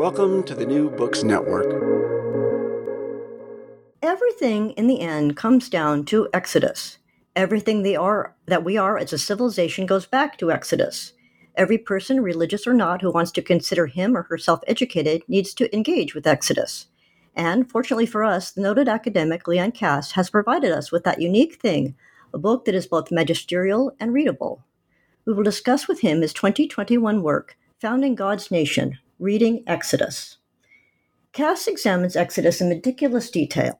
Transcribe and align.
Welcome 0.00 0.44
to 0.44 0.54
the 0.54 0.64
New 0.64 0.88
Books 0.88 1.22
Network. 1.22 1.66
Everything 4.00 4.70
in 4.70 4.86
the 4.86 5.02
end 5.02 5.36
comes 5.36 5.68
down 5.68 6.06
to 6.06 6.26
Exodus. 6.32 6.96
Everything 7.36 7.82
they 7.82 7.96
are 7.96 8.34
that 8.46 8.64
we 8.64 8.78
are 8.78 8.96
as 8.96 9.12
a 9.12 9.18
civilization 9.18 9.84
goes 9.84 10.06
back 10.06 10.38
to 10.38 10.50
Exodus. 10.50 11.12
Every 11.54 11.76
person, 11.76 12.22
religious 12.22 12.66
or 12.66 12.72
not, 12.72 13.02
who 13.02 13.12
wants 13.12 13.30
to 13.32 13.42
consider 13.42 13.88
him 13.88 14.16
or 14.16 14.22
herself 14.22 14.60
educated 14.66 15.22
needs 15.28 15.52
to 15.52 15.76
engage 15.76 16.14
with 16.14 16.26
Exodus. 16.26 16.86
And 17.36 17.70
fortunately 17.70 18.06
for 18.06 18.24
us, 18.24 18.52
the 18.52 18.62
noted 18.62 18.88
academic 18.88 19.46
Leon 19.46 19.72
Kass 19.72 20.12
has 20.12 20.30
provided 20.30 20.72
us 20.72 20.90
with 20.90 21.04
that 21.04 21.20
unique 21.20 21.56
thing, 21.56 21.94
a 22.32 22.38
book 22.38 22.64
that 22.64 22.74
is 22.74 22.86
both 22.86 23.12
magisterial 23.12 23.94
and 24.00 24.14
readable. 24.14 24.64
We 25.26 25.34
will 25.34 25.44
discuss 25.44 25.86
with 25.86 26.00
him 26.00 26.22
his 26.22 26.32
2021 26.32 27.20
work, 27.20 27.58
Founding 27.80 28.14
God's 28.14 28.50
Nation 28.50 28.98
Reading 29.20 29.64
Exodus. 29.66 30.38
Kass 31.34 31.66
examines 31.66 32.16
Exodus 32.16 32.62
in 32.62 32.70
meticulous 32.70 33.30
detail. 33.30 33.78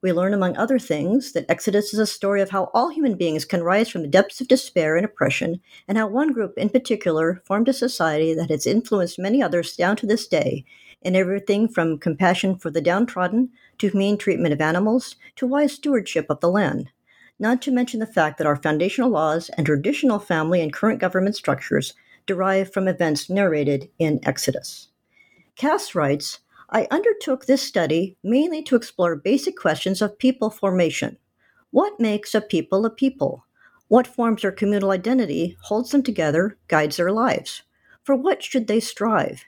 We 0.00 0.12
learn, 0.12 0.32
among 0.32 0.56
other 0.56 0.78
things, 0.78 1.32
that 1.32 1.50
Exodus 1.50 1.92
is 1.92 1.98
a 1.98 2.06
story 2.06 2.40
of 2.40 2.50
how 2.50 2.70
all 2.72 2.90
human 2.90 3.16
beings 3.16 3.44
can 3.44 3.64
rise 3.64 3.88
from 3.88 4.02
the 4.02 4.08
depths 4.08 4.40
of 4.40 4.46
despair 4.46 4.94
and 4.94 5.04
oppression, 5.04 5.60
and 5.88 5.98
how 5.98 6.06
one 6.06 6.32
group 6.32 6.56
in 6.56 6.68
particular 6.68 7.42
formed 7.44 7.68
a 7.68 7.72
society 7.72 8.32
that 8.32 8.48
has 8.48 8.64
influenced 8.64 9.18
many 9.18 9.42
others 9.42 9.74
down 9.74 9.96
to 9.96 10.06
this 10.06 10.28
day 10.28 10.64
in 11.02 11.16
everything 11.16 11.66
from 11.66 11.98
compassion 11.98 12.56
for 12.56 12.70
the 12.70 12.80
downtrodden 12.80 13.50
to 13.78 13.88
humane 13.88 14.16
treatment 14.16 14.54
of 14.54 14.60
animals 14.60 15.16
to 15.34 15.48
wise 15.48 15.72
stewardship 15.72 16.26
of 16.30 16.38
the 16.38 16.48
land. 16.48 16.92
Not 17.40 17.60
to 17.62 17.72
mention 17.72 17.98
the 17.98 18.06
fact 18.06 18.38
that 18.38 18.46
our 18.46 18.54
foundational 18.54 19.10
laws 19.10 19.50
and 19.56 19.66
traditional 19.66 20.20
family 20.20 20.62
and 20.62 20.72
current 20.72 21.00
government 21.00 21.34
structures 21.34 21.92
derive 22.26 22.72
from 22.72 22.88
events 22.88 23.30
narrated 23.30 23.90
in 23.98 24.20
Exodus. 24.22 24.88
Kass 25.56 25.94
writes, 25.94 26.40
I 26.70 26.88
undertook 26.90 27.46
this 27.46 27.62
study 27.62 28.16
mainly 28.22 28.62
to 28.64 28.76
explore 28.76 29.16
basic 29.16 29.56
questions 29.56 30.02
of 30.02 30.18
people 30.18 30.50
formation. 30.50 31.16
What 31.70 32.00
makes 32.00 32.34
a 32.34 32.40
people 32.40 32.84
a 32.84 32.90
people? 32.90 33.46
What 33.88 34.06
forms 34.06 34.42
their 34.42 34.52
communal 34.52 34.90
identity, 34.90 35.56
holds 35.62 35.90
them 35.90 36.02
together, 36.02 36.58
guides 36.68 36.96
their 36.96 37.12
lives? 37.12 37.62
For 38.02 38.16
what 38.16 38.42
should 38.42 38.66
they 38.66 38.80
strive? 38.80 39.44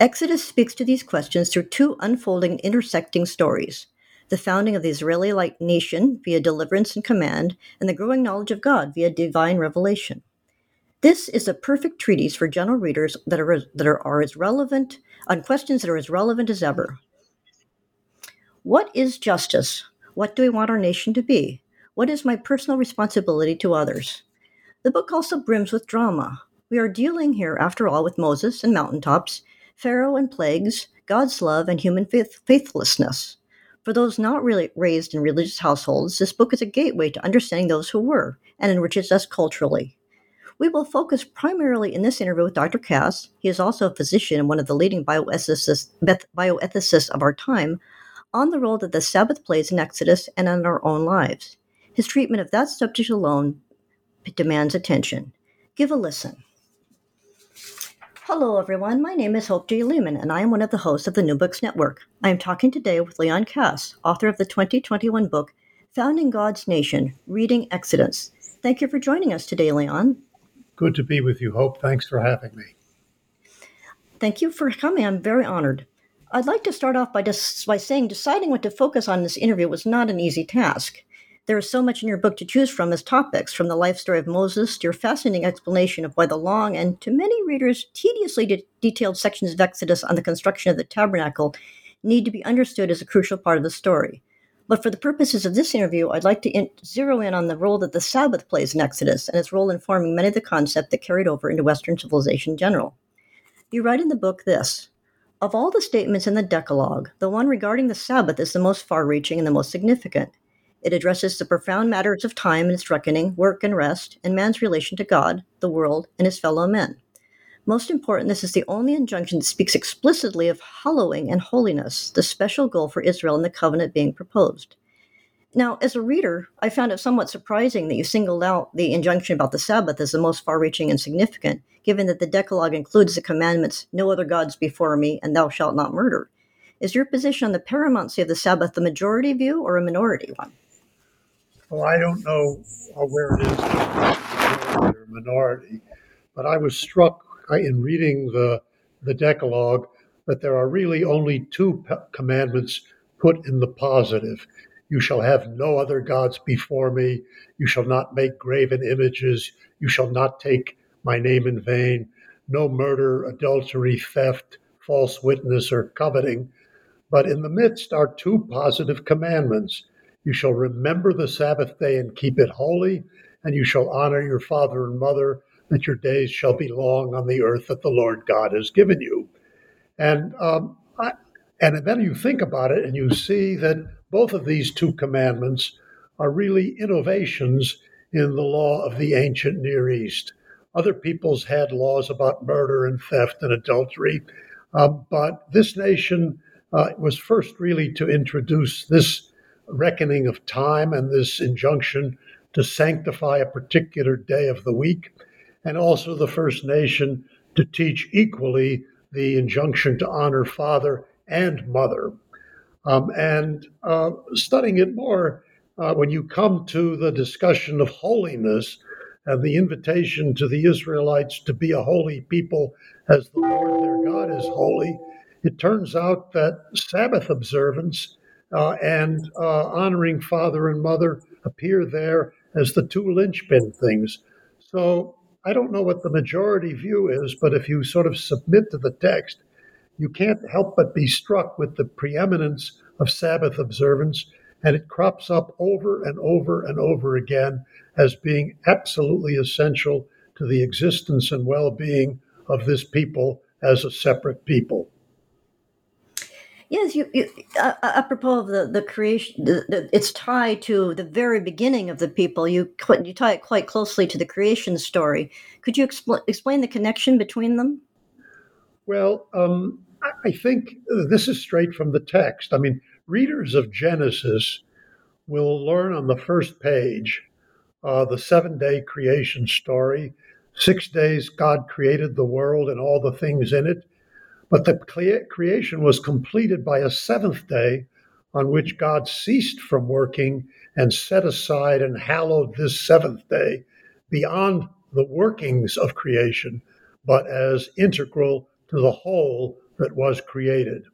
Exodus 0.00 0.44
speaks 0.44 0.74
to 0.74 0.84
these 0.84 1.02
questions 1.02 1.50
through 1.50 1.68
two 1.68 1.96
unfolding, 2.00 2.58
intersecting 2.60 3.26
stories 3.26 3.86
the 4.28 4.36
founding 4.36 4.76
of 4.76 4.82
the 4.82 4.90
Israelite 4.90 5.58
nation 5.60 6.20
via 6.22 6.38
deliverance 6.38 6.94
and 6.94 7.04
command, 7.04 7.56
and 7.80 7.88
the 7.88 7.94
growing 7.94 8.22
knowledge 8.22 8.50
of 8.50 8.60
God 8.60 8.92
via 8.94 9.08
divine 9.08 9.56
revelation. 9.56 10.22
This 11.00 11.28
is 11.28 11.46
a 11.46 11.54
perfect 11.54 12.00
treatise 12.00 12.34
for 12.34 12.48
general 12.48 12.76
readers 12.76 13.16
that 13.28 13.38
are, 13.38 13.62
that 13.72 13.86
are, 13.86 14.04
are 14.04 14.20
as 14.20 14.34
relevant 14.34 14.98
on 15.28 15.44
questions 15.44 15.82
that 15.82 15.90
are 15.90 15.96
as 15.96 16.10
relevant 16.10 16.50
as 16.50 16.60
ever. 16.60 16.98
What 18.64 18.90
is 18.94 19.16
justice? 19.16 19.84
What 20.14 20.34
do 20.34 20.42
we 20.42 20.48
want 20.48 20.70
our 20.70 20.78
nation 20.78 21.14
to 21.14 21.22
be? 21.22 21.62
What 21.94 22.10
is 22.10 22.24
my 22.24 22.34
personal 22.34 22.78
responsibility 22.78 23.54
to 23.56 23.74
others? 23.74 24.24
The 24.82 24.90
book 24.90 25.12
also 25.12 25.38
brims 25.38 25.70
with 25.70 25.86
drama. 25.86 26.42
We 26.68 26.78
are 26.78 26.88
dealing 26.88 27.32
here, 27.32 27.56
after 27.60 27.86
all, 27.86 28.02
with 28.02 28.18
Moses 28.18 28.64
and 28.64 28.74
mountaintops, 28.74 29.42
Pharaoh 29.76 30.16
and 30.16 30.28
plagues, 30.28 30.88
God's 31.06 31.40
love, 31.40 31.68
and 31.68 31.80
human 31.80 32.06
faith- 32.06 32.40
faithlessness. 32.44 33.36
For 33.84 33.92
those 33.92 34.18
not 34.18 34.42
really 34.42 34.70
raised 34.74 35.14
in 35.14 35.20
religious 35.20 35.60
households, 35.60 36.18
this 36.18 36.32
book 36.32 36.52
is 36.52 36.60
a 36.60 36.66
gateway 36.66 37.10
to 37.10 37.24
understanding 37.24 37.68
those 37.68 37.88
who 37.88 38.00
were 38.00 38.38
and 38.58 38.72
enriches 38.72 39.12
us 39.12 39.26
culturally. 39.26 39.97
We 40.58 40.68
will 40.68 40.84
focus 40.84 41.22
primarily 41.22 41.94
in 41.94 42.02
this 42.02 42.20
interview 42.20 42.44
with 42.44 42.54
Dr. 42.54 42.78
Kass. 42.78 43.28
He 43.38 43.48
is 43.48 43.60
also 43.60 43.86
a 43.86 43.94
physician 43.94 44.40
and 44.40 44.48
one 44.48 44.58
of 44.58 44.66
the 44.66 44.74
leading 44.74 45.04
bioethicists, 45.04 45.88
bioethicists 46.36 47.10
of 47.10 47.22
our 47.22 47.32
time 47.32 47.80
on 48.34 48.50
the 48.50 48.58
role 48.58 48.76
that 48.78 48.92
the 48.92 49.00
Sabbath 49.00 49.44
plays 49.44 49.70
in 49.70 49.78
Exodus 49.78 50.28
and 50.36 50.48
in 50.48 50.66
our 50.66 50.84
own 50.84 51.04
lives. 51.04 51.56
His 51.94 52.06
treatment 52.06 52.40
of 52.40 52.50
that 52.50 52.68
subject 52.68 53.08
alone 53.08 53.60
demands 54.34 54.74
attention. 54.74 55.32
Give 55.76 55.90
a 55.90 55.96
listen. 55.96 56.42
Hello, 58.22 58.58
everyone. 58.58 59.00
My 59.00 59.14
name 59.14 59.34
is 59.36 59.46
Hope 59.46 59.68
J. 59.68 59.84
Leman, 59.84 60.16
and 60.16 60.30
I 60.30 60.40
am 60.40 60.50
one 60.50 60.60
of 60.60 60.70
the 60.70 60.76
hosts 60.76 61.06
of 61.06 61.14
the 61.14 61.22
New 61.22 61.34
Books 61.34 61.62
Network. 61.62 62.02
I 62.22 62.28
am 62.28 62.36
talking 62.36 62.70
today 62.70 63.00
with 63.00 63.18
Leon 63.18 63.44
Kass, 63.44 63.96
author 64.04 64.28
of 64.28 64.36
the 64.36 64.44
2021 64.44 65.28
book, 65.28 65.54
Founding 65.94 66.28
God's 66.28 66.68
Nation 66.68 67.14
Reading 67.26 67.68
Exodus. 67.70 68.32
Thank 68.62 68.80
you 68.80 68.88
for 68.88 68.98
joining 68.98 69.32
us 69.32 69.46
today, 69.46 69.72
Leon. 69.72 70.18
Good 70.78 70.94
to 70.94 71.02
be 71.02 71.20
with 71.20 71.40
you, 71.40 71.50
Hope. 71.50 71.80
Thanks 71.80 72.06
for 72.06 72.20
having 72.20 72.54
me. 72.54 72.62
Thank 74.20 74.40
you 74.40 74.52
for 74.52 74.70
coming. 74.70 75.04
I'm 75.04 75.20
very 75.20 75.44
honored. 75.44 75.84
I'd 76.30 76.46
like 76.46 76.62
to 76.64 76.72
start 76.72 76.94
off 76.94 77.12
by, 77.12 77.22
just, 77.22 77.66
by 77.66 77.78
saying 77.78 78.06
deciding 78.06 78.50
what 78.50 78.62
to 78.62 78.70
focus 78.70 79.08
on 79.08 79.18
in 79.18 79.22
this 79.24 79.36
interview 79.36 79.66
was 79.66 79.84
not 79.84 80.08
an 80.08 80.20
easy 80.20 80.44
task. 80.44 81.02
There 81.46 81.58
is 81.58 81.68
so 81.68 81.82
much 81.82 82.00
in 82.00 82.08
your 82.08 82.16
book 82.16 82.36
to 82.36 82.44
choose 82.44 82.70
from 82.70 82.92
as 82.92 83.02
topics, 83.02 83.52
from 83.52 83.66
the 83.66 83.74
life 83.74 83.98
story 83.98 84.20
of 84.20 84.28
Moses 84.28 84.78
to 84.78 84.84
your 84.84 84.92
fascinating 84.92 85.44
explanation 85.44 86.04
of 86.04 86.12
why 86.14 86.26
the 86.26 86.36
long 86.36 86.76
and, 86.76 87.00
to 87.00 87.10
many 87.10 87.44
readers, 87.44 87.86
tediously 87.92 88.46
de- 88.46 88.64
detailed 88.80 89.18
sections 89.18 89.54
of 89.54 89.60
Exodus 89.60 90.04
on 90.04 90.14
the 90.14 90.22
construction 90.22 90.70
of 90.70 90.76
the 90.76 90.84
tabernacle 90.84 91.56
need 92.04 92.24
to 92.24 92.30
be 92.30 92.44
understood 92.44 92.88
as 92.88 93.02
a 93.02 93.06
crucial 93.06 93.36
part 93.36 93.56
of 93.56 93.64
the 93.64 93.70
story. 93.70 94.22
But 94.68 94.82
for 94.82 94.90
the 94.90 94.98
purposes 94.98 95.46
of 95.46 95.54
this 95.54 95.74
interview, 95.74 96.10
I'd 96.10 96.24
like 96.24 96.42
to 96.42 96.50
in- 96.50 96.68
zero 96.84 97.22
in 97.22 97.32
on 97.32 97.46
the 97.46 97.56
role 97.56 97.78
that 97.78 97.92
the 97.92 98.02
Sabbath 98.02 98.46
plays 98.48 98.74
in 98.74 98.82
Exodus 98.82 99.28
and 99.28 99.38
its 99.38 99.50
role 99.50 99.70
in 99.70 99.80
forming 99.80 100.14
many 100.14 100.28
of 100.28 100.34
the 100.34 100.42
concepts 100.42 100.90
that 100.90 100.98
carried 100.98 101.26
over 101.26 101.48
into 101.48 101.64
Western 101.64 101.96
civilization 101.96 102.52
in 102.52 102.58
general. 102.58 102.94
You 103.70 103.82
write 103.82 104.00
in 104.00 104.08
the 104.08 104.14
book 104.14 104.44
this 104.44 104.90
Of 105.40 105.54
all 105.54 105.70
the 105.70 105.80
statements 105.80 106.26
in 106.26 106.34
the 106.34 106.42
Decalogue, 106.42 107.10
the 107.18 107.30
one 107.30 107.48
regarding 107.48 107.88
the 107.88 107.94
Sabbath 107.94 108.38
is 108.38 108.52
the 108.52 108.58
most 108.58 108.86
far 108.86 109.06
reaching 109.06 109.38
and 109.38 109.46
the 109.46 109.52
most 109.52 109.70
significant. 109.70 110.30
It 110.82 110.92
addresses 110.92 111.38
the 111.38 111.46
profound 111.46 111.88
matters 111.88 112.24
of 112.24 112.34
time 112.34 112.66
and 112.66 112.74
its 112.74 112.90
reckoning, 112.90 113.34
work 113.36 113.64
and 113.64 113.74
rest, 113.74 114.18
and 114.22 114.34
man's 114.34 114.60
relation 114.60 114.98
to 114.98 115.04
God, 115.04 115.44
the 115.60 115.70
world, 115.70 116.08
and 116.18 116.26
his 116.26 116.38
fellow 116.38 116.68
men. 116.68 117.00
Most 117.68 117.90
important, 117.90 118.30
this 118.30 118.42
is 118.42 118.52
the 118.52 118.64
only 118.66 118.94
injunction 118.94 119.40
that 119.40 119.44
speaks 119.44 119.74
explicitly 119.74 120.48
of 120.48 120.58
hallowing 120.82 121.30
and 121.30 121.38
holiness, 121.38 122.08
the 122.08 122.22
special 122.22 122.66
goal 122.66 122.88
for 122.88 123.02
Israel 123.02 123.36
in 123.36 123.42
the 123.42 123.50
covenant 123.50 123.92
being 123.92 124.14
proposed. 124.14 124.76
Now, 125.54 125.76
as 125.82 125.94
a 125.94 126.00
reader, 126.00 126.48
I 126.60 126.70
found 126.70 126.92
it 126.92 126.98
somewhat 126.98 127.28
surprising 127.28 127.88
that 127.88 127.96
you 127.96 128.04
singled 128.04 128.42
out 128.42 128.74
the 128.74 128.94
injunction 128.94 129.34
about 129.34 129.52
the 129.52 129.58
Sabbath 129.58 130.00
as 130.00 130.12
the 130.12 130.18
most 130.18 130.46
far 130.46 130.58
reaching 130.58 130.88
and 130.88 130.98
significant, 130.98 131.60
given 131.84 132.06
that 132.06 132.20
the 132.20 132.26
Decalogue 132.26 132.72
includes 132.72 133.14
the 133.14 133.20
commandments, 133.20 133.86
No 133.92 134.10
other 134.10 134.24
gods 134.24 134.56
before 134.56 134.96
me, 134.96 135.20
and 135.22 135.36
Thou 135.36 135.50
shalt 135.50 135.76
not 135.76 135.92
murder. 135.92 136.30
Is 136.80 136.94
your 136.94 137.04
position 137.04 137.44
on 137.44 137.52
the 137.52 137.58
paramountcy 137.58 138.22
of 138.22 138.28
the 138.28 138.34
Sabbath 138.34 138.72
the 138.72 138.80
majority 138.80 139.34
view 139.34 139.62
or 139.62 139.76
a 139.76 139.84
minority 139.84 140.32
one? 140.36 140.52
Well, 141.68 141.84
I 141.84 141.98
don't 141.98 142.24
know 142.24 142.62
where 142.94 143.34
it 143.34 143.42
is 143.42 143.58
or 144.78 145.06
minority, 145.10 145.82
but 146.34 146.46
I 146.46 146.56
was 146.56 146.74
struck 146.74 147.26
in 147.56 147.82
reading 147.82 148.26
the 148.26 148.62
the 149.02 149.14
Decalogue 149.14 149.86
that 150.26 150.40
there 150.42 150.56
are 150.56 150.68
really 150.68 151.04
only 151.04 151.40
two 151.50 151.84
commandments 152.12 152.82
put 153.18 153.46
in 153.46 153.60
the 153.60 153.68
positive. 153.68 154.46
You 154.90 155.00
shall 155.00 155.20
have 155.20 155.48
no 155.50 155.78
other 155.78 156.00
gods 156.00 156.38
before 156.38 156.90
me. 156.90 157.22
You 157.58 157.66
shall 157.66 157.84
not 157.84 158.14
make 158.14 158.38
graven 158.38 158.82
images. 158.82 159.52
You 159.80 159.88
shall 159.88 160.10
not 160.10 160.40
take 160.40 160.78
my 161.04 161.18
name 161.18 161.46
in 161.46 161.60
vain. 161.60 162.08
No 162.48 162.68
murder, 162.68 163.24
adultery, 163.24 163.98
theft, 163.98 164.58
false 164.80 165.22
witness, 165.22 165.70
or 165.70 165.84
coveting. 165.94 166.50
But 167.10 167.26
in 167.26 167.42
the 167.42 167.48
midst 167.48 167.92
are 167.92 168.14
two 168.14 168.46
positive 168.50 169.04
commandments. 169.04 169.84
You 170.24 170.32
shall 170.32 170.52
remember 170.52 171.12
the 171.12 171.28
Sabbath 171.28 171.78
day 171.78 171.98
and 171.98 172.16
keep 172.16 172.38
it 172.38 172.50
holy, 172.50 173.04
and 173.44 173.54
you 173.54 173.64
shall 173.64 173.90
honor 173.90 174.20
your 174.20 174.40
father 174.40 174.86
and 174.86 174.98
mother, 174.98 175.40
that 175.68 175.86
your 175.86 175.96
days 175.96 176.30
shall 176.30 176.56
be 176.56 176.68
long 176.68 177.14
on 177.14 177.26
the 177.26 177.42
earth 177.42 177.66
that 177.66 177.82
the 177.82 177.90
Lord 177.90 178.22
God 178.26 178.52
has 178.52 178.70
given 178.70 179.00
you. 179.00 179.28
And 179.98 180.34
um, 180.40 180.76
I, 180.98 181.12
and 181.60 181.84
then 181.84 182.00
you 182.00 182.14
think 182.14 182.40
about 182.40 182.70
it, 182.70 182.84
and 182.84 182.94
you 182.94 183.10
see 183.12 183.56
that 183.56 183.88
both 184.10 184.32
of 184.32 184.44
these 184.44 184.72
two 184.72 184.92
commandments 184.92 185.78
are 186.18 186.30
really 186.30 186.76
innovations 186.78 187.78
in 188.12 188.34
the 188.34 188.42
law 188.42 188.82
of 188.82 188.98
the 188.98 189.14
ancient 189.14 189.58
Near 189.58 189.90
East. 189.90 190.32
Other 190.74 190.94
peoples 190.94 191.44
had 191.44 191.72
laws 191.72 192.10
about 192.10 192.46
murder 192.46 192.86
and 192.86 193.00
theft 193.00 193.42
and 193.42 193.52
adultery, 193.52 194.22
uh, 194.74 194.88
but 194.88 195.52
this 195.52 195.76
nation 195.76 196.38
uh, 196.72 196.90
was 196.98 197.18
first 197.18 197.58
really 197.58 197.92
to 197.94 198.08
introduce 198.08 198.86
this 198.86 199.32
reckoning 199.68 200.26
of 200.26 200.44
time 200.46 200.92
and 200.92 201.10
this 201.10 201.40
injunction 201.40 202.16
to 202.52 202.64
sanctify 202.64 203.38
a 203.38 203.46
particular 203.46 204.16
day 204.16 204.48
of 204.48 204.64
the 204.64 204.72
week, 204.72 205.12
and 205.68 205.76
also 205.76 206.14
the 206.14 206.26
first 206.26 206.64
nation 206.64 207.22
to 207.54 207.62
teach 207.62 208.08
equally 208.12 208.82
the 209.12 209.36
injunction 209.36 209.98
to 209.98 210.08
honor 210.08 210.42
father 210.42 211.04
and 211.28 211.68
mother. 211.68 212.10
Um, 212.86 213.10
and 213.10 213.66
uh, 213.82 214.12
studying 214.32 214.78
it 214.78 214.94
more, 214.94 215.44
uh, 215.76 215.92
when 215.92 216.08
you 216.08 216.24
come 216.24 216.64
to 216.68 216.96
the 216.96 217.12
discussion 217.12 217.82
of 217.82 217.90
holiness 217.90 218.78
and 219.26 219.42
the 219.42 219.56
invitation 219.56 220.34
to 220.36 220.48
the 220.48 220.64
Israelites 220.64 221.38
to 221.40 221.52
be 221.52 221.72
a 221.72 221.82
holy 221.82 222.22
people 222.22 222.72
as 223.10 223.28
the 223.28 223.40
Lord 223.40 223.84
their 223.84 224.10
God 224.10 224.34
is 224.34 224.46
holy, 224.46 224.98
it 225.42 225.58
turns 225.58 225.94
out 225.94 226.32
that 226.32 226.62
Sabbath 226.74 227.28
observance 227.28 228.16
uh, 228.54 228.70
and 228.82 229.30
uh, 229.38 229.66
honoring 229.66 230.22
father 230.22 230.70
and 230.70 230.82
mother 230.82 231.20
appear 231.44 231.84
there 231.84 232.32
as 232.54 232.72
the 232.72 232.86
two 232.86 233.12
linchpin 233.12 233.70
things. 233.72 234.20
So 234.58 235.17
I 235.44 235.52
don't 235.52 235.70
know 235.70 235.82
what 235.82 236.02
the 236.02 236.10
majority 236.10 236.72
view 236.72 237.08
is, 237.08 237.36
but 237.40 237.54
if 237.54 237.68
you 237.68 237.84
sort 237.84 238.06
of 238.06 238.18
submit 238.18 238.70
to 238.70 238.78
the 238.78 238.90
text, 238.90 239.38
you 239.96 240.08
can't 240.08 240.50
help 240.50 240.74
but 240.76 240.94
be 240.94 241.06
struck 241.06 241.58
with 241.58 241.76
the 241.76 241.84
preeminence 241.84 242.80
of 242.98 243.10
Sabbath 243.10 243.58
observance, 243.58 244.26
and 244.64 244.74
it 244.74 244.88
crops 244.88 245.30
up 245.30 245.54
over 245.58 246.02
and 246.02 246.18
over 246.18 246.64
and 246.64 246.78
over 246.78 247.16
again 247.16 247.64
as 247.96 248.16
being 248.16 248.56
absolutely 248.66 249.34
essential 249.34 250.08
to 250.36 250.46
the 250.46 250.62
existence 250.62 251.30
and 251.30 251.46
well 251.46 251.70
being 251.70 252.20
of 252.48 252.66
this 252.66 252.84
people 252.84 253.42
as 253.62 253.84
a 253.84 253.90
separate 253.90 254.44
people. 254.44 254.90
Yes, 256.70 256.94
you, 256.94 257.08
you 257.14 257.30
uh, 257.58 257.72
uh, 257.82 257.92
apropos 257.94 258.40
of 258.40 258.46
the, 258.48 258.68
the 258.70 258.82
creation, 258.82 259.44
the, 259.44 259.64
the, 259.68 259.88
it's 259.90 260.12
tied 260.12 260.60
to 260.62 260.94
the 260.94 261.04
very 261.04 261.40
beginning 261.40 261.88
of 261.88 261.98
the 261.98 262.08
people. 262.08 262.46
You 262.46 262.70
you 263.02 263.14
tie 263.14 263.32
it 263.32 263.42
quite 263.42 263.66
closely 263.66 264.06
to 264.06 264.18
the 264.18 264.26
creation 264.26 264.76
story. 264.76 265.30
Could 265.62 265.78
you 265.78 265.86
expl- 265.86 266.20
explain 266.26 266.60
the 266.60 266.68
connection 266.68 267.16
between 267.16 267.56
them? 267.56 267.80
Well, 268.84 269.28
um, 269.32 269.78
I 270.24 270.32
think 270.32 270.76
this 271.08 271.26
is 271.26 271.40
straight 271.40 271.74
from 271.74 271.92
the 271.92 272.00
text. 272.00 272.52
I 272.52 272.58
mean, 272.58 272.80
readers 273.06 273.54
of 273.54 273.72
Genesis 273.72 274.62
will 275.26 275.64
learn 275.64 275.92
on 275.92 276.06
the 276.06 276.16
first 276.16 276.60
page 276.60 277.22
uh, 277.82 278.04
the 278.04 278.18
seven 278.18 278.58
day 278.58 278.82
creation 278.82 279.46
story. 279.46 280.12
Six 280.54 280.88
days 280.88 281.28
God 281.28 281.66
created 281.68 282.16
the 282.16 282.24
world 282.24 282.68
and 282.68 282.80
all 282.80 283.00
the 283.00 283.16
things 283.16 283.52
in 283.52 283.66
it. 283.66 283.88
But 284.50 284.64
the 284.64 284.78
creation 285.28 285.82
was 285.82 286.00
completed 286.00 286.64
by 286.64 286.78
a 286.78 286.90
seventh 286.90 287.46
day 287.46 287.86
on 288.34 288.50
which 288.50 288.78
God 288.78 289.08
ceased 289.08 289.60
from 289.60 289.88
working 289.88 290.48
and 290.76 290.92
set 290.92 291.24
aside 291.24 291.82
and 291.82 291.98
hallowed 291.98 292.54
this 292.56 292.80
seventh 292.80 293.28
day 293.28 293.64
beyond 294.10 294.68
the 294.92 295.04
workings 295.04 295.76
of 295.76 295.94
creation, 295.94 296.62
but 297.04 297.26
as 297.26 297.70
integral 297.76 298.48
to 298.68 298.80
the 298.80 298.92
whole 298.92 299.58
that 299.78 299.96
was 299.96 300.20
created. 300.20 300.84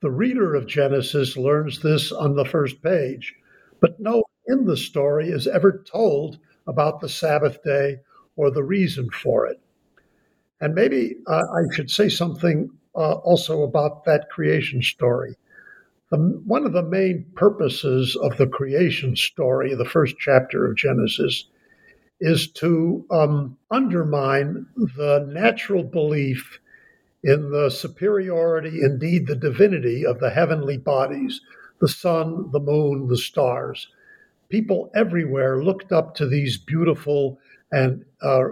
The 0.00 0.10
reader 0.10 0.54
of 0.54 0.66
Genesis 0.66 1.36
learns 1.36 1.80
this 1.80 2.10
on 2.10 2.34
the 2.34 2.44
first 2.44 2.82
page, 2.82 3.34
but 3.80 4.00
no 4.00 4.16
one 4.16 4.58
in 4.58 4.64
the 4.64 4.76
story 4.76 5.28
is 5.28 5.46
ever 5.46 5.84
told 5.90 6.38
about 6.66 7.00
the 7.00 7.08
Sabbath 7.08 7.62
day 7.62 8.00
or 8.36 8.50
the 8.50 8.64
reason 8.64 9.10
for 9.10 9.46
it. 9.46 9.60
And 10.60 10.74
maybe 10.74 11.16
uh, 11.26 11.42
I 11.42 11.74
should 11.74 11.90
say 11.90 12.08
something 12.08 12.70
uh, 12.94 13.14
also 13.14 13.62
about 13.62 14.04
that 14.04 14.28
creation 14.30 14.82
story. 14.82 15.36
Um, 16.12 16.42
one 16.46 16.66
of 16.66 16.72
the 16.72 16.82
main 16.82 17.24
purposes 17.34 18.16
of 18.16 18.36
the 18.36 18.46
creation 18.46 19.14
story, 19.14 19.74
the 19.74 19.84
first 19.84 20.16
chapter 20.18 20.66
of 20.66 20.76
Genesis, 20.76 21.44
is 22.20 22.48
to 22.52 23.04
um, 23.10 23.56
undermine 23.70 24.66
the 24.76 25.26
natural 25.28 25.84
belief 25.84 26.58
in 27.22 27.50
the 27.50 27.70
superiority, 27.70 28.80
indeed 28.82 29.26
the 29.26 29.36
divinity, 29.36 30.04
of 30.04 30.20
the 30.20 30.30
heavenly 30.30 30.76
bodies 30.76 31.40
the 31.80 31.88
sun, 31.88 32.50
the 32.52 32.60
moon, 32.60 33.08
the 33.08 33.16
stars. 33.16 33.88
People 34.50 34.90
everywhere 34.94 35.64
looked 35.64 35.92
up 35.92 36.14
to 36.14 36.26
these 36.26 36.58
beautiful 36.58 37.38
and 37.72 38.04
uh, 38.22 38.48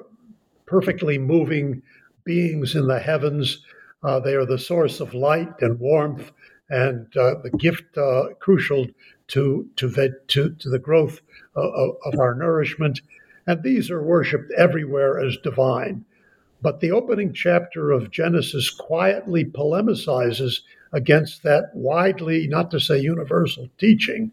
perfectly 0.67 1.19
moving 1.19 1.83
beings 2.25 2.75
in 2.75 2.87
the 2.87 2.99
heavens 2.99 3.63
uh, 4.03 4.21
they 4.21 4.35
are 4.35 4.47
the 4.47 4.59
source 4.59 5.01
of 5.01 5.15
light 5.15 5.53
and 5.61 5.81
warmth 5.81 6.33
and 6.71 7.07
uh, 7.17 7.35
the 7.43 7.51
gift 7.51 7.97
uh, 7.97 8.35
crucial 8.41 8.87
to, 9.29 9.69
to, 9.77 9.91
to, 10.29 10.51
to 10.51 10.69
the 10.69 10.79
growth 10.79 11.21
of, 11.55 11.97
of 12.05 12.19
our 12.19 12.35
nourishment. 12.35 13.01
And 13.47 13.63
these 13.63 13.91
are 13.91 14.03
worshiped 14.03 14.53
everywhere 14.57 15.19
as 15.19 15.37
divine. 15.39 16.05
But 16.61 16.81
the 16.81 16.91
opening 16.91 17.33
chapter 17.33 17.93
of 17.93 18.11
Genesis 18.11 18.71
quietly 18.71 19.45
polemicizes 19.45 20.61
against 20.93 21.43
that 21.43 21.71
widely, 21.75 22.49
not 22.49 22.71
to 22.73 22.81
say 22.81 22.99
universal, 22.99 23.69
teaching 23.79 24.33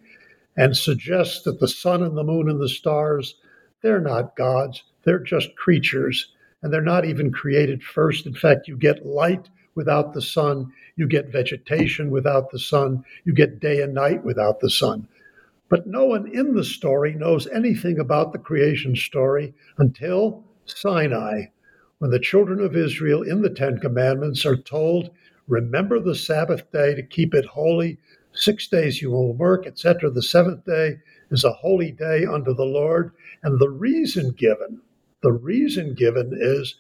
and 0.58 0.76
suggests 0.76 1.44
that 1.44 1.60
the 1.60 1.68
sun 1.68 2.02
and 2.02 2.18
the 2.18 2.24
moon 2.24 2.50
and 2.50 2.62
the 2.62 2.70
stars, 2.70 3.36
they're 3.82 4.00
not 4.00 4.36
gods, 4.36 4.84
they're 5.04 5.20
just 5.20 5.56
creatures. 5.56 6.32
And 6.62 6.74
they're 6.74 6.82
not 6.82 7.06
even 7.06 7.32
created 7.32 7.84
first. 7.84 8.26
In 8.26 8.34
fact, 8.34 8.68
you 8.68 8.76
get 8.76 9.06
light 9.06 9.50
without 9.76 10.14
the 10.14 10.22
sun. 10.22 10.72
You 10.96 11.08
get 11.08 11.32
vegetation 11.32 12.10
without 12.10 12.50
the 12.50 12.60
sun. 12.60 13.04
You 13.26 13.34
get 13.34 13.60
day 13.60 13.82
and 13.82 13.94
night 13.94 14.24
without 14.24 14.60
the 14.62 14.70
sun. 14.70 15.08
But 15.70 15.88
no 15.88 16.06
one 16.06 16.28
in 16.28 16.54
the 16.54 16.64
story 16.64 17.14
knows 17.14 17.48
anything 17.48 18.00
about 18.00 18.32
the 18.32 18.40
creation 18.40 18.96
story 18.96 19.54
until 19.78 20.44
Sinai, 20.66 21.46
when 22.00 22.12
the 22.12 22.20
children 22.20 22.60
of 22.60 22.76
Israel 22.76 23.22
in 23.24 23.42
the 23.42 23.50
Ten 23.50 23.80
Commandments 23.80 24.46
are 24.46 24.56
told, 24.56 25.10
Remember 25.48 26.00
the 26.00 26.16
Sabbath 26.16 26.72
day 26.72 26.96
to 26.96 27.04
keep 27.04 27.34
it 27.34 27.46
holy. 27.46 27.98
Six 28.34 28.68
days 28.68 29.02
you 29.02 29.12
will 29.12 29.34
work, 29.34 29.68
etc. 29.68 30.10
The 30.10 30.22
seventh 30.22 30.66
day 30.66 30.98
is 31.32 31.44
a 31.44 31.52
holy 31.52 31.92
day 31.92 32.26
unto 32.26 32.54
the 32.54 32.66
Lord. 32.66 33.12
And 33.44 33.60
the 33.60 33.70
reason 33.70 34.32
given, 34.32 34.82
the 35.22 35.32
reason 35.32 35.94
given 35.94 36.32
is 36.34 36.76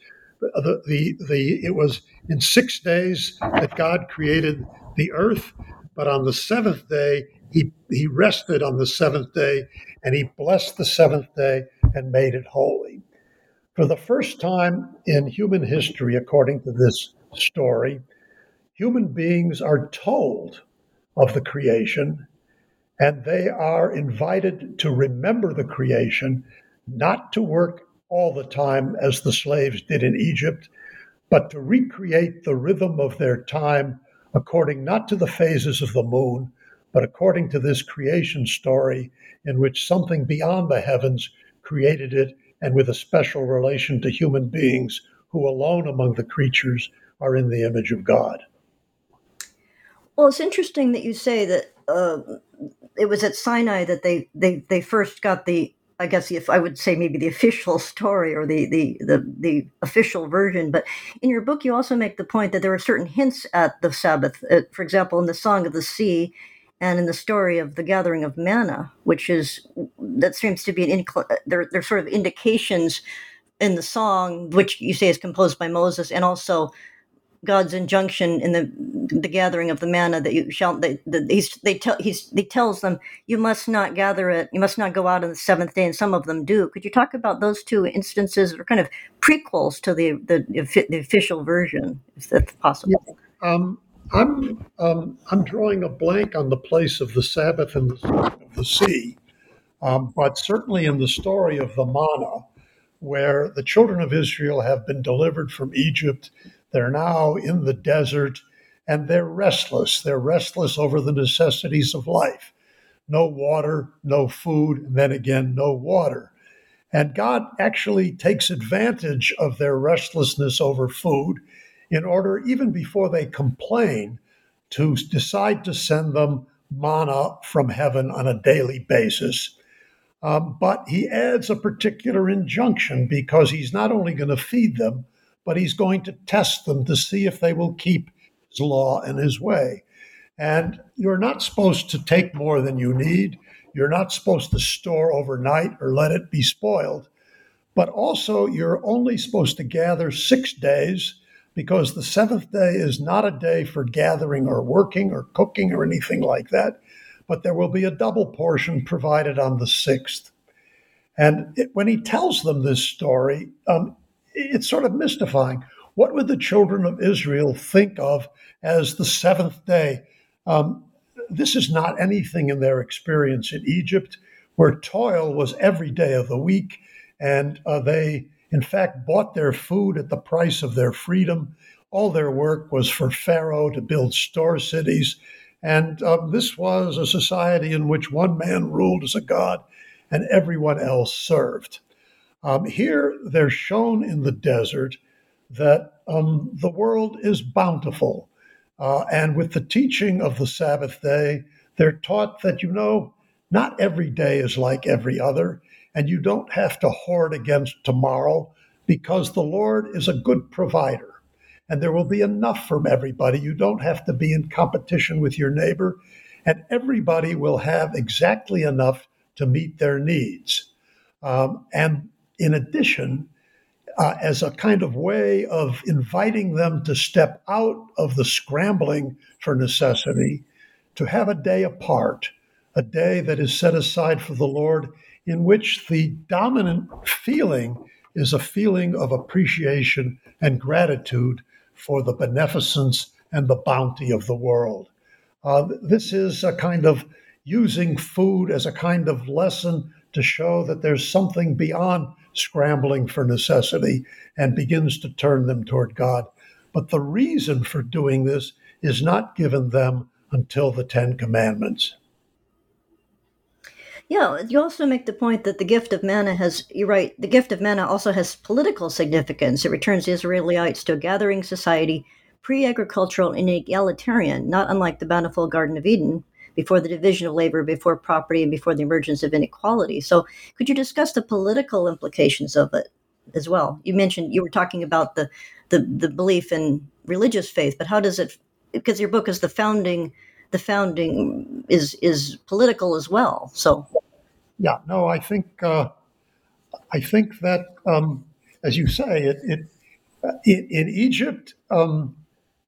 the, 0.53 0.81
the, 0.85 1.17
the, 1.27 1.65
it 1.65 1.75
was 1.75 2.01
in 2.29 2.41
six 2.41 2.79
days 2.79 3.37
that 3.41 3.75
God 3.75 4.07
created 4.09 4.65
the 4.95 5.11
earth, 5.11 5.53
but 5.95 6.07
on 6.07 6.25
the 6.25 6.33
seventh 6.33 6.87
day, 6.89 7.25
he, 7.51 7.71
he 7.89 8.07
rested 8.07 8.61
on 8.61 8.77
the 8.77 8.87
seventh 8.87 9.33
day 9.33 9.63
and 10.03 10.15
he 10.15 10.29
blessed 10.37 10.77
the 10.77 10.85
seventh 10.85 11.33
day 11.35 11.63
and 11.93 12.11
made 12.11 12.33
it 12.35 12.45
holy. 12.47 13.01
For 13.75 13.85
the 13.85 13.97
first 13.97 14.39
time 14.39 14.95
in 15.05 15.27
human 15.27 15.65
history, 15.65 16.15
according 16.15 16.61
to 16.61 16.71
this 16.71 17.13
story, 17.33 18.01
human 18.73 19.07
beings 19.07 19.61
are 19.61 19.89
told 19.89 20.61
of 21.17 21.33
the 21.33 21.41
creation 21.41 22.27
and 22.99 23.23
they 23.25 23.49
are 23.49 23.91
invited 23.91 24.79
to 24.79 24.91
remember 24.91 25.53
the 25.53 25.63
creation, 25.63 26.43
not 26.87 27.33
to 27.33 27.41
work 27.41 27.84
all 28.09 28.33
the 28.33 28.43
time 28.43 28.95
as 29.01 29.21
the 29.21 29.31
slaves 29.31 29.81
did 29.81 30.03
in 30.03 30.15
Egypt, 30.15 30.69
but 31.29 31.49
to 31.49 31.59
recreate 31.59 32.43
the 32.43 32.55
rhythm 32.55 32.99
of 32.99 33.17
their 33.17 33.43
time 33.43 33.99
according 34.33 34.83
not 34.83 35.07
to 35.07 35.15
the 35.15 35.27
phases 35.27 35.81
of 35.81 35.93
the 35.93 36.03
moon, 36.03 36.51
but 36.91 37.03
according 37.03 37.49
to 37.49 37.59
this 37.59 37.81
creation 37.81 38.45
story 38.45 39.11
in 39.45 39.59
which 39.59 39.87
something 39.87 40.25
beyond 40.25 40.69
the 40.69 40.81
heavens 40.81 41.29
created 41.61 42.13
it 42.13 42.37
and 42.61 42.75
with 42.75 42.89
a 42.89 42.93
special 42.93 43.45
relation 43.45 44.01
to 44.01 44.09
human 44.09 44.49
beings 44.49 45.01
who 45.29 45.47
alone 45.47 45.87
among 45.87 46.13
the 46.13 46.23
creatures 46.23 46.89
are 47.19 47.35
in 47.35 47.49
the 47.49 47.63
image 47.63 47.91
of 47.91 48.03
God. 48.03 48.41
Well, 50.15 50.27
it's 50.27 50.39
interesting 50.39 50.93
that 50.93 51.03
you 51.03 51.13
say 51.13 51.45
that 51.45 51.73
uh, 51.87 52.19
it 52.97 53.07
was 53.07 53.23
at 53.23 53.35
Sinai 53.35 53.83
that 53.85 54.03
they, 54.03 54.29
they, 54.33 54.65
they 54.69 54.81
first 54.81 55.21
got 55.21 55.45
the 55.45 55.74
I 55.99 56.07
guess 56.07 56.31
if 56.31 56.49
I 56.49 56.59
would 56.59 56.77
say 56.77 56.95
maybe 56.95 57.17
the 57.17 57.27
official 57.27 57.79
story 57.91 58.35
or 58.35 58.45
the, 58.45 58.67
the 58.69 58.97
the 59.01 59.35
the 59.39 59.67
official 59.81 60.27
version, 60.27 60.71
but 60.71 60.85
in 61.21 61.29
your 61.29 61.41
book 61.41 61.65
you 61.65 61.75
also 61.75 61.95
make 61.95 62.17
the 62.17 62.25
point 62.25 62.51
that 62.53 62.61
there 62.61 62.73
are 62.73 62.79
certain 62.79 63.07
hints 63.07 63.45
at 63.53 63.81
the 63.81 63.93
Sabbath. 63.93 64.43
Uh, 64.51 64.61
for 64.71 64.83
example, 64.83 65.19
in 65.19 65.27
the 65.27 65.33
Song 65.33 65.67
of 65.67 65.73
the 65.73 65.81
Sea, 65.83 66.33
and 66.81 66.99
in 66.99 67.05
the 67.07 67.13
story 67.13 67.59
of 67.59 67.75
the 67.75 67.83
gathering 67.83 68.23
of 68.23 68.37
manna, 68.37 68.91
which 69.05 69.29
is 69.29 69.67
that 69.99 70.35
seems 70.35 70.63
to 70.65 70.73
be 70.73 70.91
an 70.91 71.03
incl- 71.05 71.37
there. 71.47 71.67
There's 71.71 71.87
sort 71.87 72.01
of 72.01 72.07
indications 72.07 73.01
in 73.59 73.75
the 73.75 73.83
song, 73.83 74.51
which 74.51 74.81
you 74.81 74.93
say 74.93 75.09
is 75.09 75.17
composed 75.17 75.59
by 75.59 75.67
Moses, 75.69 76.11
and 76.11 76.25
also 76.25 76.71
God's 77.45 77.73
injunction 77.73 78.41
in 78.41 78.51
the 78.51 78.71
the 79.07 79.27
gathering 79.27 79.69
of 79.69 79.79
the 79.79 79.87
manna 79.87 80.19
that 80.19 80.33
you 80.33 80.51
shall 80.51 80.77
they 80.77 80.99
the, 81.05 81.25
he's 81.29 81.55
they 81.63 81.77
tell 81.77 81.95
he's 81.99 82.29
he 82.31 82.43
tells 82.43 82.81
them 82.81 82.99
you 83.27 83.37
must 83.37 83.67
not 83.67 83.95
gather 83.95 84.29
it. 84.29 84.49
You 84.51 84.59
must 84.59 84.77
not 84.77 84.93
go 84.93 85.07
out 85.07 85.23
on 85.23 85.29
the 85.29 85.35
seventh 85.35 85.73
day 85.73 85.85
and 85.85 85.95
some 85.95 86.13
of 86.13 86.25
them 86.25 86.43
do. 86.43 86.69
Could 86.69 86.83
you 86.83 86.91
talk 86.91 87.13
about 87.13 87.39
those 87.39 87.63
two 87.63 87.85
instances 87.85 88.53
or 88.53 88.63
kind 88.65 88.81
of 88.81 88.89
prequels 89.21 89.79
to 89.81 89.93
the 89.93 90.13
the, 90.13 90.45
the 90.89 90.97
official 90.97 91.43
version 91.43 92.01
if 92.17 92.29
that's 92.29 92.51
possible? 92.53 93.03
Yeah. 93.07 93.13
um, 93.41 93.77
I'm 94.13 94.65
um, 94.79 95.17
I'm 95.31 95.43
drawing 95.43 95.83
a 95.83 95.89
blank 95.89 96.35
on 96.35 96.49
the 96.49 96.57
place 96.57 97.01
of 97.01 97.13
the 97.13 97.23
Sabbath 97.23 97.75
in 97.75 97.87
the, 97.87 98.33
the 98.55 98.65
sea, 98.65 99.17
um, 99.81 100.13
but 100.15 100.37
certainly 100.37 100.85
in 100.85 100.99
the 100.99 101.07
story 101.07 101.57
of 101.57 101.75
the 101.75 101.85
manna, 101.85 102.45
where 102.99 103.49
the 103.49 103.63
children 103.63 104.01
of 104.01 104.13
Israel 104.13 104.61
have 104.61 104.85
been 104.85 105.01
delivered 105.01 105.51
from 105.51 105.73
Egypt 105.73 106.31
they're 106.75 106.91
now 106.91 107.35
in 107.35 107.63
the 107.63 107.73
desert 107.73 108.41
and 108.85 109.07
they're 109.07 109.25
restless. 109.25 110.01
They're 110.01 110.19
restless 110.19 110.77
over 110.77 110.99
the 110.99 111.13
necessities 111.13 111.95
of 111.95 112.05
life 112.05 112.51
no 113.07 113.25
water, 113.27 113.89
no 114.03 114.27
food, 114.27 114.79
and 114.79 114.95
then 114.95 115.11
again, 115.11 115.53
no 115.55 115.71
water. 115.71 116.31
And 116.91 117.13
God 117.13 117.43
actually 117.59 118.11
takes 118.11 118.49
advantage 118.49 119.33
of 119.37 119.57
their 119.57 119.77
restlessness 119.77 120.59
over 120.59 120.89
food 120.89 121.37
in 121.91 122.03
order, 122.03 122.39
even 122.39 122.71
before 122.71 123.09
they 123.09 123.27
complain, 123.27 124.19
to 124.71 124.95
decide 124.95 125.63
to 125.63 125.73
send 125.73 126.13
them 126.13 126.47
manna 126.71 127.37
from 127.43 127.69
heaven 127.69 128.09
on 128.09 128.27
a 128.27 128.41
daily 128.41 128.79
basis. 128.79 129.55
Um, 130.23 130.57
but 130.59 130.83
he 130.87 131.07
adds 131.07 131.49
a 131.51 131.55
particular 131.55 132.27
injunction 132.27 133.07
because 133.07 133.51
he's 133.51 133.71
not 133.71 133.91
only 133.91 134.15
going 134.15 134.29
to 134.29 134.37
feed 134.37 134.77
them, 134.77 135.05
but 135.45 135.57
he's 135.57 135.73
going 135.73 136.01
to 136.03 136.17
test 136.25 136.65
them 136.65 136.83
to 136.85 136.95
see 136.95 137.25
if 137.25 137.39
they 137.39 137.53
will 137.53 137.73
keep 137.75 138.09
his 138.49 138.59
law 138.59 138.99
and 139.01 139.19
his 139.19 139.39
way. 139.39 139.83
And 140.37 140.81
you're 140.95 141.17
not 141.17 141.41
supposed 141.41 141.89
to 141.91 142.03
take 142.03 142.35
more 142.35 142.61
than 142.61 142.77
you 142.77 142.93
need. 142.93 143.39
You're 143.73 143.89
not 143.89 144.11
supposed 144.11 144.51
to 144.51 144.59
store 144.59 145.13
overnight 145.13 145.71
or 145.79 145.93
let 145.93 146.11
it 146.11 146.31
be 146.31 146.41
spoiled. 146.41 147.07
But 147.75 147.89
also, 147.89 148.47
you're 148.47 148.85
only 148.85 149.17
supposed 149.17 149.57
to 149.57 149.63
gather 149.63 150.11
six 150.11 150.53
days 150.53 151.15
because 151.53 151.93
the 151.93 152.03
seventh 152.03 152.51
day 152.51 152.71
is 152.71 152.99
not 152.99 153.25
a 153.25 153.31
day 153.31 153.63
for 153.63 153.83
gathering 153.83 154.47
or 154.47 154.61
working 154.61 155.11
or 155.11 155.23
cooking 155.33 155.73
or 155.73 155.83
anything 155.83 156.21
like 156.21 156.49
that. 156.49 156.81
But 157.27 157.43
there 157.43 157.53
will 157.53 157.69
be 157.69 157.83
a 157.83 157.91
double 157.91 158.27
portion 158.27 158.83
provided 158.83 159.39
on 159.39 159.57
the 159.57 159.67
sixth. 159.67 160.31
And 161.17 161.57
it, 161.57 161.69
when 161.73 161.87
he 161.87 162.01
tells 162.01 162.43
them 162.43 162.63
this 162.63 162.81
story, 162.81 163.49
um, 163.67 163.95
it's 164.35 164.69
sort 164.69 164.85
of 164.85 164.93
mystifying. 164.93 165.63
What 165.95 166.13
would 166.13 166.27
the 166.27 166.37
children 166.37 166.85
of 166.85 167.01
Israel 167.01 167.53
think 167.53 167.97
of 167.99 168.27
as 168.61 168.95
the 168.95 169.05
seventh 169.05 169.65
day? 169.65 170.03
Um, 170.45 170.83
this 171.29 171.55
is 171.55 171.71
not 171.71 171.99
anything 171.99 172.49
in 172.49 172.59
their 172.59 172.81
experience 172.81 173.53
in 173.53 173.63
Egypt, 173.65 174.17
where 174.55 174.75
toil 174.75 175.33
was 175.33 175.55
every 175.55 175.89
day 175.89 176.13
of 176.13 176.27
the 176.27 176.37
week, 176.37 176.79
and 177.19 177.59
uh, 177.65 177.79
they, 177.79 178.27
in 178.51 178.61
fact, 178.61 179.05
bought 179.05 179.33
their 179.33 179.53
food 179.53 179.97
at 179.97 180.09
the 180.09 180.17
price 180.17 180.61
of 180.61 180.75
their 180.75 180.91
freedom. 180.91 181.55
All 181.91 182.11
their 182.11 182.31
work 182.31 182.71
was 182.71 182.89
for 182.89 183.09
Pharaoh 183.09 183.69
to 183.69 183.81
build 183.81 184.13
store 184.13 184.59
cities. 184.59 185.15
And 185.63 186.03
um, 186.03 186.31
this 186.31 186.57
was 186.57 186.97
a 186.97 187.07
society 187.07 187.71
in 187.71 187.87
which 187.87 188.11
one 188.11 188.37
man 188.37 188.71
ruled 188.71 189.03
as 189.03 189.15
a 189.15 189.21
god 189.21 189.63
and 190.11 190.27
everyone 190.31 190.79
else 190.79 191.13
served. 191.15 191.79
Um, 192.45 192.65
here, 192.65 193.17
they're 193.25 193.49
shown 193.49 194.03
in 194.03 194.21
the 194.21 194.31
desert 194.31 194.97
that 195.49 195.93
um, 196.07 196.51
the 196.53 196.69
world 196.69 197.17
is 197.21 197.41
bountiful. 197.41 198.29
Uh, 198.77 199.03
and 199.11 199.35
with 199.35 199.53
the 199.53 199.61
teaching 199.61 200.21
of 200.21 200.37
the 200.37 200.45
Sabbath 200.45 201.01
day, 201.01 201.43
they're 201.77 201.93
taught 201.93 202.43
that, 202.43 202.61
you 202.61 202.71
know, 202.71 203.15
not 203.49 203.79
every 203.79 204.11
day 204.11 204.37
is 204.37 204.59
like 204.59 204.85
every 204.85 205.19
other, 205.19 205.59
and 205.95 206.07
you 206.07 206.21
don't 206.21 206.51
have 206.53 206.79
to 206.81 206.89
hoard 206.89 207.33
against 207.33 207.83
tomorrow 207.83 208.53
because 208.85 209.33
the 209.33 209.41
Lord 209.41 209.87
is 209.95 210.07
a 210.07 210.13
good 210.13 210.51
provider. 210.51 211.15
And 211.67 211.81
there 211.81 211.91
will 211.91 212.05
be 212.05 212.21
enough 212.21 212.67
from 212.67 212.85
everybody. 212.85 213.39
You 213.39 213.55
don't 213.55 213.81
have 213.81 214.05
to 214.05 214.13
be 214.13 214.31
in 214.33 214.49
competition 214.49 215.19
with 215.19 215.39
your 215.39 215.49
neighbor, 215.49 215.97
and 216.45 216.63
everybody 216.69 217.33
will 217.33 217.57
have 217.57 217.95
exactly 217.95 218.61
enough 218.61 219.07
to 219.37 219.47
meet 219.47 219.79
their 219.79 219.97
needs. 219.97 220.73
Um, 221.23 221.65
and 221.73 222.09
in 222.39 222.53
addition, 222.53 223.29
uh, 223.97 224.15
as 224.21 224.43
a 224.43 224.51
kind 224.51 224.83
of 224.83 224.95
way 224.95 225.45
of 225.45 225.81
inviting 225.85 226.55
them 226.55 226.83
to 226.83 226.95
step 226.95 227.41
out 227.47 227.85
of 227.97 228.15
the 228.15 228.25
scrambling 228.25 229.17
for 229.39 229.55
necessity, 229.55 230.43
to 230.95 231.05
have 231.05 231.29
a 231.29 231.35
day 231.35 231.63
apart, 231.63 232.29
a 232.75 232.81
day 232.81 233.21
that 233.21 233.39
is 233.39 233.57
set 233.57 233.73
aside 233.73 234.21
for 234.21 234.33
the 234.33 234.47
Lord, 234.47 234.89
in 235.25 235.43
which 235.43 235.87
the 235.87 236.09
dominant 236.27 236.89
feeling 237.07 237.77
is 238.15 238.33
a 238.33 238.39
feeling 238.39 238.95
of 238.95 239.11
appreciation 239.11 240.19
and 240.41 240.59
gratitude 240.59 241.41
for 241.73 242.03
the 242.03 242.13
beneficence 242.13 243.11
and 243.31 243.47
the 243.47 243.55
bounty 243.55 244.11
of 244.11 244.25
the 244.25 244.35
world. 244.35 244.89
Uh, 245.43 245.67
this 245.81 246.13
is 246.13 246.43
a 246.43 246.55
kind 246.55 246.85
of 246.85 247.05
using 247.43 247.97
food 247.97 248.49
as 248.49 248.65
a 248.65 248.71
kind 248.71 249.07
of 249.07 249.27
lesson 249.27 249.93
to 250.13 250.21
show 250.21 250.63
that 250.63 250.81
there's 250.81 251.07
something 251.07 251.55
beyond 251.55 252.07
scrambling 252.37 253.07
for 253.07 253.23
necessity 253.23 254.05
and 254.37 254.55
begins 254.55 254.99
to 254.99 255.09
turn 255.09 255.47
them 255.47 255.63
toward 255.63 255.95
God. 255.95 256.25
But 256.73 256.89
the 256.89 256.99
reason 256.99 257.63
for 257.63 257.81
doing 257.81 258.25
this 258.25 258.53
is 258.81 259.01
not 259.01 259.35
given 259.35 259.69
them 259.69 260.09
until 260.31 260.71
the 260.71 260.83
Ten 260.83 261.17
Commandments. 261.17 261.95
Yeah, 264.07 264.41
you 264.47 264.61
also 264.61 264.85
make 264.85 265.07
the 265.07 265.13
point 265.13 265.45
that 265.45 265.57
the 265.57 265.65
gift 265.65 265.91
of 265.91 266.03
manna 266.03 266.35
has, 266.35 266.65
you're 266.69 266.87
right, 266.87 267.19
the 267.19 267.27
gift 267.27 267.51
of 267.51 267.59
manna 267.59 267.87
also 267.87 268.11
has 268.11 268.35
political 268.35 268.89
significance. 268.91 269.65
It 269.65 269.71
returns 269.71 270.05
the 270.05 270.11
Israelites 270.11 270.83
to 270.83 270.93
a 270.93 270.97
gathering 270.97 271.41
society, 271.41 272.05
pre 272.43 272.65
agricultural 272.65 273.31
and 273.31 273.49
egalitarian, 273.49 274.47
not 274.47 274.69
unlike 274.69 274.99
the 274.99 275.07
bountiful 275.07 275.47
Garden 275.47 275.77
of 275.77 275.87
Eden, 275.87 276.23
before 276.55 276.79
the 276.79 276.89
division 276.89 277.27
of 277.27 277.33
labor, 277.33 277.63
before 277.63 277.97
property, 277.97 278.41
and 278.41 278.51
before 278.51 278.73
the 278.73 278.83
emergence 278.83 279.23
of 279.23 279.33
inequality. 279.33 280.01
So, 280.01 280.25
could 280.57 280.69
you 280.69 280.75
discuss 280.75 281.13
the 281.13 281.21
political 281.21 281.87
implications 281.87 282.55
of 282.55 282.73
it 282.73 282.89
as 283.33 283.49
well? 283.49 283.79
You 283.83 283.93
mentioned 283.93 284.33
you 284.33 284.41
were 284.41 284.49
talking 284.49 284.83
about 284.83 285.15
the 285.15 285.29
the, 285.69 285.79
the 285.79 286.09
belief 286.09 286.51
in 286.51 286.87
religious 287.05 287.49
faith, 287.49 287.75
but 287.77 287.87
how 287.87 287.99
does 287.99 288.19
it? 288.19 288.37
Because 288.71 288.99
your 288.99 289.09
book 289.09 289.27
is 289.27 289.39
the 289.39 289.49
founding, 289.49 290.11
the 290.51 290.59
founding 290.59 291.63
is 291.69 291.95
is 292.01 292.37
political 292.47 292.95
as 292.95 293.09
well. 293.09 293.51
So, 293.53 293.87
yeah, 294.59 294.79
no, 294.87 295.07
I 295.07 295.19
think 295.19 295.61
uh, 295.63 295.89
I 296.91 296.99
think 296.99 297.39
that 297.39 297.65
um, 297.85 298.25
as 298.63 298.77
you 298.77 298.87
say, 298.87 299.23
it, 299.23 299.37
it 299.43 299.59
in, 300.45 300.67
in 300.69 300.89
Egypt 300.89 301.53
um, 301.69 302.15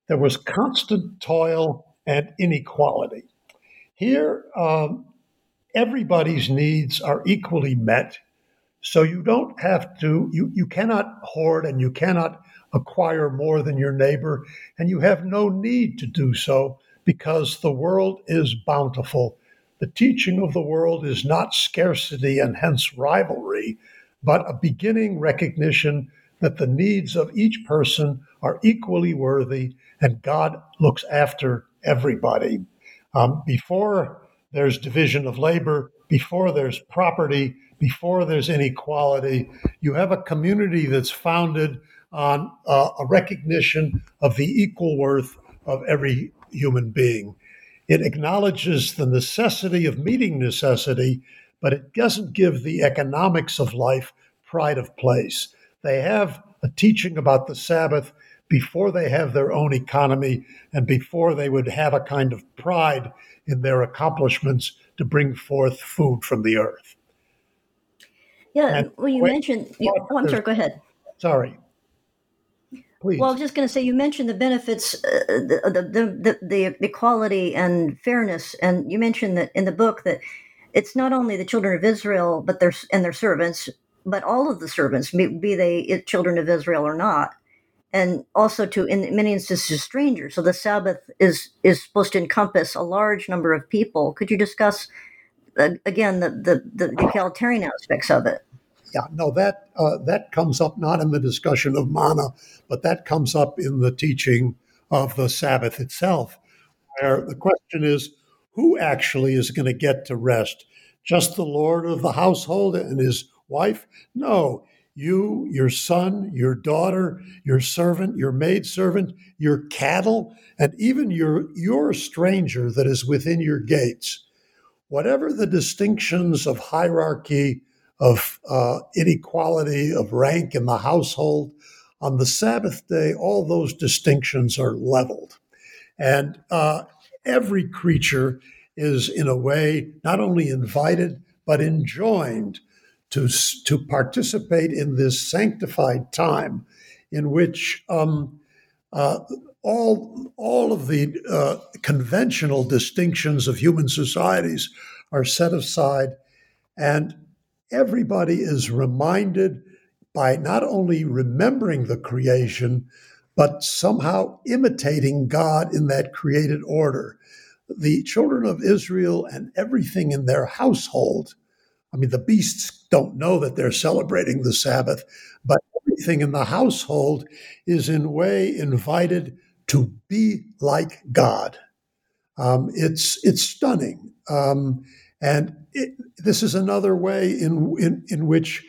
there 0.08 0.17
was 0.17 0.38
constant 0.38 1.20
toil 1.20 1.86
and 2.06 2.34
inequality. 2.39 3.24
Here, 3.98 4.46
um, 4.56 5.06
everybody's 5.74 6.51
needs 6.51 7.01
are 7.01 7.24
equally 7.25 7.74
met. 7.74 8.20
So 8.82 9.01
you 9.01 9.24
don't 9.24 9.60
have 9.60 10.00
to, 10.01 10.30
you, 10.32 10.51
you 10.54 10.68
cannot 10.68 11.18
hoard 11.24 11.66
and 11.66 11.82
you 11.82 11.89
cannot 11.89 12.44
acquire 12.74 13.32
more 13.32 13.63
than 13.63 13.75
your 13.75 13.92
neighbor, 13.92 14.46
and 14.77 14.88
you 14.88 15.00
have 15.00 15.25
no 15.25 15.50
need 15.50 15.98
to 15.98 16.06
do 16.06 16.36
so 16.36 16.77
because 17.06 17.60
the 17.60 17.72
world 17.72 18.22
is 18.27 18.54
bountiful. 18.54 19.36
The 19.80 19.88
teaching 19.88 20.44
of 20.44 20.54
the 20.54 20.62
world 20.62 21.04
is 21.04 21.25
not 21.25 21.56
scarcity 21.56 22.38
and 22.38 22.56
hence 22.56 22.96
rivalry, 22.96 23.80
but 24.22 24.48
a 24.48 24.54
beginning 24.54 25.18
recognition 25.18 26.12
that 26.39 26.58
the 26.58 26.68
needs 26.68 27.16
of 27.16 27.36
each 27.36 27.66
person 27.66 28.22
are 28.44 28.60
equally 28.62 29.16
worthy 29.16 29.74
and 30.00 30.22
God 30.22 30.62
looks 30.80 31.04
after 31.06 31.66
everybody. 31.84 32.60
Um, 33.14 33.44
before 33.46 34.22
there's 34.52 34.78
division 34.78 35.28
of 35.28 35.38
labor, 35.38 35.92
before 36.08 36.52
there's 36.52 36.80
property, 36.80 37.56
before 37.80 38.26
there's 38.26 38.50
inequality, 38.50 39.50
you 39.82 39.94
have 39.94 40.12
a 40.12 40.22
community 40.22 40.86
that's 40.86 41.12
founded 41.12 41.80
on 42.12 42.52
uh, 42.66 42.90
a 43.00 43.06
recognition 43.06 44.02
of 44.22 44.36
the 44.36 44.46
equal 44.46 44.98
worth 44.98 45.38
of 45.66 45.84
every 45.88 46.32
human 46.52 46.92
being. 46.92 47.36
It 47.88 48.02
acknowledges 48.02 48.94
the 48.94 49.06
necessity 49.06 49.86
of 49.86 50.00
meeting 50.00 50.40
necessity, 50.40 51.22
but 51.62 51.74
it 51.74 51.94
doesn't 51.94 52.34
give 52.34 52.64
the 52.64 52.84
economics 52.84 53.60
of 53.60 53.74
life 53.74 54.14
pride 54.46 54.78
of 54.78 54.96
place. 54.98 55.50
They 55.84 56.02
have 56.02 56.42
a 56.64 56.70
teaching 56.70 57.18
about 57.18 57.48
the 57.48 57.56
Sabbath 57.56 58.12
before 58.50 58.92
they 58.92 59.10
have 59.10 59.34
their 59.34 59.51
own 59.51 59.74
economy 59.74 60.46
and 60.74 60.88
before 60.88 61.36
they 61.36 61.50
would 61.50 61.68
have 61.68 61.94
a 61.94 62.00
kind 62.00 62.34
of 62.34 62.44
pride 62.56 63.12
in 63.46 63.62
their 63.62 63.82
accomplishments 63.82 64.74
to 64.98 65.06
bring 65.06 65.36
forth 65.36 65.80
food 65.80 66.24
from 66.24 66.44
the 66.44 66.58
earth. 66.58 66.96
Yeah, 68.54 68.77
and 68.77 68.92
well, 68.98 69.10
you 69.10 69.22
wait, 69.22 69.32
mentioned. 69.32 69.75
You, 69.80 69.94
oh, 70.10 70.18
I'm 70.18 70.27
sorry. 70.30 70.42
Go 70.42 70.51
ahead. 70.51 70.82
Sorry. 71.18 71.58
Please. 73.00 73.20
Well, 73.20 73.30
I 73.30 73.34
was 73.34 73.42
just 73.42 73.54
going 73.54 73.68
to 73.68 73.72
say 73.72 73.82
you 73.82 73.94
mentioned 73.94 74.27
the 74.27 74.34
benefits, 74.34 74.96
uh, 74.96 75.25
the, 75.27 75.88
the, 75.92 76.38
the, 76.42 76.48
the 76.50 76.84
equality 76.84 77.54
and 77.54 78.00
fairness, 78.00 78.56
and 78.56 78.92
you 78.92 78.98
mentioned 78.98 79.38
that 79.38 79.51
in 79.54 79.66
the 79.66 79.72
book 79.72 80.04
that 80.04 80.20
it's 80.74 80.96
not 80.96 81.13
only 81.13 81.38
the 81.38 81.46
children 81.46 81.77
of 81.77 81.84
Israel, 81.84 82.42
but 82.42 82.60
their 82.60 82.74
and 82.92 83.06
their 83.06 83.13
servants, 83.13 83.70
but 84.06 84.24
all 84.24 84.50
of 84.50 84.60
the 84.60 84.68
servants, 84.68 85.12
be, 85.12 85.27
be 85.27 85.54
they 85.54 86.04
children 86.08 86.39
of 86.39 86.50
Israel 86.50 86.88
or 86.88 86.96
not, 86.96 87.36
and 87.94 88.25
also 88.36 88.65
to 88.65 88.86
in 88.86 89.15
many 89.15 89.34
instances 89.34 89.82
strangers. 89.82 90.36
So 90.36 90.41
the 90.41 90.53
Sabbath 90.53 90.98
is 91.20 91.50
is 91.63 91.84
supposed 91.84 92.13
to 92.13 92.20
encompass 92.20 92.75
a 92.75 92.82
large 92.82 93.29
number 93.29 93.53
of 93.53 93.70
people. 93.70 94.13
Could 94.13 94.29
you 94.32 94.38
discuss 94.38 94.88
uh, 95.58 95.72
again 95.86 96.20
the, 96.20 96.29
the 96.29 96.63
the 96.74 97.08
egalitarian 97.08 97.63
aspects 97.63 98.12
of 98.12 98.25
it? 98.25 98.41
Yeah, 98.94 99.08
no, 99.12 99.32
that 99.32 99.70
uh, 99.75 99.98
that 100.06 100.32
comes 100.32 100.62
up 100.62 100.77
not 100.77 101.01
in 101.01 101.12
the 101.12 101.20
discussion 101.20 101.75
of 101.75 101.89
manna, 101.89 102.29
but 102.70 102.84
that 102.84 103.06
comes 103.06 103.36
up 103.36 103.60
in 103.60 103.79
the 103.79 103.91
teaching 103.91 104.56
of 104.89 105.15
the 105.15 105.29
Sabbath 105.29 105.79
itself, 105.79 106.39
where 107.00 107.22
the 107.22 107.36
question 107.36 107.84
is, 107.84 108.12
who 108.53 108.77
actually 108.77 109.34
is 109.34 109.51
going 109.51 109.65
to 109.65 109.74
get 109.74 110.06
to 110.06 110.15
rest? 110.15 110.65
Just 111.03 111.36
the 111.36 111.46
Lord 111.46 111.86
of 111.86 112.01
the 112.01 112.13
household 112.13 112.75
and 112.75 113.00
his 113.00 113.25
wife? 113.48 113.88
No, 114.15 114.65
you, 114.98 115.48
your 115.51 115.70
son, 115.70 116.32
your 116.34 116.56
daughter, 116.56 117.22
your 117.44 117.60
servant, 117.60 118.18
your 118.18 118.32
maidservant, 118.32 119.13
your 119.38 119.60
cattle, 119.68 120.36
and 120.58 120.74
even 120.80 121.12
your, 121.12 121.46
your 121.54 121.94
stranger 121.94 122.72
that 122.72 122.88
is 122.88 123.06
within 123.06 123.39
your 123.39 123.60
gates. 123.60 124.25
Whatever 124.88 125.32
the 125.32 125.46
distinctions 125.46 126.48
of 126.48 126.58
hierarchy, 126.58 127.62
of 128.00 128.39
uh, 128.50 128.80
inequality, 128.96 129.94
of 129.94 130.13
rank 130.13 130.56
in 130.56 130.66
the 130.66 130.80
household, 130.80 131.51
on 132.01 132.18
the 132.18 132.25
Sabbath 132.25 132.88
day, 132.88 133.13
all 133.13 133.48
those 133.48 133.74
distinctions 133.74 134.58
are 134.58 134.74
leveled. 134.74 135.38
And 136.00 136.39
uh, 136.50 136.84
every 137.24 137.68
creature 137.70 138.39
is, 138.75 139.10
in 139.10 139.27
a 139.27 139.36
way, 139.36 139.92
not 140.04 140.20
only 140.20 140.50
invited, 140.50 141.22
but 141.46 141.62
enjoined 141.62 142.60
to, 143.10 143.28
to 143.66 143.78
participate 143.78 144.72
in 144.72 144.96
this 144.96 145.22
sanctified 145.22 146.12
time 146.12 146.66
in 147.12 147.32
which 147.32 147.84
um, 147.90 148.40
uh, 148.94 149.20
all, 149.64 150.34
all 150.38 150.74
of 150.74 150.88
the 150.88 151.16
uh, 151.30 151.58
conventional 151.82 152.64
distinctions 152.64 153.48
of 153.48 153.58
human 153.58 153.88
societies 153.88 154.70
are 155.12 155.24
set 155.24 155.54
aside, 155.54 156.10
and 156.78 157.16
everybody 157.72 158.36
is 158.36 158.72
reminded 158.72 159.62
by 160.14 160.36
not 160.36 160.64
only 160.64 161.04
remembering 161.04 161.86
the 161.86 161.98
creation, 161.98 162.88
but 163.36 163.64
somehow 163.64 164.40
imitating 164.46 165.28
God 165.28 165.74
in 165.74 165.88
that 165.88 166.14
created 166.14 166.62
order. 166.66 167.20
The 167.70 168.04
children 168.04 168.46
of 168.46 168.64
Israel 168.64 169.26
and 169.26 169.52
everything 169.56 170.12
in 170.12 170.26
their 170.26 170.46
household 170.46 171.36
I 171.94 171.98
mean, 171.98 172.10
the 172.10 172.20
beasts 172.20 172.86
don't 172.89 173.15
know 173.15 173.39
that 173.39 173.56
they're 173.56 173.72
celebrating 173.72 174.41
the 174.44 174.53
Sabbath, 174.53 175.03
but 175.46 175.60
everything 175.82 176.22
in 176.22 176.32
the 176.32 176.46
household 176.46 177.27
is 177.65 177.89
in 177.89 178.13
way 178.13 178.56
invited 178.56 179.38
to 179.67 179.91
be 180.08 180.44
like 180.62 181.01
God. 181.12 181.58
Um, 182.38 182.70
it's 182.74 183.20
it's 183.25 183.41
stunning, 183.41 184.13
um, 184.29 184.84
and 185.22 185.56
it, 185.73 185.95
this 186.17 186.43
is 186.43 186.54
another 186.54 186.95
way 186.95 187.32
in 187.32 187.76
in, 187.80 188.06
in 188.10 188.28
which, 188.28 188.63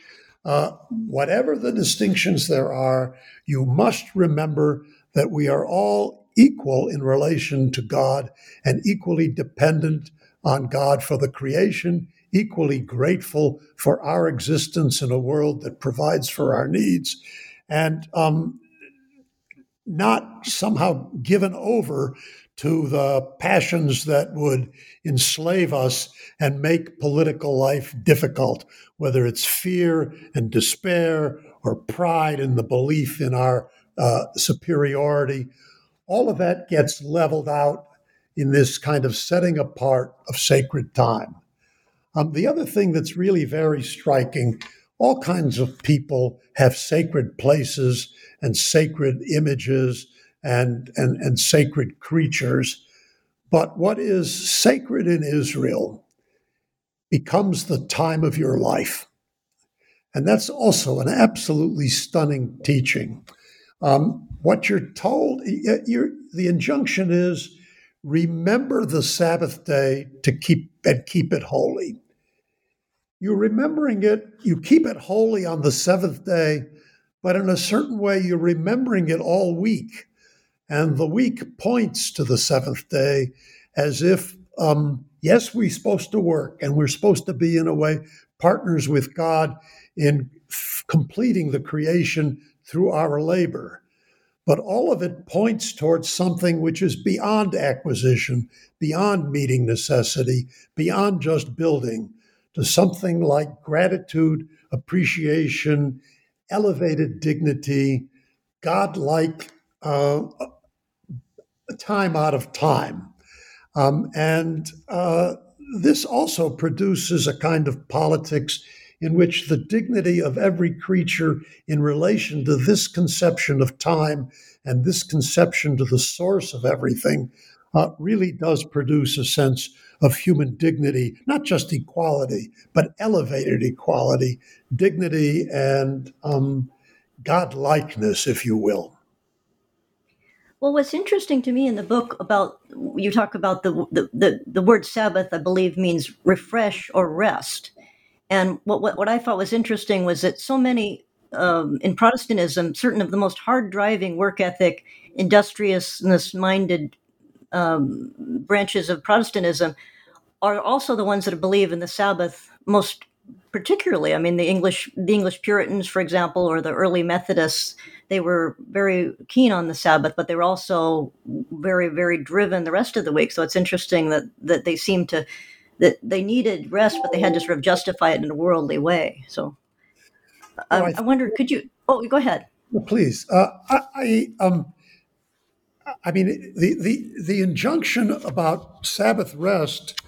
uh, 0.44 0.72
whatever 0.90 1.56
the 1.56 1.72
distinctions 1.72 2.48
there 2.48 2.72
are, 2.72 3.14
you 3.46 3.66
must 3.66 4.06
remember 4.14 4.84
that 5.14 5.30
we 5.30 5.48
are 5.48 5.66
all 5.66 6.28
equal 6.36 6.88
in 6.88 7.02
relation 7.02 7.70
to 7.72 7.82
God 7.82 8.30
and 8.64 8.80
equally 8.86 9.28
dependent 9.28 10.10
on 10.44 10.68
God 10.68 11.02
for 11.02 11.18
the 11.18 11.28
creation 11.28 12.08
equally 12.32 12.80
grateful 12.80 13.60
for 13.76 14.02
our 14.02 14.28
existence 14.28 15.02
in 15.02 15.10
a 15.10 15.18
world 15.18 15.62
that 15.62 15.80
provides 15.80 16.28
for 16.28 16.54
our 16.54 16.68
needs, 16.68 17.16
and 17.68 18.08
um, 18.14 18.60
not 19.86 20.46
somehow 20.46 21.10
given 21.22 21.54
over 21.54 22.14
to 22.56 22.88
the 22.88 23.20
passions 23.38 24.04
that 24.04 24.34
would 24.34 24.70
enslave 25.04 25.72
us 25.72 26.08
and 26.40 26.60
make 26.60 26.98
political 26.98 27.56
life 27.56 27.94
difficult, 28.02 28.64
whether 28.96 29.26
it's 29.26 29.44
fear 29.44 30.12
and 30.34 30.50
despair 30.50 31.38
or 31.62 31.76
pride 31.76 32.40
and 32.40 32.58
the 32.58 32.64
belief 32.64 33.20
in 33.20 33.32
our 33.32 33.70
uh, 33.96 34.24
superiority. 34.36 35.46
All 36.06 36.28
of 36.28 36.38
that 36.38 36.68
gets 36.68 37.00
leveled 37.02 37.48
out 37.48 37.86
in 38.36 38.50
this 38.50 38.76
kind 38.76 39.04
of 39.04 39.16
setting 39.16 39.56
apart 39.58 40.14
of 40.28 40.36
sacred 40.36 40.94
time. 40.94 41.36
Um, 42.14 42.32
the 42.32 42.46
other 42.46 42.64
thing 42.64 42.92
that's 42.92 43.16
really 43.16 43.44
very 43.44 43.82
striking 43.82 44.60
all 44.98 45.20
kinds 45.20 45.58
of 45.58 45.82
people 45.82 46.40
have 46.56 46.76
sacred 46.76 47.38
places 47.38 48.12
and 48.42 48.56
sacred 48.56 49.22
images 49.34 50.06
and, 50.42 50.90
and, 50.96 51.16
and 51.18 51.38
sacred 51.38 52.00
creatures. 52.00 52.84
But 53.50 53.78
what 53.78 53.98
is 53.98 54.50
sacred 54.50 55.06
in 55.06 55.22
Israel 55.22 56.04
becomes 57.10 57.64
the 57.64 57.86
time 57.86 58.24
of 58.24 58.36
your 58.36 58.58
life. 58.58 59.06
And 60.14 60.26
that's 60.26 60.50
also 60.50 61.00
an 61.00 61.08
absolutely 61.08 61.88
stunning 61.88 62.58
teaching. 62.64 63.24
Um, 63.80 64.26
what 64.42 64.68
you're 64.68 64.90
told, 64.90 65.42
you're, 65.46 66.10
the 66.34 66.48
injunction 66.48 67.10
is 67.10 67.56
remember 68.04 68.84
the 68.84 69.02
Sabbath 69.02 69.64
day 69.64 70.06
to 70.22 70.32
keep 70.32 70.70
and 70.84 71.04
keep 71.06 71.32
it 71.32 71.42
holy. 71.42 72.00
You're 73.20 73.36
remembering 73.36 74.02
it, 74.04 74.26
you 74.42 74.60
keep 74.60 74.86
it 74.86 74.96
holy 74.96 75.44
on 75.44 75.62
the 75.62 75.72
seventh 75.72 76.24
day, 76.24 76.62
but 77.22 77.34
in 77.34 77.48
a 77.48 77.56
certain 77.56 77.98
way, 77.98 78.20
you're 78.20 78.38
remembering 78.38 79.08
it 79.08 79.20
all 79.20 79.56
week. 79.56 80.06
And 80.68 80.96
the 80.96 81.06
week 81.06 81.58
points 81.58 82.12
to 82.12 82.24
the 82.24 82.38
seventh 82.38 82.88
day 82.88 83.32
as 83.76 84.02
if, 84.02 84.36
um, 84.58 85.04
yes, 85.20 85.54
we're 85.54 85.70
supposed 85.70 86.12
to 86.12 86.20
work 86.20 86.62
and 86.62 86.76
we're 86.76 86.88
supposed 86.88 87.26
to 87.26 87.34
be, 87.34 87.56
in 87.56 87.66
a 87.66 87.74
way, 87.74 87.98
partners 88.38 88.88
with 88.88 89.14
God 89.14 89.56
in 89.96 90.30
f- 90.50 90.84
completing 90.86 91.50
the 91.50 91.60
creation 91.60 92.40
through 92.64 92.90
our 92.90 93.20
labor. 93.20 93.82
But 94.48 94.60
all 94.60 94.90
of 94.90 95.02
it 95.02 95.26
points 95.26 95.74
towards 95.74 96.10
something 96.10 96.62
which 96.62 96.80
is 96.80 96.96
beyond 96.96 97.54
acquisition, 97.54 98.48
beyond 98.78 99.30
meeting 99.30 99.66
necessity, 99.66 100.48
beyond 100.74 101.20
just 101.20 101.54
building 101.54 102.14
to 102.54 102.64
something 102.64 103.20
like 103.20 103.60
gratitude, 103.60 104.48
appreciation, 104.72 106.00
elevated 106.50 107.20
dignity, 107.20 108.06
godlike 108.62 109.52
uh, 109.82 110.22
time 111.78 112.16
out 112.16 112.32
of 112.32 112.50
time. 112.50 113.06
Um, 113.74 114.10
and 114.14 114.66
uh, 114.88 115.34
this 115.82 116.06
also 116.06 116.48
produces 116.48 117.26
a 117.26 117.36
kind 117.36 117.68
of 117.68 117.86
politics 117.88 118.64
in 119.00 119.14
which 119.14 119.48
the 119.48 119.56
dignity 119.56 120.20
of 120.20 120.36
every 120.36 120.74
creature 120.74 121.40
in 121.66 121.80
relation 121.80 122.44
to 122.44 122.56
this 122.56 122.88
conception 122.88 123.60
of 123.62 123.78
time 123.78 124.28
and 124.64 124.84
this 124.84 125.02
conception 125.02 125.76
to 125.76 125.84
the 125.84 125.98
source 125.98 126.52
of 126.52 126.64
everything 126.64 127.30
uh, 127.74 127.90
really 127.98 128.32
does 128.32 128.64
produce 128.64 129.18
a 129.18 129.24
sense 129.24 129.70
of 130.00 130.16
human 130.16 130.54
dignity, 130.56 131.20
not 131.26 131.44
just 131.44 131.72
equality, 131.72 132.50
but 132.72 132.94
elevated 132.98 133.62
equality, 133.62 134.38
dignity, 134.74 135.46
and 135.52 136.12
um, 136.24 136.70
godlikeness, 137.22 138.26
if 138.26 138.44
you 138.44 138.56
will. 138.56 138.96
Well, 140.60 140.72
what's 140.72 140.94
interesting 140.94 141.40
to 141.42 141.52
me 141.52 141.68
in 141.68 141.76
the 141.76 141.84
book 141.84 142.16
about 142.18 142.58
you 142.96 143.12
talk 143.12 143.36
about 143.36 143.62
the, 143.62 143.86
the, 143.92 144.10
the, 144.12 144.40
the 144.44 144.62
word 144.62 144.84
Sabbath, 144.84 145.28
I 145.32 145.38
believe, 145.38 145.76
means 145.76 146.10
refresh 146.24 146.90
or 146.94 147.08
rest. 147.08 147.70
And 148.30 148.58
what, 148.64 148.82
what, 148.82 148.98
what 148.98 149.08
I 149.08 149.18
thought 149.18 149.38
was 149.38 149.52
interesting 149.52 150.04
was 150.04 150.20
that 150.20 150.40
so 150.40 150.58
many 150.58 151.04
um, 151.32 151.78
in 151.80 151.96
Protestantism, 151.96 152.74
certain 152.74 153.00
of 153.00 153.10
the 153.10 153.16
most 153.16 153.38
hard 153.38 153.70
driving 153.70 154.16
work 154.16 154.40
ethic, 154.40 154.84
industriousness 155.16 156.34
minded 156.34 156.96
um, 157.52 158.12
branches 158.18 158.90
of 158.90 159.02
Protestantism 159.02 159.74
are 160.42 160.60
also 160.60 160.94
the 160.94 161.04
ones 161.04 161.24
that 161.24 161.40
believe 161.40 161.72
in 161.72 161.80
the 161.80 161.88
Sabbath 161.88 162.50
most 162.66 163.04
particularly. 163.50 164.14
I 164.14 164.18
mean, 164.18 164.36
the 164.36 164.48
English 164.48 164.90
the 164.96 165.14
English 165.14 165.42
Puritans, 165.42 165.86
for 165.86 166.00
example, 166.00 166.46
or 166.46 166.60
the 166.60 166.72
early 166.72 167.02
Methodists, 167.02 167.74
they 168.08 168.20
were 168.20 168.56
very 168.70 169.12
keen 169.28 169.52
on 169.52 169.68
the 169.68 169.74
Sabbath, 169.74 170.14
but 170.16 170.28
they 170.28 170.36
were 170.36 170.42
also 170.42 171.12
very 171.26 171.88
very 171.88 172.18
driven 172.22 172.64
the 172.64 172.70
rest 172.72 172.96
of 172.96 173.04
the 173.04 173.12
week. 173.12 173.32
So 173.32 173.42
it's 173.42 173.56
interesting 173.56 174.10
that 174.10 174.24
that 174.42 174.64
they 174.64 174.76
seem 174.76 175.06
to 175.08 175.26
that 175.78 175.98
they 176.02 176.22
needed 176.22 176.70
rest, 176.72 176.98
but 177.02 177.12
they 177.12 177.20
had 177.20 177.34
to 177.34 177.40
sort 177.40 177.58
of 177.58 177.60
justify 177.62 178.10
it 178.10 178.22
in 178.22 178.30
a 178.30 178.34
worldly 178.34 178.78
way. 178.78 179.24
So 179.28 179.56
I, 180.70 180.80
I, 180.80 180.94
I 180.98 181.00
wonder, 181.00 181.30
could 181.36 181.50
you? 181.50 181.68
Oh, 181.88 182.06
go 182.06 182.16
ahead. 182.16 182.46
Well, 182.70 182.84
please. 182.84 183.26
Uh, 183.30 183.48
I, 183.68 183.80
I 183.94 184.28
um. 184.40 184.72
I 186.04 186.12
mean, 186.12 186.52
the, 186.54 186.74
the, 186.74 187.10
the 187.24 187.40
injunction 187.40 188.10
about 188.10 188.84
Sabbath 188.84 189.34
rest 189.34 189.98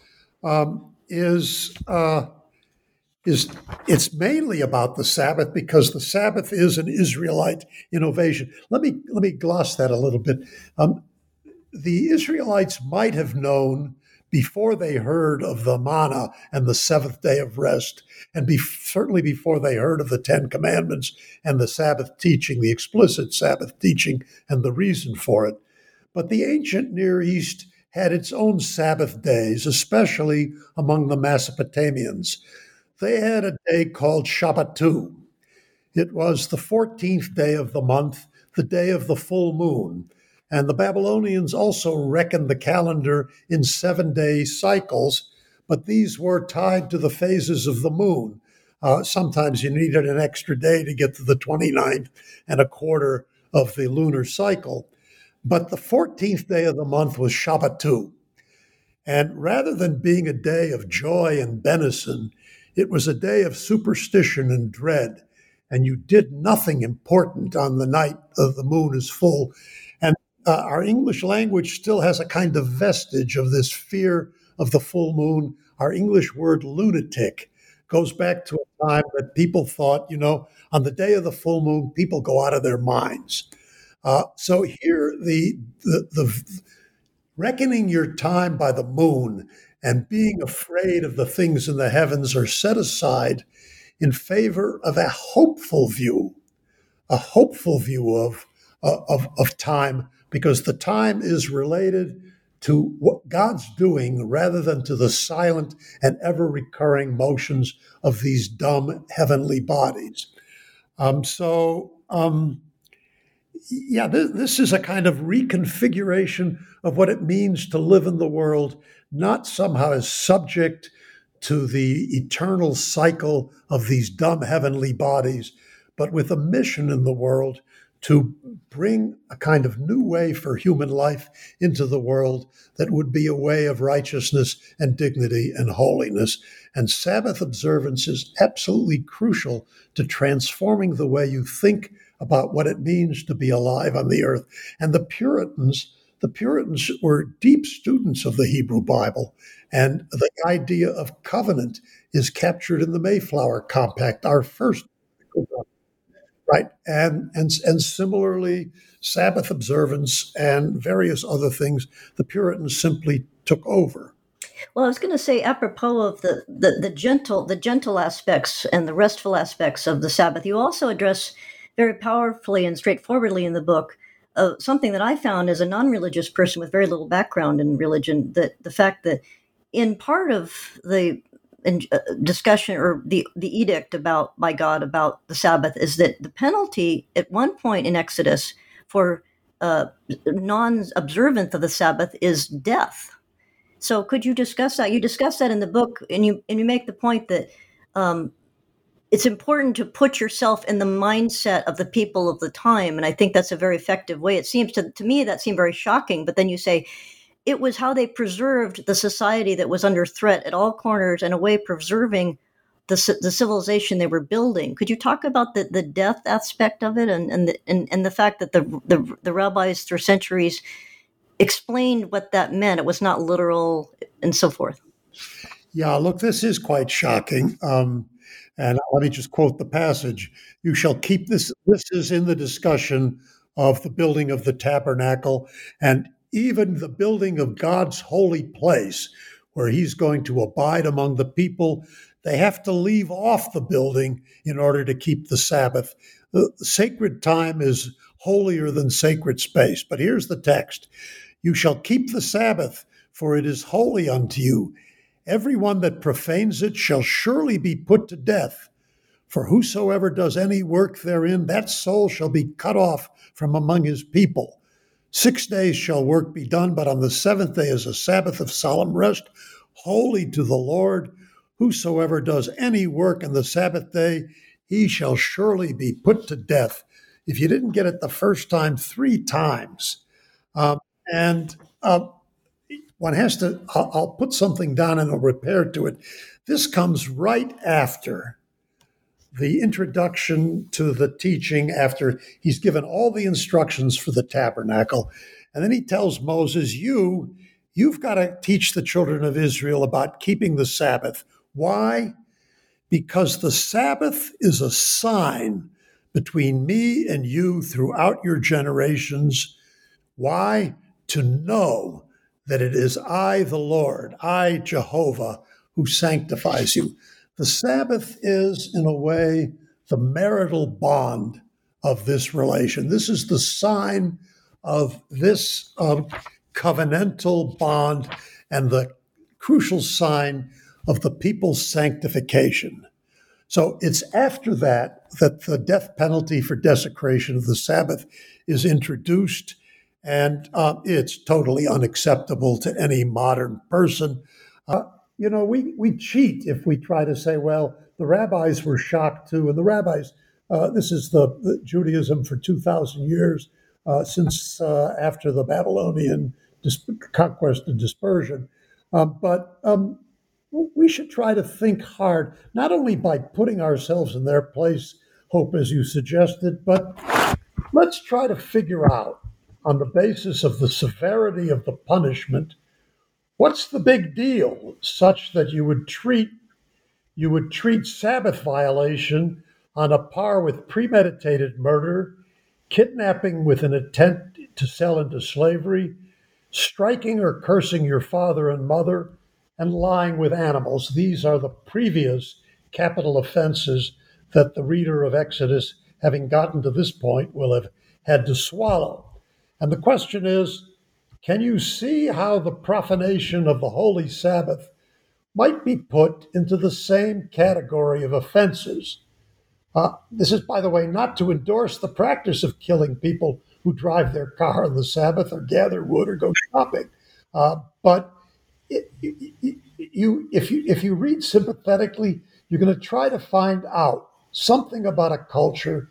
um, 0.44 0.94
is 1.08 1.74
uh, 1.86 2.26
is 3.24 3.50
it's 3.86 4.12
mainly 4.12 4.60
about 4.60 4.96
the 4.96 5.04
Sabbath 5.04 5.52
because 5.54 5.92
the 5.92 6.00
Sabbath 6.00 6.52
is 6.52 6.78
an 6.78 6.88
Israelite 6.88 7.64
innovation. 7.92 8.52
Let 8.70 8.82
me 8.82 9.00
let 9.08 9.22
me 9.22 9.30
gloss 9.30 9.76
that 9.76 9.90
a 9.90 9.96
little 9.96 10.18
bit. 10.18 10.38
Um, 10.78 11.02
the 11.72 12.10
Israelites 12.10 12.78
might 12.84 13.14
have 13.14 13.34
known 13.34 13.96
before 14.30 14.76
they 14.76 14.94
heard 14.94 15.42
of 15.42 15.64
the 15.64 15.78
manna 15.78 16.28
and 16.52 16.66
the 16.66 16.74
seventh 16.74 17.20
day 17.20 17.38
of 17.38 17.58
rest, 17.58 18.02
and 18.34 18.46
be, 18.46 18.56
certainly 18.56 19.22
before 19.22 19.58
they 19.58 19.74
heard 19.74 20.00
of 20.00 20.08
the 20.08 20.18
Ten 20.18 20.48
Commandments 20.48 21.12
and 21.44 21.58
the 21.58 21.68
Sabbath 21.68 22.16
teaching, 22.18 22.60
the 22.60 22.70
explicit 22.70 23.34
Sabbath 23.34 23.78
teaching, 23.78 24.22
and 24.48 24.62
the 24.62 24.72
reason 24.72 25.14
for 25.14 25.46
it. 25.46 25.56
But 26.14 26.28
the 26.28 26.44
ancient 26.44 26.92
Near 26.92 27.20
East 27.20 27.66
had 27.90 28.12
its 28.12 28.32
own 28.32 28.60
Sabbath 28.60 29.20
days, 29.20 29.66
especially 29.66 30.52
among 30.76 31.08
the 31.08 31.16
Mesopotamians. 31.16 32.38
They 33.00 33.20
had 33.20 33.44
a 33.44 33.56
day 33.66 33.86
called 33.86 34.26
Shabbatu. 34.26 35.14
It 35.94 36.12
was 36.12 36.48
the 36.48 36.56
14th 36.56 37.34
day 37.34 37.54
of 37.54 37.72
the 37.72 37.82
month, 37.82 38.26
the 38.56 38.62
day 38.62 38.90
of 38.90 39.06
the 39.06 39.16
full 39.16 39.52
moon. 39.52 40.10
And 40.50 40.68
the 40.68 40.74
Babylonians 40.74 41.54
also 41.54 41.96
reckoned 41.96 42.50
the 42.50 42.56
calendar 42.56 43.28
in 43.48 43.62
seven 43.62 44.12
day 44.12 44.44
cycles, 44.44 45.30
but 45.68 45.86
these 45.86 46.18
were 46.18 46.44
tied 46.44 46.90
to 46.90 46.98
the 46.98 47.10
phases 47.10 47.66
of 47.66 47.82
the 47.82 47.90
moon. 47.90 48.40
Uh, 48.82 49.02
sometimes 49.02 49.62
you 49.62 49.70
needed 49.70 50.06
an 50.06 50.18
extra 50.18 50.58
day 50.58 50.82
to 50.84 50.94
get 50.94 51.14
to 51.14 51.22
the 51.22 51.36
29th 51.36 52.08
and 52.48 52.60
a 52.60 52.66
quarter 52.66 53.26
of 53.52 53.74
the 53.74 53.88
lunar 53.88 54.24
cycle. 54.24 54.88
But 55.44 55.70
the 55.70 55.76
14th 55.76 56.48
day 56.48 56.64
of 56.64 56.76
the 56.76 56.84
month 56.84 57.18
was 57.18 57.32
Shabbatu. 57.32 58.12
And 59.06 59.40
rather 59.40 59.74
than 59.74 60.00
being 60.00 60.28
a 60.28 60.32
day 60.32 60.70
of 60.70 60.88
joy 60.88 61.38
and 61.40 61.62
benison, 61.62 62.30
it 62.76 62.90
was 62.90 63.08
a 63.08 63.14
day 63.14 63.42
of 63.42 63.56
superstition 63.56 64.50
and 64.50 64.70
dread. 64.70 65.22
And 65.70 65.86
you 65.86 65.96
did 65.96 66.32
nothing 66.32 66.82
important 66.82 67.54
on 67.56 67.78
the 67.78 67.86
night 67.86 68.16
of 68.36 68.56
the 68.56 68.64
moon 68.64 68.94
is 68.94 69.10
full. 69.10 69.52
Uh, 70.46 70.62
our 70.64 70.82
English 70.82 71.22
language 71.22 71.74
still 71.76 72.00
has 72.00 72.18
a 72.18 72.24
kind 72.24 72.56
of 72.56 72.66
vestige 72.66 73.36
of 73.36 73.50
this 73.50 73.70
fear 73.70 74.32
of 74.58 74.70
the 74.70 74.80
full 74.80 75.12
moon. 75.12 75.56
Our 75.78 75.92
English 75.92 76.34
word 76.34 76.64
lunatic 76.64 77.50
goes 77.88 78.12
back 78.12 78.44
to 78.46 78.56
a 78.56 78.86
time 78.88 79.04
that 79.14 79.34
people 79.34 79.66
thought, 79.66 80.10
you 80.10 80.16
know, 80.16 80.48
on 80.72 80.84
the 80.84 80.90
day 80.90 81.14
of 81.14 81.24
the 81.24 81.32
full 81.32 81.60
moon, 81.60 81.92
people 81.94 82.20
go 82.20 82.44
out 82.44 82.54
of 82.54 82.62
their 82.62 82.78
minds. 82.78 83.48
Uh, 84.04 84.24
so 84.36 84.62
here, 84.62 85.14
the, 85.22 85.58
the, 85.82 86.08
the 86.12 86.60
reckoning 87.36 87.88
your 87.88 88.14
time 88.14 88.56
by 88.56 88.72
the 88.72 88.84
moon 88.84 89.48
and 89.82 90.08
being 90.08 90.40
afraid 90.42 91.04
of 91.04 91.16
the 91.16 91.26
things 91.26 91.68
in 91.68 91.76
the 91.76 91.90
heavens 91.90 92.36
are 92.36 92.46
set 92.46 92.76
aside 92.76 93.44
in 93.98 94.12
favor 94.12 94.80
of 94.84 94.96
a 94.96 95.08
hopeful 95.08 95.88
view, 95.88 96.34
a 97.10 97.16
hopeful 97.16 97.78
view 97.78 98.14
of, 98.14 98.46
uh, 98.82 99.00
of, 99.08 99.26
of 99.38 99.56
time, 99.58 100.08
because 100.30 100.62
the 100.62 100.72
time 100.72 101.20
is 101.22 101.50
related 101.50 102.22
to 102.60 102.94
what 102.98 103.28
God's 103.28 103.68
doing 103.76 104.28
rather 104.28 104.60
than 104.60 104.84
to 104.84 104.96
the 104.96 105.08
silent 105.08 105.74
and 106.02 106.18
ever 106.22 106.46
recurring 106.46 107.16
motions 107.16 107.74
of 108.02 108.20
these 108.20 108.48
dumb 108.48 109.04
heavenly 109.10 109.60
bodies. 109.60 110.26
Um, 110.98 111.24
so, 111.24 111.92
um, 112.10 112.60
yeah, 113.70 114.06
this, 114.06 114.30
this 114.32 114.58
is 114.58 114.72
a 114.72 114.78
kind 114.78 115.06
of 115.06 115.16
reconfiguration 115.16 116.58
of 116.84 116.96
what 116.96 117.08
it 117.08 117.22
means 117.22 117.68
to 117.68 117.78
live 117.78 118.06
in 118.06 118.18
the 118.18 118.28
world, 118.28 118.82
not 119.10 119.46
somehow 119.46 119.92
as 119.92 120.08
subject 120.08 120.90
to 121.40 121.66
the 121.66 122.08
eternal 122.10 122.74
cycle 122.74 123.52
of 123.70 123.88
these 123.88 124.10
dumb 124.10 124.42
heavenly 124.42 124.92
bodies, 124.92 125.52
but 125.96 126.12
with 126.12 126.30
a 126.30 126.36
mission 126.36 126.90
in 126.90 127.04
the 127.04 127.12
world 127.12 127.62
to 128.02 128.34
bring 128.70 129.16
a 129.30 129.36
kind 129.36 129.66
of 129.66 129.78
new 129.78 130.02
way 130.02 130.32
for 130.32 130.56
human 130.56 130.88
life 130.88 131.28
into 131.60 131.86
the 131.86 132.00
world 132.00 132.46
that 132.76 132.90
would 132.90 133.12
be 133.12 133.26
a 133.26 133.34
way 133.34 133.66
of 133.66 133.80
righteousness 133.80 134.56
and 134.78 134.96
dignity 134.96 135.52
and 135.54 135.70
holiness. 135.70 136.38
And 136.74 136.88
Sabbath 136.88 137.40
observance 137.40 138.08
is 138.08 138.32
absolutely 138.40 138.98
crucial 138.98 139.66
to 139.94 140.04
transforming 140.04 140.94
the 140.94 141.06
way 141.06 141.26
you 141.26 141.44
think 141.44 141.92
about 142.20 142.54
what 142.54 142.66
it 142.66 142.80
means 142.80 143.24
to 143.24 143.34
be 143.34 143.50
alive 143.50 143.96
on 143.96 144.08
the 144.08 144.24
earth. 144.24 144.44
And 144.78 144.94
the 144.94 145.04
Puritans, 145.04 145.92
the 146.20 146.28
Puritans 146.28 146.90
were 147.02 147.24
deep 147.40 147.66
students 147.66 148.24
of 148.24 148.36
the 148.36 148.46
Hebrew 148.46 148.82
Bible, 148.82 149.34
and 149.72 150.06
the 150.10 150.30
idea 150.46 150.90
of 150.90 151.22
covenant 151.22 151.80
is 152.12 152.30
captured 152.30 152.82
in 152.82 152.92
the 152.92 152.98
Mayflower 152.98 153.60
Compact, 153.62 154.26
our 154.26 154.42
first 154.42 154.86
right 156.52 156.66
and 156.86 157.30
and 157.34 157.50
and 157.64 157.82
similarly 157.82 158.70
sabbath 159.00 159.50
observance 159.50 160.32
and 160.36 160.82
various 160.82 161.24
other 161.24 161.50
things 161.50 161.86
the 162.16 162.24
puritans 162.24 162.78
simply 162.78 163.24
took 163.44 163.66
over. 163.66 164.14
Well 164.74 164.84
i 164.84 164.88
was 164.88 164.98
going 164.98 165.12
to 165.12 165.18
say 165.18 165.42
apropos 165.42 166.00
of 166.00 166.20
the, 166.20 166.44
the 166.48 166.72
the 166.80 166.90
gentle 166.90 167.46
the 167.46 167.56
gentle 167.56 167.98
aspects 167.98 168.64
and 168.66 168.86
the 168.86 168.94
restful 168.94 169.36
aspects 169.36 169.86
of 169.86 170.02
the 170.02 170.10
sabbath 170.10 170.44
you 170.44 170.58
also 170.58 170.88
address 170.88 171.34
very 171.76 171.94
powerfully 171.94 172.66
and 172.66 172.76
straightforwardly 172.76 173.44
in 173.44 173.54
the 173.54 173.62
book 173.62 173.96
uh, 174.36 174.54
something 174.58 174.92
that 174.92 175.02
I 175.02 175.16
found 175.16 175.50
as 175.50 175.60
a 175.60 175.66
non-religious 175.66 176.30
person 176.30 176.60
with 176.60 176.72
very 176.72 176.86
little 176.86 177.08
background 177.08 177.60
in 177.60 177.76
religion 177.76 178.32
that 178.34 178.52
the 178.62 178.70
fact 178.70 179.02
that 179.04 179.20
in 179.72 179.96
part 179.96 180.30
of 180.30 180.52
the 180.84 181.20
in, 181.64 181.82
uh, 181.92 181.98
discussion 182.22 182.76
or 182.76 183.02
the 183.04 183.26
the 183.36 183.56
edict 183.56 183.94
about 183.94 184.38
by 184.38 184.52
God 184.52 184.82
about 184.82 185.26
the 185.28 185.34
Sabbath 185.34 185.76
is 185.76 185.96
that 185.96 186.22
the 186.22 186.30
penalty 186.30 187.06
at 187.16 187.30
one 187.30 187.56
point 187.56 187.86
in 187.86 187.96
Exodus 187.96 188.54
for 188.88 189.22
uh, 189.60 189.86
non-observance 190.26 191.54
of 191.54 191.60
the 191.60 191.68
Sabbath 191.68 192.14
is 192.20 192.48
death. 192.48 193.10
So 193.78 194.02
could 194.02 194.24
you 194.24 194.34
discuss 194.34 194.76
that? 194.76 194.92
You 194.92 195.00
discuss 195.00 195.38
that 195.38 195.50
in 195.50 195.60
the 195.60 195.66
book, 195.66 196.00
and 196.10 196.24
you 196.24 196.42
and 196.48 196.58
you 196.58 196.64
make 196.64 196.86
the 196.86 196.92
point 196.92 197.28
that 197.28 197.48
um, 197.94 198.32
it's 199.10 199.26
important 199.26 199.76
to 199.76 199.84
put 199.84 200.20
yourself 200.20 200.64
in 200.66 200.78
the 200.78 200.84
mindset 200.84 201.64
of 201.64 201.76
the 201.76 201.84
people 201.84 202.28
of 202.28 202.38
the 202.40 202.50
time. 202.50 202.96
And 202.96 203.04
I 203.04 203.12
think 203.12 203.32
that's 203.32 203.52
a 203.52 203.56
very 203.56 203.76
effective 203.76 204.20
way. 204.20 204.36
It 204.36 204.46
seems 204.46 204.72
to, 204.72 204.90
to 204.90 205.04
me 205.04 205.24
that 205.24 205.40
seemed 205.40 205.56
very 205.56 205.72
shocking. 205.72 206.24
But 206.24 206.36
then 206.36 206.48
you 206.48 206.58
say 206.58 206.86
it 207.46 207.60
was 207.60 207.76
how 207.76 207.94
they 207.94 208.06
preserved 208.06 208.86
the 208.86 208.94
society 208.94 209.54
that 209.54 209.68
was 209.68 209.84
under 209.84 210.04
threat 210.04 210.44
at 210.44 210.54
all 210.54 210.72
corners 210.72 211.22
and 211.22 211.32
a 211.32 211.38
way 211.38 211.56
preserving 211.58 212.38
the, 212.88 213.18
the 213.20 213.30
civilization 213.30 213.98
they 213.98 214.06
were 214.06 214.20
building. 214.20 214.74
Could 214.74 214.90
you 214.90 214.96
talk 214.96 215.24
about 215.24 215.54
the, 215.54 215.64
the 215.70 215.82
death 215.82 216.20
aspect 216.26 216.82
of 216.82 216.98
it 216.98 217.08
and, 217.08 217.30
and, 217.30 217.48
the, 217.48 217.58
and, 217.66 217.88
and 217.90 218.04
the 218.04 218.10
fact 218.10 218.40
that 218.40 218.52
the, 218.52 218.62
the, 218.84 219.16
the 219.22 219.32
rabbis 219.32 219.84
through 219.84 219.98
centuries 219.98 220.60
explained 221.38 222.10
what 222.10 222.32
that 222.32 222.52
meant? 222.52 222.80
It 222.80 222.84
was 222.84 223.00
not 223.00 223.22
literal 223.22 223.94
and 224.22 224.34
so 224.34 224.50
forth. 224.50 224.80
Yeah, 225.72 225.94
look, 225.94 226.18
this 226.18 226.42
is 226.42 226.58
quite 226.58 226.90
shocking. 226.90 227.56
Um, 227.62 228.06
and 228.58 228.78
let 228.92 229.02
me 229.02 229.08
just 229.08 229.30
quote 229.30 229.56
the 229.56 229.64
passage 229.64 230.30
You 230.62 230.74
shall 230.74 230.94
keep 230.94 231.28
this. 231.28 231.52
This 231.66 231.84
is 231.92 232.10
in 232.10 232.26
the 232.26 232.36
discussion 232.36 233.20
of 233.56 233.82
the 233.82 233.90
building 233.90 234.30
of 234.30 234.44
the 234.44 234.52
tabernacle 234.52 235.48
and 235.80 236.08
even 236.32 236.78
the 236.78 236.88
building 236.88 237.38
of 237.38 237.58
God's 237.58 238.00
holy 238.00 238.44
place, 238.44 239.08
where 239.52 239.68
he's 239.68 239.94
going 239.94 240.24
to 240.24 240.42
abide 240.42 240.86
among 240.86 241.16
the 241.16 241.24
people. 241.24 241.84
They 242.22 242.36
have 242.36 242.62
to 242.64 242.72
leave 242.72 243.10
off 243.10 243.52
the 243.52 243.60
building 243.60 244.22
in 244.44 244.58
order 244.58 244.84
to 244.84 244.94
keep 244.94 245.28
the 245.28 245.36
Sabbath. 245.36 245.94
The 246.32 246.52
sacred 246.58 247.22
time 247.22 247.60
is 247.60 247.96
holier 248.18 248.70
than 248.70 248.90
sacred 248.90 249.40
space. 249.40 249.82
But 249.82 249.98
here's 249.98 250.28
the 250.28 250.40
text 250.40 250.88
You 251.42 251.54
shall 251.54 251.76
keep 251.76 252.12
the 252.12 252.20
Sabbath, 252.20 252.84
for 253.12 253.36
it 253.36 253.46
is 253.46 253.64
holy 253.64 254.08
unto 254.08 254.40
you. 254.40 254.74
Everyone 255.26 255.80
that 255.80 256.00
profanes 256.00 256.62
it 256.62 256.76
shall 256.76 257.02
surely 257.02 257.58
be 257.58 257.76
put 257.76 258.08
to 258.08 258.16
death. 258.16 258.68
For 259.28 259.44
whosoever 259.46 260.10
does 260.10 260.36
any 260.36 260.62
work 260.62 261.00
therein, 261.02 261.46
that 261.46 261.70
soul 261.70 262.08
shall 262.08 262.28
be 262.28 262.52
cut 262.56 262.76
off 262.76 263.08
from 263.34 263.54
among 263.54 263.84
his 263.84 264.02
people. 264.02 264.59
Six 265.10 265.46
days 265.46 265.76
shall 265.76 266.04
work 266.04 266.32
be 266.32 266.46
done, 266.46 266.74
but 266.74 266.86
on 266.86 267.00
the 267.00 267.10
seventh 267.10 267.54
day 267.54 267.68
is 267.68 267.86
a 267.86 267.94
Sabbath 267.94 268.40
of 268.40 268.50
solemn 268.50 268.92
rest, 268.92 269.28
holy 269.72 270.30
to 270.30 270.44
the 270.44 270.56
Lord. 270.56 271.10
Whosoever 271.58 272.20
does 272.20 272.48
any 272.58 272.86
work 272.86 273.22
on 273.24 273.32
the 273.32 273.44
Sabbath 273.44 273.92
day, 273.92 274.26
he 274.66 274.88
shall 274.88 275.16
surely 275.16 275.72
be 275.72 275.92
put 275.92 276.28
to 276.28 276.36
death. 276.36 276.84
If 277.26 277.40
you 277.40 277.48
didn't 277.48 277.72
get 277.72 277.86
it 277.86 278.00
the 278.00 278.08
first 278.08 278.48
time, 278.50 278.76
three 278.76 279.22
times. 279.22 279.98
Um, 280.54 280.78
and 281.12 281.54
uh, 281.82 282.06
one 282.98 283.14
has 283.14 283.36
to, 283.38 283.60
I'll, 283.74 283.90
I'll 283.92 284.08
put 284.08 284.32
something 284.32 284.74
down 284.74 284.98
and 284.98 285.10
I'll 285.10 285.18
repair 285.18 285.64
to 285.64 285.86
it. 285.86 285.98
This 286.46 286.66
comes 286.66 287.08
right 287.08 287.54
after 287.64 288.38
the 289.38 289.60
introduction 289.60 290.68
to 290.72 290.92
the 290.92 291.14
teaching 291.16 291.70
after 291.70 292.20
he's 292.40 292.58
given 292.58 292.84
all 292.84 293.12
the 293.12 293.24
instructions 293.24 293.96
for 293.96 294.10
the 294.10 294.22
tabernacle. 294.22 295.10
And 295.54 295.62
then 295.62 295.72
he 295.72 295.82
tells 295.82 296.20
Moses, 296.20 296.74
You, 296.74 297.34
you've 297.74 298.00
got 298.00 298.14
to 298.14 298.36
teach 298.42 298.72
the 298.72 298.82
children 298.82 299.24
of 299.24 299.36
Israel 299.36 299.82
about 299.82 300.20
keeping 300.20 300.56
the 300.56 300.66
Sabbath. 300.66 301.24
Why? 301.54 302.14
Because 302.88 303.40
the 303.40 303.52
Sabbath 303.52 304.32
is 304.40 304.60
a 304.60 304.70
sign 304.70 305.70
between 306.12 306.66
me 306.66 307.06
and 307.06 307.24
you 307.24 307.62
throughout 307.62 308.18
your 308.24 308.38
generations. 308.38 309.56
Why? 310.16 310.74
To 311.08 311.22
know 311.22 312.04
that 312.46 312.60
it 312.60 312.74
is 312.74 312.98
I, 312.98 313.44
the 313.44 313.58
Lord, 313.58 314.14
I, 314.20 314.58
Jehovah, 314.58 315.40
who 315.76 315.86
sanctifies 315.86 316.74
you. 316.74 316.96
The 317.40 317.46
Sabbath 317.46 318.18
is, 318.20 318.70
in 318.74 318.84
a 318.84 318.92
way, 318.92 319.54
the 319.88 319.96
marital 319.96 320.66
bond 320.66 321.40
of 321.82 322.04
this 322.04 322.34
relation. 322.34 322.90
This 322.90 323.08
is 323.08 323.28
the 323.28 323.38
sign 323.38 324.18
of 324.62 325.02
this 325.08 325.72
um, 325.78 326.06
covenantal 326.52 327.56
bond 327.56 328.10
and 328.50 328.68
the 328.68 328.90
crucial 329.38 329.80
sign 329.80 330.50
of 330.86 331.00
the 331.00 331.10
people's 331.10 331.66
sanctification. 331.66 332.84
So 333.48 333.78
it's 333.80 334.02
after 334.12 334.54
that 334.56 335.10
that 335.20 335.46
the 335.46 335.56
death 335.56 335.96
penalty 335.96 336.42
for 336.42 336.56
desecration 336.56 337.38
of 337.38 337.46
the 337.46 337.56
Sabbath 337.56 338.04
is 338.46 338.66
introduced, 338.66 339.54
and 340.04 340.46
uh, 340.52 340.74
it's 340.84 341.16
totally 341.16 341.66
unacceptable 341.66 342.58
to 342.58 342.74
any 342.78 343.02
modern 343.02 343.62
person. 343.70 344.24
Uh, 344.68 344.82
you 345.20 345.28
know, 345.28 345.44
we, 345.44 345.74
we 345.76 345.94
cheat 345.98 346.46
if 346.46 346.64
we 346.64 346.78
try 346.78 347.04
to 347.04 347.14
say, 347.14 347.36
well, 347.36 347.76
the 347.98 348.06
rabbis 348.06 348.64
were 348.64 348.78
shocked 348.78 349.28
too, 349.28 349.50
and 349.50 349.58
the 349.58 349.62
rabbis, 349.62 350.14
uh, 350.48 350.70
this 350.70 350.90
is 350.90 351.10
the, 351.10 351.28
the, 351.42 351.60
Judaism 351.62 352.24
for 352.24 352.38
2,000 352.38 353.06
years 353.06 353.50
uh, 353.86 354.02
since 354.02 354.62
uh, 354.62 354.96
after 354.98 355.30
the 355.30 355.44
Babylonian 355.44 356.32
dis- 356.62 356.88
conquest 357.12 357.64
and 357.66 357.78
dispersion. 357.78 358.48
Um, 358.94 359.18
but 359.20 359.58
um, 359.62 359.98
we 360.74 360.88
should 360.88 361.10
try 361.10 361.34
to 361.34 361.42
think 361.42 361.82
hard, 361.82 362.38
not 362.54 362.72
only 362.72 362.96
by 362.96 363.18
putting 363.18 363.60
ourselves 363.60 364.16
in 364.16 364.24
their 364.24 364.42
place, 364.42 364.94
Hope, 365.28 365.54
as 365.54 365.70
you 365.70 365.84
suggested, 365.84 366.64
but 366.64 366.98
let's 367.74 368.02
try 368.02 368.26
to 368.26 368.36
figure 368.36 368.90
out, 368.90 369.20
on 369.66 369.78
the 369.78 369.84
basis 369.84 370.44
of 370.44 370.60
the 370.60 370.68
severity 370.68 371.50
of 371.50 371.66
the 371.66 371.72
punishment, 371.72 372.54
what's 373.40 373.68
the 373.68 373.80
big 373.80 374.14
deal, 374.14 374.76
such 374.82 375.32
that 375.32 375.48
you 375.48 375.64
would 375.64 375.88
treat 375.88 376.28
you 377.14 377.30
would 377.30 377.50
treat 377.50 377.86
Sabbath 377.86 378.42
violation 378.42 379.42
on 379.74 379.92
a 379.92 379.98
par 379.98 380.42
with 380.42 380.68
premeditated 380.68 381.58
murder, 381.58 382.16
kidnapping 382.68 383.46
with 383.46 383.62
an 383.62 383.72
intent 383.72 384.18
to 384.56 384.66
sell 384.66 384.98
into 384.98 385.22
slavery, 385.22 385.94
striking 386.50 387.18
or 387.18 387.40
cursing 387.40 387.82
your 387.82 388.00
father 388.02 388.50
and 388.50 388.68
mother, 388.68 389.10
and 389.58 389.72
lying 389.72 390.18
with 390.18 390.34
animals. 390.34 390.90
These 390.90 391.24
are 391.24 391.38
the 391.38 391.48
previous 391.48 392.36
capital 392.72 393.16
offenses 393.16 393.92
that 394.34 394.54
the 394.54 394.62
reader 394.62 395.02
of 395.02 395.14
Exodus, 395.14 395.74
having 396.02 396.28
gotten 396.28 396.60
to 396.62 396.70
this 396.70 396.92
point, 396.92 397.34
will 397.34 397.54
have 397.54 397.68
had 398.02 398.26
to 398.26 398.34
swallow. 398.34 399.04
And 399.60 399.72
the 399.72 399.78
question 399.78 400.26
is 400.26 400.69
can 401.22 401.40
you 401.40 401.58
see 401.58 402.06
how 402.06 402.38
the 402.38 402.50
profanation 402.52 403.46
of 403.46 403.60
the 403.60 403.70
holy 403.70 404.08
Sabbath 404.08 404.68
might 405.34 405.64
be 405.64 405.76
put 405.76 406.26
into 406.34 406.56
the 406.56 406.70
same 406.70 407.28
category 407.30 408.02
of 408.02 408.12
offenses? 408.12 409.00
Uh, 409.74 409.92
this 410.10 410.32
is, 410.32 410.40
by 410.40 410.60
the 410.60 410.70
way, 410.70 410.86
not 410.86 411.16
to 411.16 411.30
endorse 411.30 411.78
the 411.78 411.88
practice 411.88 412.42
of 412.42 412.58
killing 412.58 412.96
people 412.96 413.40
who 413.62 413.72
drive 413.72 414.12
their 414.12 414.30
car 414.30 414.64
on 414.64 414.74
the 414.74 414.84
Sabbath 414.84 415.32
or 415.32 415.40
gather 415.42 415.84
wood 415.84 416.08
or 416.08 416.16
go 416.16 416.32
shopping. 416.50 416.90
Uh, 417.32 417.56
but 417.82 418.12
it, 418.68 418.92
it, 419.02 419.56
you, 419.78 420.28
if 420.32 420.50
you 420.50 420.64
if 420.66 420.82
you 420.82 420.94
read 420.94 421.22
sympathetically, 421.22 422.20
you're 422.48 422.60
going 422.60 422.74
to 422.74 422.80
try 422.80 423.08
to 423.08 423.18
find 423.18 423.64
out 423.66 424.08
something 424.32 424.86
about 424.86 425.12
a 425.12 425.18
culture 425.18 425.90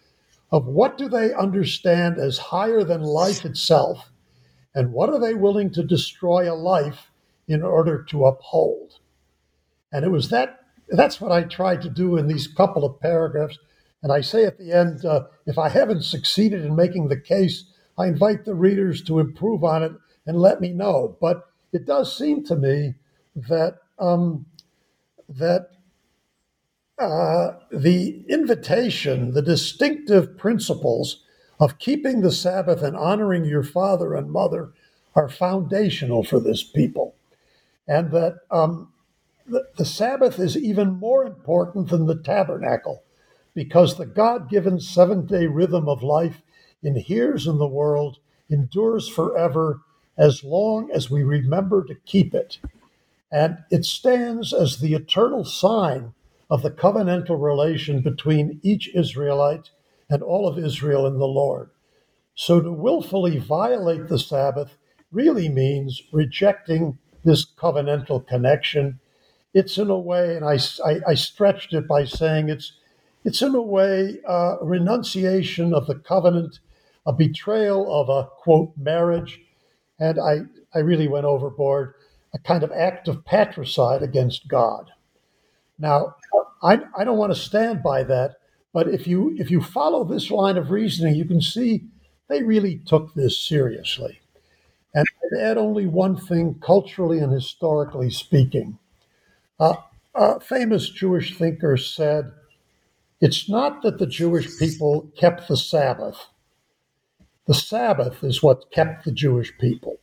of 0.51 0.65
what 0.65 0.97
do 0.97 1.07
they 1.07 1.33
understand 1.33 2.17
as 2.17 2.37
higher 2.37 2.83
than 2.83 3.01
life 3.01 3.45
itself, 3.45 4.11
and 4.73 4.93
what 4.93 5.09
are 5.09 5.19
they 5.19 5.33
willing 5.33 5.71
to 5.71 5.83
destroy 5.83 6.51
a 6.51 6.55
life 6.55 7.11
in 7.47 7.63
order 7.63 8.03
to 8.03 8.25
uphold. 8.25 8.99
And 9.91 10.05
it 10.05 10.09
was 10.09 10.29
that 10.29 10.59
that's 10.89 11.19
what 11.21 11.31
I 11.31 11.43
tried 11.43 11.81
to 11.83 11.89
do 11.89 12.17
in 12.17 12.27
these 12.27 12.47
couple 12.47 12.85
of 12.85 12.99
paragraphs. 12.99 13.57
And 14.01 14.11
I 14.11 14.21
say 14.21 14.45
at 14.45 14.57
the 14.57 14.71
end, 14.71 15.05
uh, 15.05 15.25
if 15.45 15.57
I 15.57 15.69
haven't 15.69 16.03
succeeded 16.03 16.63
in 16.63 16.75
making 16.75 17.07
the 17.07 17.19
case, 17.19 17.65
I 17.97 18.07
invite 18.07 18.45
the 18.45 18.55
readers 18.55 19.03
to 19.03 19.19
improve 19.19 19.63
on 19.63 19.83
it 19.83 19.91
and 20.25 20.39
let 20.39 20.61
me 20.61 20.71
know. 20.71 21.17
But 21.19 21.47
it 21.73 21.85
does 21.85 22.15
seem 22.15 22.43
to 22.45 22.55
me 22.55 22.95
that 23.35 23.77
um, 23.99 24.45
that 25.27 25.71
uh, 26.97 27.51
the 27.71 28.25
invitation, 28.27 29.33
the 29.33 29.41
distinctive 29.41 30.37
principles 30.37 31.23
of 31.59 31.79
keeping 31.79 32.21
the 32.21 32.31
Sabbath 32.31 32.81
and 32.81 32.95
honoring 32.95 33.45
your 33.45 33.63
father 33.63 34.15
and 34.15 34.31
mother 34.31 34.71
are 35.15 35.27
foundational 35.27 36.23
for 36.23 36.39
this 36.39 36.63
people, 36.63 37.15
and 37.87 38.11
that 38.11 38.37
um, 38.51 38.93
the, 39.47 39.65
the 39.77 39.85
Sabbath 39.85 40.39
is 40.39 40.55
even 40.55 40.91
more 40.91 41.25
important 41.25 41.89
than 41.89 42.05
the 42.05 42.21
tabernacle, 42.21 43.03
because 43.53 43.97
the 43.97 44.05
God-given 44.05 44.79
seven-day 44.79 45.47
rhythm 45.47 45.89
of 45.89 46.03
life 46.03 46.41
inheres 46.83 47.47
in 47.47 47.57
the 47.57 47.67
world, 47.67 48.19
endures 48.49 49.09
forever, 49.09 49.81
as 50.17 50.43
long 50.43 50.89
as 50.91 51.09
we 51.09 51.23
remember 51.23 51.83
to 51.83 51.95
keep 52.05 52.33
it. 52.33 52.59
And 53.31 53.57
it 53.69 53.85
stands 53.85 54.53
as 54.53 54.77
the 54.77 54.93
eternal 54.93 55.43
sign 55.43 56.13
of 56.49 56.61
the 56.61 56.71
covenantal 56.71 57.41
relation 57.41 58.01
between 58.01 58.59
each 58.63 58.89
Israelite 58.95 59.71
and 60.09 60.21
all 60.23 60.47
of 60.47 60.57
Israel 60.57 61.05
in 61.05 61.19
the 61.19 61.27
Lord. 61.27 61.69
So 62.35 62.61
to 62.61 62.71
willfully 62.71 63.37
violate 63.37 64.07
the 64.07 64.19
Sabbath 64.19 64.77
really 65.11 65.49
means 65.49 66.01
rejecting 66.11 66.97
this 67.23 67.45
covenantal 67.45 68.25
connection. 68.25 68.99
It's 69.53 69.77
in 69.77 69.89
a 69.89 69.99
way, 69.99 70.35
and 70.35 70.45
I, 70.45 70.57
I, 70.85 70.99
I 71.09 71.13
stretched 71.15 71.73
it 71.73 71.87
by 71.87 72.05
saying 72.05 72.49
it's, 72.49 72.73
it's 73.25 73.41
in 73.41 73.55
a 73.55 73.61
way 73.61 74.19
a 74.27 74.57
renunciation 74.61 75.73
of 75.73 75.87
the 75.87 75.95
covenant, 75.95 76.59
a 77.05 77.13
betrayal 77.13 77.91
of 77.91 78.09
a 78.09 78.29
quote 78.29 78.71
marriage, 78.77 79.41
and 79.99 80.19
I, 80.19 80.41
I 80.73 80.79
really 80.79 81.07
went 81.07 81.25
overboard 81.25 81.93
a 82.33 82.39
kind 82.39 82.63
of 82.63 82.71
act 82.71 83.07
of 83.07 83.25
patricide 83.25 84.03
against 84.03 84.47
God. 84.47 84.91
Now, 85.77 86.15
I, 86.61 86.81
I 86.97 87.03
don't 87.03 87.17
want 87.17 87.33
to 87.33 87.39
stand 87.39 87.81
by 87.81 88.03
that, 88.03 88.35
but 88.73 88.87
if 88.87 89.07
you 89.07 89.35
if 89.39 89.49
you 89.51 89.61
follow 89.61 90.03
this 90.03 90.29
line 90.31 90.57
of 90.57 90.71
reasoning, 90.71 91.15
you 91.15 91.25
can 91.25 91.41
see 91.41 91.85
they 92.27 92.43
really 92.43 92.77
took 92.85 93.13
this 93.13 93.37
seriously. 93.37 94.19
And 94.93 95.05
I'd 95.23 95.41
add 95.41 95.57
only 95.57 95.85
one 95.85 96.17
thing, 96.17 96.59
culturally 96.61 97.19
and 97.19 97.31
historically 97.31 98.09
speaking. 98.09 98.77
Uh, 99.59 99.75
a 100.15 100.39
famous 100.39 100.89
Jewish 100.89 101.37
thinker 101.37 101.77
said, 101.77 102.31
It's 103.21 103.49
not 103.49 103.81
that 103.83 103.99
the 103.99 104.07
Jewish 104.07 104.57
people 104.57 105.11
kept 105.17 105.47
the 105.47 105.57
Sabbath. 105.57 106.27
The 107.47 107.53
Sabbath 107.53 108.23
is 108.23 108.43
what 108.43 108.71
kept 108.71 109.05
the 109.05 109.11
Jewish 109.11 109.57
people. 109.59 109.97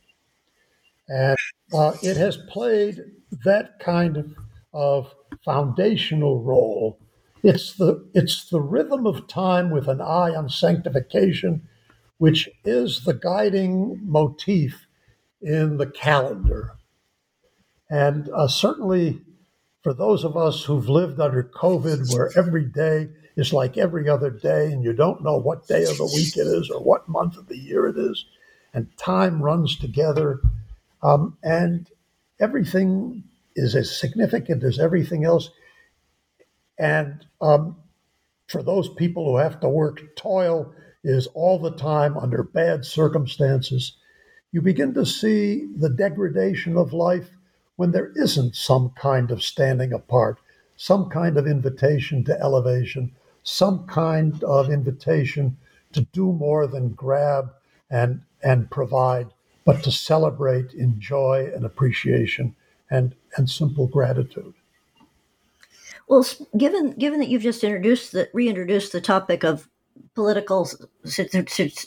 And 1.07 1.37
uh, 1.73 1.93
it 2.01 2.17
has 2.17 2.37
played 2.49 3.03
that 3.45 3.79
kind 3.79 4.17
of, 4.17 4.35
of 4.73 5.13
foundational 5.45 6.41
role. 6.41 6.99
It's 7.43 7.73
the, 7.73 8.05
it's 8.13 8.49
the 8.49 8.61
rhythm 8.61 9.05
of 9.05 9.27
time 9.27 9.69
with 9.69 9.87
an 9.87 10.01
eye 10.01 10.35
on 10.35 10.49
sanctification, 10.49 11.67
which 12.17 12.49
is 12.65 13.03
the 13.03 13.13
guiding 13.13 13.99
motif 14.03 14.87
in 15.41 15.77
the 15.77 15.87
calendar. 15.87 16.73
And 17.89 18.29
uh, 18.29 18.47
certainly 18.47 19.21
for 19.83 19.93
those 19.93 20.23
of 20.23 20.35
us 20.35 20.63
who've 20.63 20.89
lived 20.89 21.19
under 21.19 21.43
COVID, 21.43 22.13
where 22.13 22.31
every 22.35 22.65
day 22.65 23.09
is 23.35 23.53
like 23.53 23.77
every 23.77 24.09
other 24.09 24.31
day, 24.31 24.71
and 24.71 24.83
you 24.83 24.93
don't 24.93 25.23
know 25.23 25.37
what 25.37 25.67
day 25.67 25.83
of 25.83 25.97
the 25.97 26.05
week 26.05 26.35
it 26.35 26.47
is 26.47 26.69
or 26.69 26.81
what 26.81 27.07
month 27.07 27.37
of 27.37 27.47
the 27.47 27.57
year 27.57 27.87
it 27.87 27.97
is, 27.97 28.25
and 28.73 28.89
time 28.97 29.41
runs 29.41 29.77
together 29.77 30.41
um, 31.01 31.37
and 31.43 31.89
everything 32.39 33.23
is 33.55 33.75
as 33.75 33.97
significant 33.97 34.63
as 34.63 34.79
everything 34.79 35.23
else. 35.23 35.51
And 36.77 37.25
um, 37.41 37.75
for 38.47 38.63
those 38.63 38.89
people 38.89 39.25
who 39.25 39.37
have 39.37 39.59
to 39.61 39.69
work, 39.69 40.15
toil 40.15 40.73
is 41.03 41.27
all 41.27 41.59
the 41.59 41.75
time 41.75 42.17
under 42.17 42.43
bad 42.43 42.85
circumstances. 42.85 43.97
You 44.51 44.61
begin 44.61 44.93
to 44.93 45.05
see 45.05 45.67
the 45.75 45.89
degradation 45.89 46.77
of 46.77 46.93
life 46.93 47.29
when 47.75 47.91
there 47.91 48.11
isn't 48.15 48.55
some 48.55 48.89
kind 48.91 49.31
of 49.31 49.43
standing 49.43 49.93
apart, 49.93 50.39
some 50.75 51.09
kind 51.09 51.37
of 51.37 51.47
invitation 51.47 52.23
to 52.25 52.39
elevation, 52.41 53.11
some 53.43 53.85
kind 53.87 54.43
of 54.43 54.69
invitation 54.69 55.57
to 55.93 56.01
do 56.01 56.31
more 56.33 56.67
than 56.67 56.89
grab 56.89 57.53
and 57.89 58.21
and 58.43 58.69
provide, 58.69 59.27
but 59.65 59.83
to 59.83 59.91
celebrate 59.91 60.73
in 60.73 60.99
joy 60.99 61.49
and 61.55 61.65
appreciation 61.65 62.55
and 62.89 63.15
and 63.35 63.49
simple 63.49 63.87
gratitude. 63.87 64.53
Well, 66.07 66.25
given 66.57 66.91
given 66.91 67.19
that 67.19 67.27
you've 67.29 67.41
just 67.41 67.63
introduced 67.63 68.13
the 68.13 68.29
reintroduced 68.33 68.93
the 68.93 69.01
topic 69.01 69.43
of 69.43 69.67
political 70.15 70.67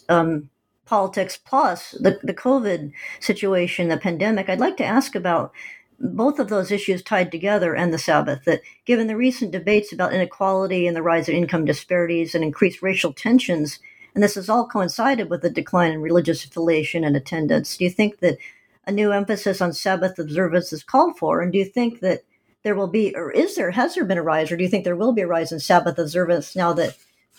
um, 0.09 0.51
politics 0.85 1.39
plus 1.45 1.93
the, 1.93 2.19
the 2.23 2.35
COVID 2.35 2.93
situation, 3.21 3.89
the 3.89 3.97
pandemic, 3.97 4.49
I'd 4.49 4.61
like 4.61 4.77
to 4.79 4.85
ask 4.85 5.15
about 5.15 5.53
both 5.99 6.39
of 6.39 6.49
those 6.49 6.71
issues 6.71 7.03
tied 7.03 7.31
together 7.31 7.75
and 7.75 7.93
the 7.93 7.99
Sabbath. 7.99 8.45
That 8.45 8.61
given 8.85 9.07
the 9.07 9.17
recent 9.17 9.53
debates 9.53 9.93
about 9.93 10.13
inequality 10.13 10.87
and 10.87 10.95
the 10.95 11.03
rise 11.03 11.29
of 11.29 11.35
income 11.35 11.65
disparities 11.65 12.35
and 12.35 12.45
increased 12.45 12.83
racial 12.83 13.15
tensions, 13.15 13.79
and 14.15 14.23
this 14.23 14.35
has 14.35 14.51
all 14.51 14.67
coincided 14.67 15.31
with 15.31 15.41
the 15.41 15.51
decline 15.51 15.93
in 15.93 16.03
religious 16.03 16.45
affiliation 16.45 17.05
and 17.05 17.17
attendance, 17.17 17.77
do 17.77 17.85
you 17.85 17.91
think 17.91 18.19
that 18.19 18.37
a 18.87 18.93
new 18.93 19.13
emphasis 19.13 19.63
on 19.63 19.73
Sabbath 19.73 20.19
observance 20.19 20.73
is 20.73 20.83
called 20.83 21.17
for? 21.19 21.41
And 21.41 21.53
do 21.53 21.59
you 21.59 21.65
think 21.65 22.01
that 22.01 22.23
there 22.62 22.75
will 22.75 22.88
be, 22.88 23.14
or 23.16 23.31
is 23.31 23.57
there, 23.57 23.70
has 23.70 23.94
there 23.94 24.05
been 24.05 24.18
a 24.18 24.23
rise, 24.23 24.53
or 24.53 24.57
do 24.57 24.62
you 24.62 24.68
think 24.68 24.85
there 24.85 24.96
will 24.96 25.12
be 25.12 25.23
a 25.23 25.27
rise 25.27 25.53
in 25.53 25.61
Sabbath 25.61 25.99
observance 25.99 26.55
now 26.55 26.73
that 26.75 26.96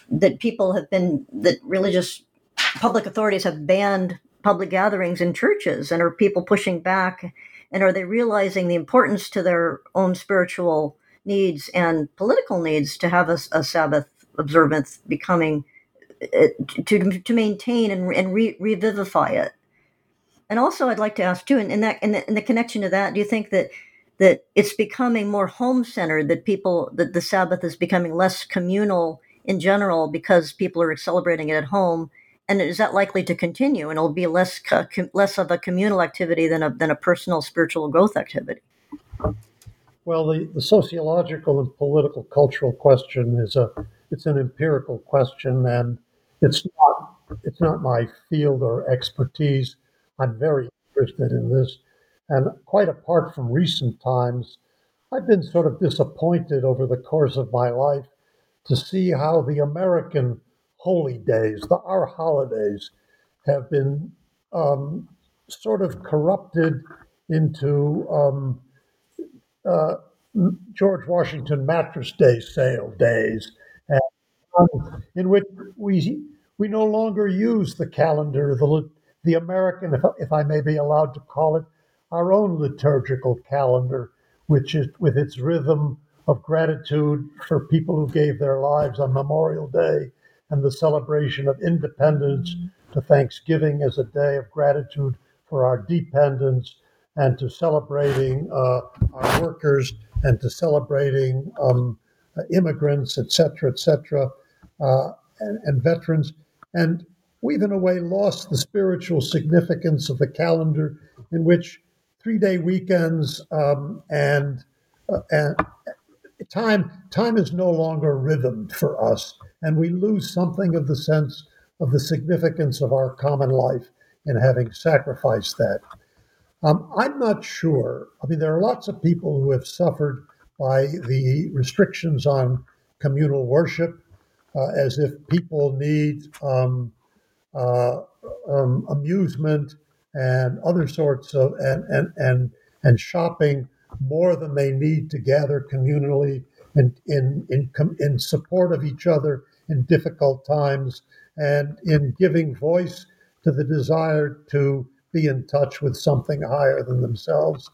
that 0.10 0.40
people 0.40 0.74
have 0.74 0.90
been, 0.90 1.26
that 1.32 1.58
religious 1.64 2.24
public 2.58 3.06
authorities 3.06 3.44
have 3.44 3.68
banned 3.68 4.20
public 4.44 4.70
gatherings 4.70 5.22
in 5.22 5.34
churches, 5.34 5.92
and 5.92 6.02
are 6.02 6.12
people 6.12 6.42
pushing 6.44 6.80
back, 6.80 7.34
and 7.72 7.84
are 7.84 7.94
they 7.94 8.04
realizing 8.04 8.68
the 8.68 8.76
importance 8.76 9.30
to 9.30 9.44
their 9.44 9.80
own 9.94 10.16
spiritual 10.16 10.98
needs 11.24 11.70
and 11.74 12.14
political 12.16 12.60
needs 12.62 12.98
to 12.98 13.10
have 13.10 13.30
a, 13.30 13.38
a 13.52 13.64
Sabbath 13.64 14.08
observance 14.38 15.00
becoming 15.08 15.64
uh, 16.34 16.48
to 16.86 17.20
to 17.22 17.34
maintain 17.34 17.92
and, 17.92 18.14
and 18.16 18.34
re, 18.34 18.58
revivify 18.60 19.30
it? 19.30 19.52
And 20.50 20.60
also, 20.60 20.90
I'd 20.90 21.00
like 21.00 21.16
to 21.16 21.24
ask 21.24 21.46
too, 21.46 21.60
in, 21.60 21.70
in 21.72 21.82
that 21.82 22.02
in 22.02 22.12
the, 22.12 22.28
in 22.28 22.34
the 22.34 22.42
connection 22.42 22.82
to 22.82 22.90
that, 22.90 23.14
do 23.14 23.20
you 23.20 23.26
think 23.26 23.52
that 23.52 23.70
that 24.22 24.46
it's 24.54 24.74
becoming 24.76 25.28
more 25.28 25.48
home 25.48 25.84
centered? 25.84 26.28
That 26.28 26.46
people 26.46 26.92
that 26.94 27.14
the 27.14 27.22
Sabbath 27.22 27.64
is 27.64 27.76
becoming 27.76 28.14
less 28.14 28.46
communal 28.46 29.20
in 29.46 29.60
general 29.60 30.08
because 30.08 30.54
people 30.54 30.80
are 30.84 30.96
celebrating 30.96 31.50
it 31.50 31.56
at 31.56 31.66
home, 31.66 32.12
and 32.48 32.62
is 32.62 32.78
that 32.78 32.94
likely 32.94 33.24
to 33.24 33.34
continue? 33.34 33.90
And 33.90 33.98
it'll 33.98 34.14
be 34.14 34.28
less 34.28 34.62
less 35.14 35.40
of 35.40 35.50
a 35.50 35.58
communal 35.58 36.04
activity 36.04 36.48
than 36.48 36.62
a 36.62 36.70
than 36.70 36.92
a 36.92 36.96
personal 36.96 37.42
spiritual 37.42 37.90
growth 37.90 38.16
activity. 38.16 38.62
Well, 40.06 40.28
the, 40.28 40.50
the 40.54 40.62
sociological 40.62 41.60
and 41.60 41.76
political 41.78 42.24
cultural 42.26 42.74
question 42.74 43.40
is 43.40 43.56
a 43.56 43.72
it's 44.12 44.28
an 44.28 44.38
empirical 44.38 45.00
question, 45.00 45.66
and 45.66 45.98
it's 46.42 46.68
not 46.78 47.16
it's 47.44 47.60
not 47.60 47.82
my 47.82 48.08
field 48.30 48.62
or 48.62 48.88
expertise. 48.88 49.78
I'm 50.20 50.38
very 50.38 50.70
interested 50.90 51.32
in 51.32 51.50
this. 51.50 51.80
And 52.32 52.48
quite 52.66 52.88
apart 52.88 53.36
from 53.36 53.52
recent 53.52 54.00
times, 54.00 54.58
I've 55.12 55.28
been 55.28 55.44
sort 55.44 55.68
of 55.68 55.82
disappointed 55.82 56.64
over 56.64 56.88
the 56.88 56.96
course 56.96 57.36
of 57.36 57.52
my 57.52 57.72
life 57.72 58.06
to 58.68 58.76
see 58.78 59.12
how 59.12 59.42
the 59.42 59.60
American 59.60 60.40
holy 60.78 61.18
days, 61.18 61.60
the, 61.68 61.76
our 61.84 62.06
holidays, 62.06 62.92
have 63.46 63.70
been 63.70 64.14
um, 64.54 65.10
sort 65.50 65.82
of 65.82 66.04
corrupted 66.04 66.82
into 67.28 68.08
um, 68.10 68.62
uh, 69.70 69.96
George 70.74 71.06
Washington 71.08 71.66
Mattress 71.66 72.14
Day 72.14 72.40
sale 72.40 72.94
days, 72.98 73.52
and, 73.90 74.00
um, 74.58 75.04
in 75.16 75.28
which 75.28 75.44
we 75.76 76.24
we 76.58 76.70
no 76.70 76.86
longer 76.86 77.28
use 77.28 77.76
the 77.76 77.88
calendar, 77.88 78.56
the 78.56 78.90
the 79.26 79.34
American, 79.34 79.94
if, 79.94 80.02
if 80.18 80.32
I 80.32 80.44
may 80.44 80.62
be 80.62 80.78
allowed 80.78 81.14
to 81.16 81.20
call 81.20 81.58
it, 81.58 81.66
our 82.12 82.34
own 82.34 82.58
liturgical 82.60 83.40
calendar, 83.50 84.12
which 84.48 84.76
is 84.76 84.88
with 85.00 85.18
its 85.18 85.38
rhythm 85.38 85.98
of 86.28 86.44
gratitude 86.44 87.28
for 87.48 87.68
people 87.68 87.96
who 87.96 88.12
gave 88.12 88.38
their 88.38 88.60
lives 88.60 89.00
on 89.00 89.14
Memorial 89.14 89.68
Day 89.68 90.12
and 90.50 90.64
the 90.64 90.72
celebration 90.72 91.48
of 91.48 91.62
independence 91.62 92.56
to 92.94 93.02
Thanksgiving 93.02 93.82
as 93.82 93.98
a 93.98 94.04
day 94.04 94.36
of 94.36 94.52
gratitude 94.52 95.16
for 95.48 95.66
our 95.66 95.78
dependence 95.78 96.76
and 97.16 97.38
to 97.40 97.50
celebrating 97.50 98.50
uh, 98.52 98.82
our 99.14 99.42
workers 99.42 99.94
and 100.24 100.40
to 100.42 100.50
celebrating 100.50 101.52
um, 101.60 101.98
immigrants, 102.54 103.18
et 103.18 103.32
cetera, 103.32 103.72
et 103.72 103.80
cetera, 103.80 104.30
uh, 104.80 105.12
and, 105.40 105.60
and 105.64 105.84
veterans. 105.84 106.34
And 106.74 107.06
we've 107.42 107.62
in 107.62 107.72
a 107.72 107.78
way 107.78 108.00
lost 108.00 108.50
the 108.50 108.58
spiritual 108.58 109.22
significance 109.22 110.10
of 110.10 110.18
the 110.20 110.28
calendar 110.28 111.00
in 111.32 111.44
which 111.44 111.82
three 112.22 112.38
day 112.38 112.58
weekends 112.58 113.42
um, 113.52 114.02
and, 114.10 114.64
uh, 115.12 115.20
and 115.32 115.56
time 116.50 116.92
time 117.12 117.38
is 117.38 117.54
no 117.54 117.70
longer 117.70 118.18
rhythmed 118.18 118.74
for 118.74 119.04
us 119.04 119.38
and 119.62 119.78
we 119.78 119.90
lose 119.90 120.34
something 120.34 120.76
of 120.76 120.88
the 120.88 120.96
sense 120.96 121.46
of 121.80 121.92
the 121.92 122.00
significance 122.00 122.82
of 122.82 122.94
our 122.94 123.12
common 123.12 123.50
life 123.50 123.88
in 124.26 124.36
having 124.36 124.72
sacrificed 124.72 125.58
that. 125.58 125.80
Um, 126.64 126.92
i'm 126.98 127.18
not 127.18 127.44
sure. 127.44 128.10
I 128.24 128.28
mean 128.28 128.40
there 128.40 128.56
are 128.56 128.62
lots 128.62 128.88
of 128.88 129.02
people 129.02 129.42
who 129.42 129.52
have 129.52 129.66
suffered 129.66 130.26
by 130.60 130.82
the 131.08 131.50
restrictions 131.54 132.26
on 132.26 132.64
communal 133.00 133.48
worship 133.48 134.00
uh, 134.56 134.68
as 134.78 135.00
if 135.00 135.14
people 135.28 135.74
need 135.74 136.28
um, 136.44 136.92
uh, 137.56 138.02
um, 138.50 138.86
amusement 138.90 139.76
and 140.14 140.60
other 140.60 140.88
sorts 140.88 141.34
of 141.34 141.54
and, 141.60 141.84
and 141.86 142.14
and 142.18 142.52
and 142.84 143.00
shopping 143.00 143.68
more 144.00 144.36
than 144.36 144.56
they 144.56 144.72
need 144.72 145.10
to 145.12 145.20
gather 145.20 145.66
communally 145.72 146.44
and 146.76 147.00
in 147.08 147.46
in 147.50 147.70
in 148.00 148.20
support 148.20 148.74
of 148.74 148.84
each 148.84 149.08
other 149.08 149.44
in 149.70 149.84
difficult 149.84 150.46
times 150.46 151.02
and 151.38 151.78
in 151.84 152.14
giving 152.20 152.56
voice 152.56 153.06
to 153.44 153.52
the 153.52 153.64
desire 153.64 154.38
to 154.50 154.88
be 155.12 155.28
in 155.28 155.46
touch 155.48 155.82
with 155.82 155.96
something 155.96 156.42
higher 156.42 156.84
than 156.84 157.02
themselves. 157.02 157.70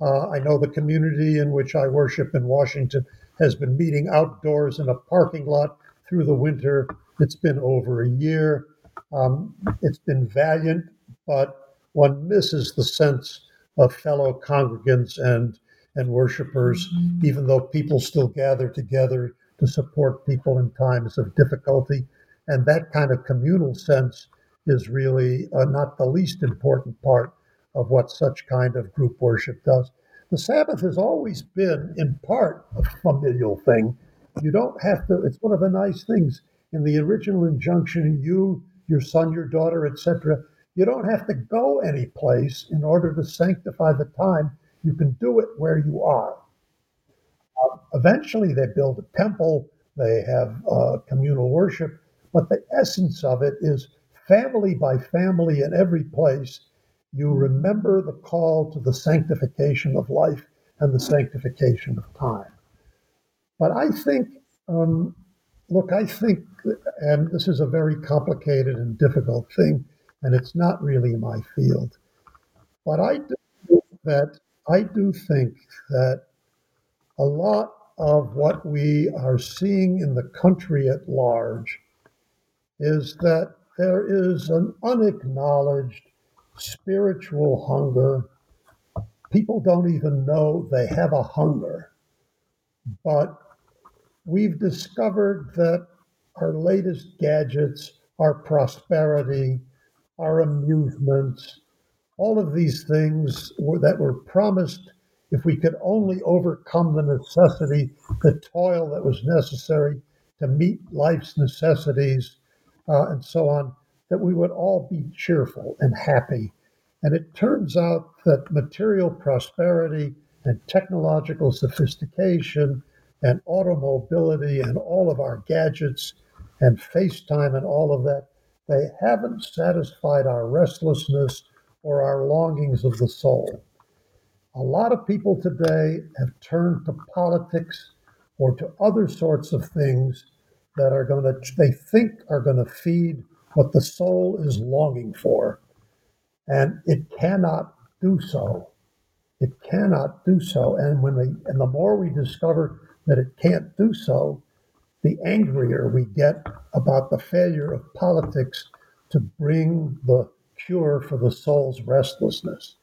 Uh, 0.00 0.28
I 0.30 0.38
know 0.38 0.58
the 0.58 0.68
community 0.68 1.38
in 1.38 1.50
which 1.50 1.74
I 1.74 1.88
worship 1.88 2.34
in 2.34 2.44
Washington 2.44 3.04
has 3.40 3.54
been 3.54 3.76
meeting 3.76 4.08
outdoors 4.08 4.78
in 4.78 4.88
a 4.88 4.94
parking 4.94 5.46
lot 5.46 5.78
through 6.08 6.24
the 6.24 6.34
winter. 6.34 6.88
It's 7.20 7.34
been 7.34 7.58
over 7.58 8.02
a 8.02 8.08
year. 8.08 8.66
Um, 9.12 9.54
it's 9.82 9.98
been 9.98 10.28
valiant, 10.28 10.84
but 11.26 11.67
one 11.92 12.28
misses 12.28 12.74
the 12.74 12.84
sense 12.84 13.40
of 13.76 13.94
fellow 13.94 14.40
congregants 14.44 15.18
and 15.18 15.58
and 15.96 16.08
worshipers, 16.08 16.88
even 17.24 17.46
though 17.46 17.60
people 17.60 17.98
still 17.98 18.28
gather 18.28 18.68
together 18.68 19.34
to 19.58 19.66
support 19.66 20.24
people 20.24 20.58
in 20.58 20.70
times 20.70 21.18
of 21.18 21.34
difficulty. 21.34 22.06
And 22.46 22.64
that 22.66 22.92
kind 22.92 23.10
of 23.10 23.24
communal 23.24 23.74
sense 23.74 24.28
is 24.66 24.88
really 24.88 25.48
uh, 25.52 25.64
not 25.64 25.98
the 25.98 26.06
least 26.06 26.44
important 26.44 27.00
part 27.02 27.32
of 27.74 27.90
what 27.90 28.10
such 28.10 28.46
kind 28.46 28.76
of 28.76 28.92
group 28.92 29.16
worship 29.20 29.64
does. 29.64 29.90
The 30.30 30.38
Sabbath 30.38 30.80
has 30.82 30.98
always 30.98 31.42
been, 31.42 31.94
in 31.96 32.18
part, 32.24 32.66
a 32.76 32.84
familial 33.02 33.58
thing. 33.64 33.96
You 34.42 34.52
don't 34.52 34.80
have 34.82 35.06
to, 35.08 35.22
it's 35.24 35.38
one 35.40 35.52
of 35.52 35.60
the 35.60 35.70
nice 35.70 36.04
things 36.04 36.42
in 36.72 36.84
the 36.84 36.98
original 36.98 37.44
injunction 37.44 38.20
you 38.22 38.62
your 38.86 39.00
son, 39.00 39.32
your 39.32 39.44
daughter, 39.44 39.86
etc. 39.86 40.42
You 40.78 40.84
don't 40.84 41.10
have 41.10 41.26
to 41.26 41.34
go 41.34 41.80
any 41.80 42.06
place 42.06 42.66
in 42.70 42.84
order 42.84 43.12
to 43.12 43.24
sanctify 43.24 43.94
the 43.94 44.04
time. 44.16 44.56
You 44.84 44.94
can 44.94 45.10
do 45.20 45.40
it 45.40 45.48
where 45.56 45.78
you 45.78 46.04
are. 46.04 46.38
Uh, 47.60 47.78
eventually, 47.94 48.54
they 48.54 48.66
build 48.76 49.00
a 49.00 49.18
temple, 49.18 49.68
they 49.96 50.22
have 50.22 50.54
uh, 50.70 50.98
communal 51.08 51.50
worship, 51.50 51.98
but 52.32 52.48
the 52.48 52.62
essence 52.78 53.24
of 53.24 53.42
it 53.42 53.54
is 53.60 53.88
family 54.28 54.76
by 54.76 54.98
family 54.98 55.62
in 55.62 55.74
every 55.74 56.04
place. 56.04 56.60
You 57.12 57.32
remember 57.32 58.00
the 58.00 58.12
call 58.12 58.70
to 58.70 58.78
the 58.78 58.94
sanctification 58.94 59.96
of 59.96 60.08
life 60.08 60.44
and 60.78 60.94
the 60.94 61.00
sanctification 61.00 61.98
of 61.98 62.04
time. 62.16 62.52
But 63.58 63.72
I 63.72 63.90
think 63.90 64.28
um, 64.68 65.16
Look, 65.70 65.92
I 65.92 66.06
think, 66.06 66.46
and 67.00 67.30
this 67.30 67.46
is 67.46 67.60
a 67.60 67.66
very 67.66 67.96
complicated 67.96 68.76
and 68.76 68.96
difficult 68.96 69.52
thing, 69.52 69.84
and 70.22 70.34
it's 70.34 70.54
not 70.54 70.82
really 70.82 71.14
my 71.16 71.40
field. 71.54 71.98
But 72.84 73.00
I 73.00 73.18
do 73.18 73.82
that 74.04 74.38
I 74.68 74.82
do 74.82 75.12
think 75.12 75.56
that 75.90 76.22
a 77.18 77.24
lot 77.24 77.72
of 77.98 78.34
what 78.34 78.64
we 78.64 79.08
are 79.16 79.38
seeing 79.38 80.00
in 80.00 80.14
the 80.14 80.30
country 80.40 80.88
at 80.88 81.08
large 81.08 81.80
is 82.78 83.16
that 83.20 83.54
there 83.78 84.06
is 84.06 84.50
an 84.50 84.74
unacknowledged 84.84 86.02
spiritual 86.56 87.66
hunger. 87.66 88.28
People 89.30 89.60
don't 89.60 89.92
even 89.92 90.26
know 90.26 90.68
they 90.70 90.86
have 90.86 91.12
a 91.12 91.22
hunger. 91.22 91.92
But 93.04 93.36
we've 94.24 94.58
discovered 94.58 95.52
that 95.56 95.86
our 96.36 96.52
latest 96.52 97.18
gadgets, 97.18 98.00
our 98.18 98.34
prosperity, 98.34 99.60
our 100.18 100.40
amusements, 100.40 101.60
all 102.16 102.38
of 102.38 102.54
these 102.54 102.84
things 102.84 103.52
were, 103.58 103.78
that 103.78 103.98
were 103.98 104.14
promised 104.14 104.90
if 105.30 105.44
we 105.44 105.56
could 105.56 105.74
only 105.82 106.20
overcome 106.22 106.94
the 106.94 107.02
necessity, 107.02 107.90
the 108.22 108.40
toil 108.52 108.90
that 108.90 109.04
was 109.04 109.22
necessary 109.24 110.00
to 110.40 110.48
meet 110.48 110.80
life's 110.92 111.36
necessities, 111.36 112.36
uh, 112.88 113.10
and 113.10 113.24
so 113.24 113.48
on, 113.48 113.72
that 114.08 114.18
we 114.18 114.34
would 114.34 114.50
all 114.50 114.88
be 114.90 115.04
cheerful 115.14 115.76
and 115.80 115.96
happy. 115.96 116.52
And 117.02 117.14
it 117.14 117.34
turns 117.34 117.76
out 117.76 118.10
that 118.24 118.50
material 118.50 119.10
prosperity 119.10 120.14
and 120.44 120.60
technological 120.66 121.52
sophistication 121.52 122.82
and 123.22 123.40
automobility 123.46 124.60
and 124.60 124.78
all 124.78 125.10
of 125.10 125.20
our 125.20 125.42
gadgets 125.46 126.14
and 126.60 126.78
FaceTime 126.78 127.56
and 127.56 127.66
all 127.66 127.92
of 127.92 128.04
that, 128.04 128.28
they 128.68 128.88
haven't 129.00 129.42
satisfied 129.44 130.26
our 130.26 130.46
restlessness 130.48 131.44
or 131.82 132.02
our 132.02 132.26
longings 132.26 132.84
of 132.84 132.96
the 132.98 133.08
soul. 133.08 133.62
A 134.54 134.62
lot 134.62 134.92
of 134.92 135.06
people 135.06 135.40
today 135.40 136.00
have 136.18 136.38
turned 136.40 136.84
to 136.84 136.96
politics 137.14 137.92
or 138.38 138.54
to 138.56 138.70
other 138.80 139.08
sorts 139.08 139.52
of 139.52 139.68
things 139.70 140.26
that 140.76 140.92
are 140.92 141.04
going 141.04 141.24
to, 141.24 141.34
they 141.56 141.72
think 141.90 142.12
are 142.28 142.40
going 142.40 142.56
to 142.56 142.70
feed 142.70 143.22
what 143.54 143.72
the 143.72 143.80
soul 143.80 144.38
is 144.42 144.58
longing 144.58 145.14
for. 145.14 145.60
And 146.46 146.80
it 146.86 147.04
cannot 147.18 147.74
do 148.00 148.20
so. 148.20 148.70
It 149.40 149.50
cannot 149.62 150.24
do 150.24 150.40
so. 150.40 150.76
And 150.76 151.02
when 151.02 151.16
they, 151.16 151.50
and 151.50 151.60
the 151.60 151.66
more 151.66 151.96
we 151.96 152.10
discover 152.10 152.80
that 153.06 153.18
it 153.18 153.36
can't 153.40 153.76
do 153.76 153.94
so, 153.94 154.42
the 155.08 155.18
angrier 155.26 155.88
we 155.88 156.04
get 156.04 156.44
about 156.74 157.08
the 157.08 157.18
failure 157.18 157.72
of 157.72 157.94
politics 157.94 158.68
to 159.08 159.18
bring 159.18 159.98
the 160.04 160.28
cure 160.66 161.00
for 161.00 161.16
the 161.16 161.32
soul's 161.32 161.80
restlessness. 161.82 162.76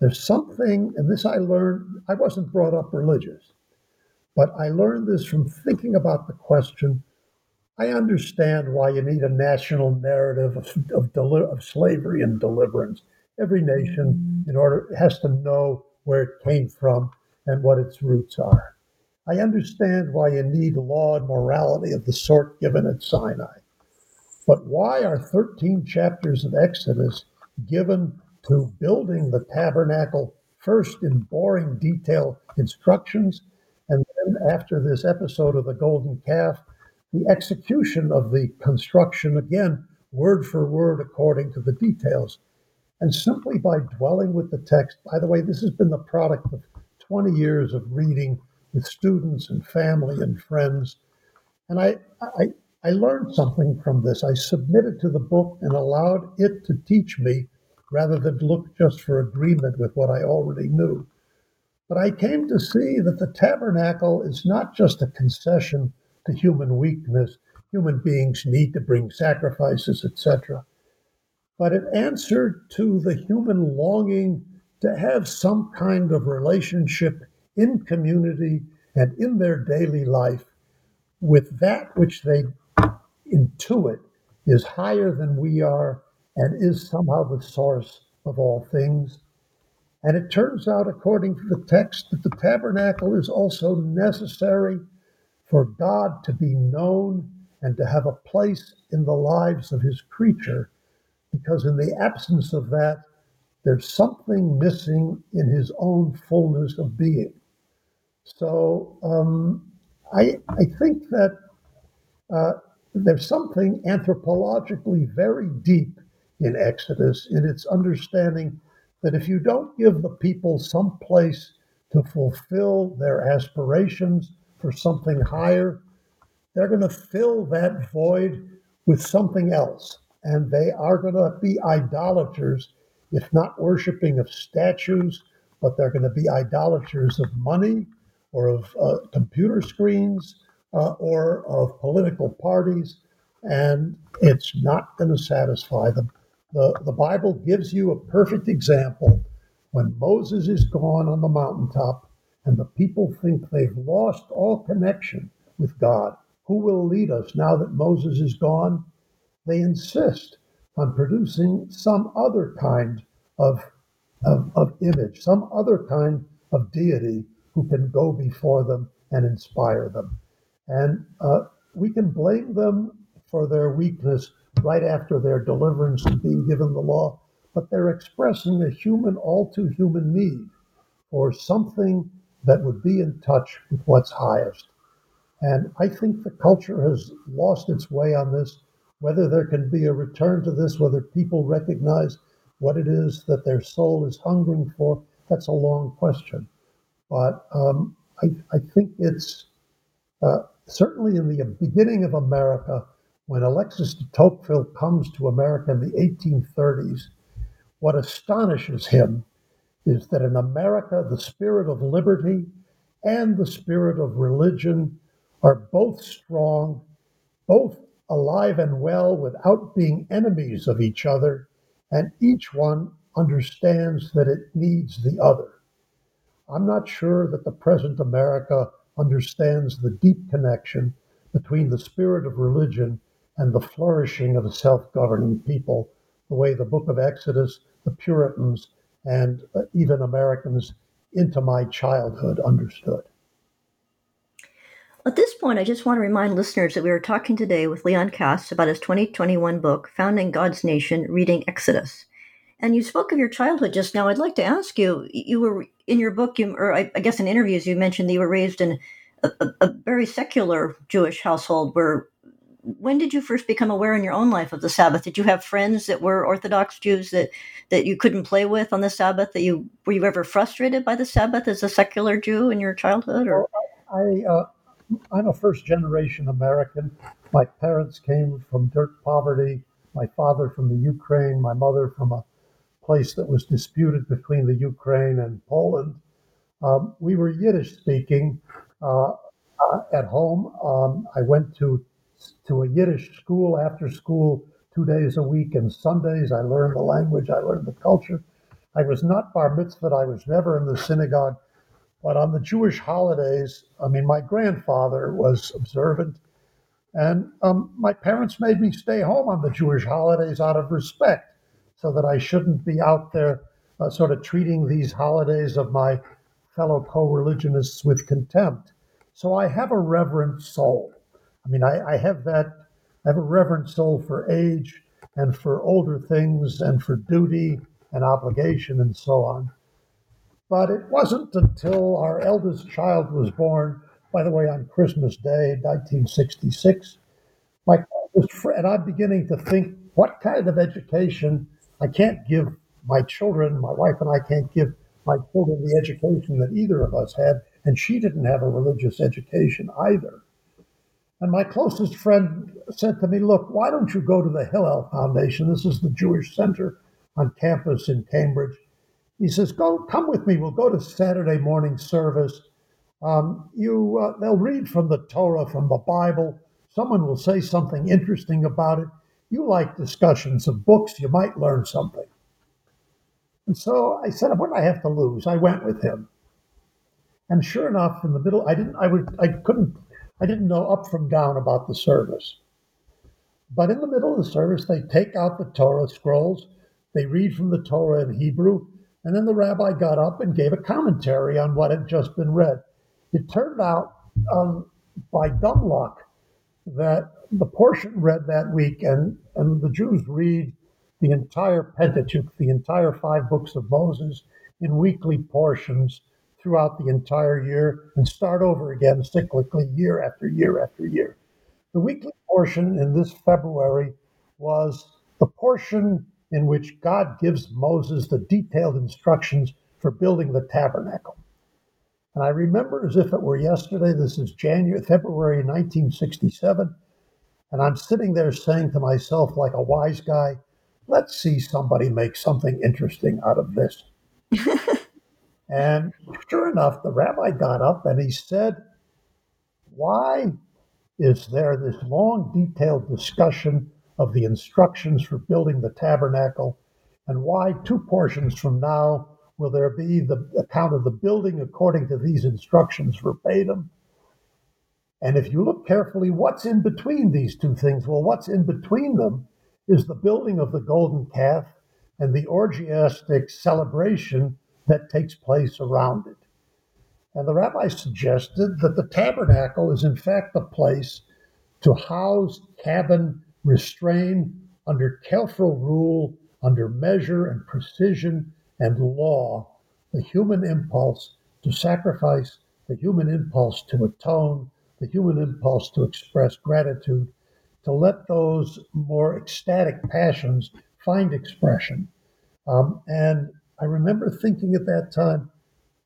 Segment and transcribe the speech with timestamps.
[0.00, 3.52] There's something, and this I learned, I wasn't brought up religious,
[4.34, 7.02] but I learned this from thinking about the question.
[7.78, 13.02] I understand why you need a national narrative of, of, deli- of slavery and deliverance.
[13.38, 17.10] Every nation, in order, has to know where it came from
[17.46, 18.77] and what its roots are.
[19.28, 23.58] I understand why you need law and morality of the sort given at Sinai.
[24.46, 27.26] But why are 13 chapters of Exodus
[27.66, 28.18] given
[28.48, 33.42] to building the tabernacle first in boring detail instructions,
[33.90, 36.62] and then after this episode of the golden calf,
[37.12, 42.38] the execution of the construction again, word for word, according to the details.
[43.02, 46.52] And simply by dwelling with the text, by the way, this has been the product
[46.52, 46.62] of
[47.00, 48.40] 20 years of reading
[48.72, 50.96] with students and family and friends.
[51.68, 52.52] And I, I,
[52.84, 54.22] I learned something from this.
[54.22, 57.48] I submitted to the book and allowed it to teach me
[57.90, 61.06] rather than look just for agreement with what I already knew.
[61.88, 65.92] But I came to see that the tabernacle is not just a concession
[66.26, 67.38] to human weakness,
[67.72, 70.64] human beings need to bring sacrifices, etc.
[71.58, 74.44] But it answered to the human longing
[74.80, 77.22] to have some kind of relationship
[77.58, 78.62] in community
[78.94, 80.44] and in their daily life
[81.20, 82.44] with that which they
[83.32, 84.00] intuit
[84.46, 86.02] is higher than we are
[86.36, 89.18] and is somehow the source of all things.
[90.04, 94.80] And it turns out, according to the text, that the tabernacle is also necessary
[95.50, 97.30] for God to be known
[97.62, 100.70] and to have a place in the lives of his creature,
[101.32, 103.02] because in the absence of that,
[103.64, 107.32] there's something missing in his own fullness of being.
[108.36, 109.70] So um,
[110.12, 111.38] I, I think that
[112.32, 112.52] uh,
[112.94, 115.98] there's something anthropologically very deep
[116.40, 118.60] in Exodus in its understanding
[119.02, 121.52] that if you don't give the people some place
[121.92, 125.80] to fulfill their aspirations for something higher,
[126.54, 128.50] they're going to fill that void
[128.86, 129.98] with something else.
[130.24, 132.72] And they are going to be idolaters,
[133.12, 135.22] if not worshiping of statues,
[135.62, 137.86] but they're going to be idolaters of money
[138.32, 140.36] or of uh, computer screens
[140.74, 142.96] uh, or of political parties.
[143.42, 146.10] And it's not going to satisfy them.
[146.52, 149.24] The, the Bible gives you a perfect example
[149.72, 152.10] when Moses is gone on the mountaintop
[152.44, 156.16] and the people think they've lost all connection with God.
[156.46, 158.84] Who will lead us now that Moses is gone?
[159.46, 160.38] They insist
[160.76, 163.02] on producing some other kind
[163.38, 163.62] of,
[164.24, 167.24] of, of image, some other kind of deity
[167.58, 170.16] who can go before them and inspire them.
[170.68, 172.92] And uh, we can blame them
[173.28, 174.30] for their weakness
[174.62, 177.18] right after their deliverance and being given the law,
[177.54, 180.38] but they're expressing a human, all too human need
[181.10, 182.08] for something
[182.44, 184.68] that would be in touch with what's highest.
[185.40, 188.60] And I think the culture has lost its way on this.
[189.00, 192.18] Whether there can be a return to this, whether people recognize
[192.60, 196.46] what it is that their soul is hungering for, that's a long question.
[197.10, 199.46] But um, I, I, think it's
[200.22, 202.84] uh, certainly in the beginning of America,
[203.26, 207.02] when Alexis de Tocqueville comes to America in the 1830s,
[207.80, 209.24] what astonishes him
[209.86, 212.44] is that in America, the spirit of liberty
[213.04, 214.98] and the spirit of religion
[215.42, 216.80] are both strong,
[217.46, 217.78] both
[218.10, 221.48] alive and well without being enemies of each other,
[221.90, 225.57] and each one understands that it needs the other.
[226.50, 230.94] I'm not sure that the present America understands the deep connection
[231.32, 233.00] between the spirit of religion
[233.36, 235.90] and the flourishing of a self governing people,
[236.28, 238.68] the way the book of Exodus, the Puritans,
[239.04, 240.74] and uh, even Americans
[241.12, 243.02] into my childhood understood.
[245.06, 247.84] At this point, I just want to remind listeners that we are talking today with
[247.84, 252.04] Leon Kass about his 2021 book, Founding God's Nation Reading Exodus.
[252.60, 254.08] And you spoke of your childhood just now.
[254.08, 257.18] I'd like to ask you you were in your book, you, or I, I guess
[257.18, 258.78] in interviews, you mentioned that you were raised in
[259.22, 262.06] a, a, a very secular Jewish household where
[262.62, 265.02] when did you first become aware in your own life of the Sabbath?
[265.02, 267.30] Did you have friends that were Orthodox Jews that
[267.70, 269.32] that you couldn't play with on the Sabbath?
[269.32, 272.74] That you were you ever frustrated by the Sabbath as a secular Jew in your
[272.74, 273.26] childhood?
[273.26, 273.48] Or
[273.92, 274.46] I, uh,
[275.12, 276.90] I'm a first generation American.
[277.32, 279.62] My parents came from dirt poverty.
[279.94, 281.40] My father from the Ukraine.
[281.40, 282.24] My mother from a
[282.88, 285.94] place that was disputed between the Ukraine and Poland.
[286.62, 288.40] Um, we were Yiddish speaking
[288.80, 290.40] uh, uh, at home.
[290.64, 291.84] Um, I went to
[292.48, 294.42] to a Yiddish school after school
[294.74, 298.22] two days a week, and Sundays I learned the language, I learned the culture.
[298.74, 301.36] I was not bar mitzvahed, I was never in the synagogue,
[302.02, 306.16] but on the Jewish holidays, I mean, my grandfather was observant,
[306.94, 311.37] and um, my parents made me stay home on the Jewish holidays out of respect,
[311.80, 313.42] so that I shouldn't be out there
[313.80, 316.00] uh, sort of treating these holidays of my
[316.56, 318.72] fellow co religionists with contempt.
[319.14, 320.92] So I have a reverent soul.
[321.46, 322.46] I mean, I, I have that,
[323.06, 324.82] I have a reverent soul for age
[325.16, 327.60] and for older things and for duty
[327.92, 329.50] and obligation and so on.
[330.50, 333.80] But it wasn't until our eldest child was born,
[334.12, 336.98] by the way, on Christmas Day, 1966,
[337.66, 337.84] my
[338.56, 341.46] and I'm beginning to think, what kind of education
[341.80, 342.48] I can't give
[342.86, 344.74] my children, my wife and I can't give
[345.06, 349.00] my children the education that either of us had, and she didn't have a religious
[349.00, 350.22] education either.
[351.20, 354.88] And my closest friend said to me, Look, why don't you go to the Hillel
[354.92, 355.50] Foundation?
[355.50, 356.78] This is the Jewish Center
[357.16, 358.56] on campus in Cambridge.
[359.18, 360.36] He says, Go, come with me.
[360.36, 362.40] We'll go to Saturday morning service.
[363.02, 366.38] Um, you, uh, they'll read from the Torah, from the Bible.
[366.70, 368.88] Someone will say something interesting about it.
[369.30, 372.06] You like discussions of books, you might learn something.
[373.46, 375.26] And so I said, What do I have to lose?
[375.26, 376.08] I went with him.
[377.30, 379.76] And sure enough, in the middle, I didn't, I would, I couldn't
[380.20, 382.38] I didn't know up from down about the service.
[383.54, 386.48] But in the middle of the service, they take out the Torah scrolls,
[386.94, 388.66] they read from the Torah in Hebrew,
[389.04, 392.32] and then the rabbi got up and gave a commentary on what had just been
[392.32, 392.62] read.
[393.12, 393.94] It turned out,
[394.32, 394.66] um,
[395.12, 396.02] by dumb luck,
[396.66, 400.52] that the portion read that week, and, and the Jews read
[401.00, 404.24] the entire Pentateuch, the entire five books of Moses,
[404.60, 406.00] in weekly portions
[406.42, 411.16] throughout the entire year and start over again cyclically year after year after year.
[411.74, 413.92] The weekly portion in this February
[414.38, 414.88] was
[415.20, 421.16] the portion in which God gives Moses the detailed instructions for building the tabernacle.
[422.14, 426.74] And I remember as if it were yesterday, this is January, February 1967,
[427.52, 430.36] and I'm sitting there saying to myself, like a wise guy,
[430.86, 433.84] let's see somebody make something interesting out of this.
[435.48, 435.92] And
[436.28, 438.56] sure enough, the rabbi got up and he said,
[439.74, 440.32] Why
[440.98, 446.58] is there this long, detailed discussion of the instructions for building the tabernacle?
[447.06, 451.88] And why, two portions from now, will there be the account of the building according
[451.88, 453.70] to these instructions verbatim?
[455.00, 457.86] And if you look carefully, what's in between these two things?
[457.86, 459.28] Well, what's in between them
[459.68, 461.44] is the building of the golden calf
[461.98, 464.36] and the orgiastic celebration
[464.66, 466.16] that takes place around it.
[467.14, 471.02] And the rabbi suggested that the tabernacle is, in fact, a place
[471.62, 479.48] to house, cabin, restrain under careful rule, under measure and precision and law,
[479.92, 482.38] the human impulse to sacrifice,
[482.68, 487.08] the human impulse to atone, the human impulse to express gratitude,
[487.64, 490.50] to let those more ecstatic passions
[490.84, 491.88] find expression.
[492.46, 495.30] Um, and I remember thinking at that time,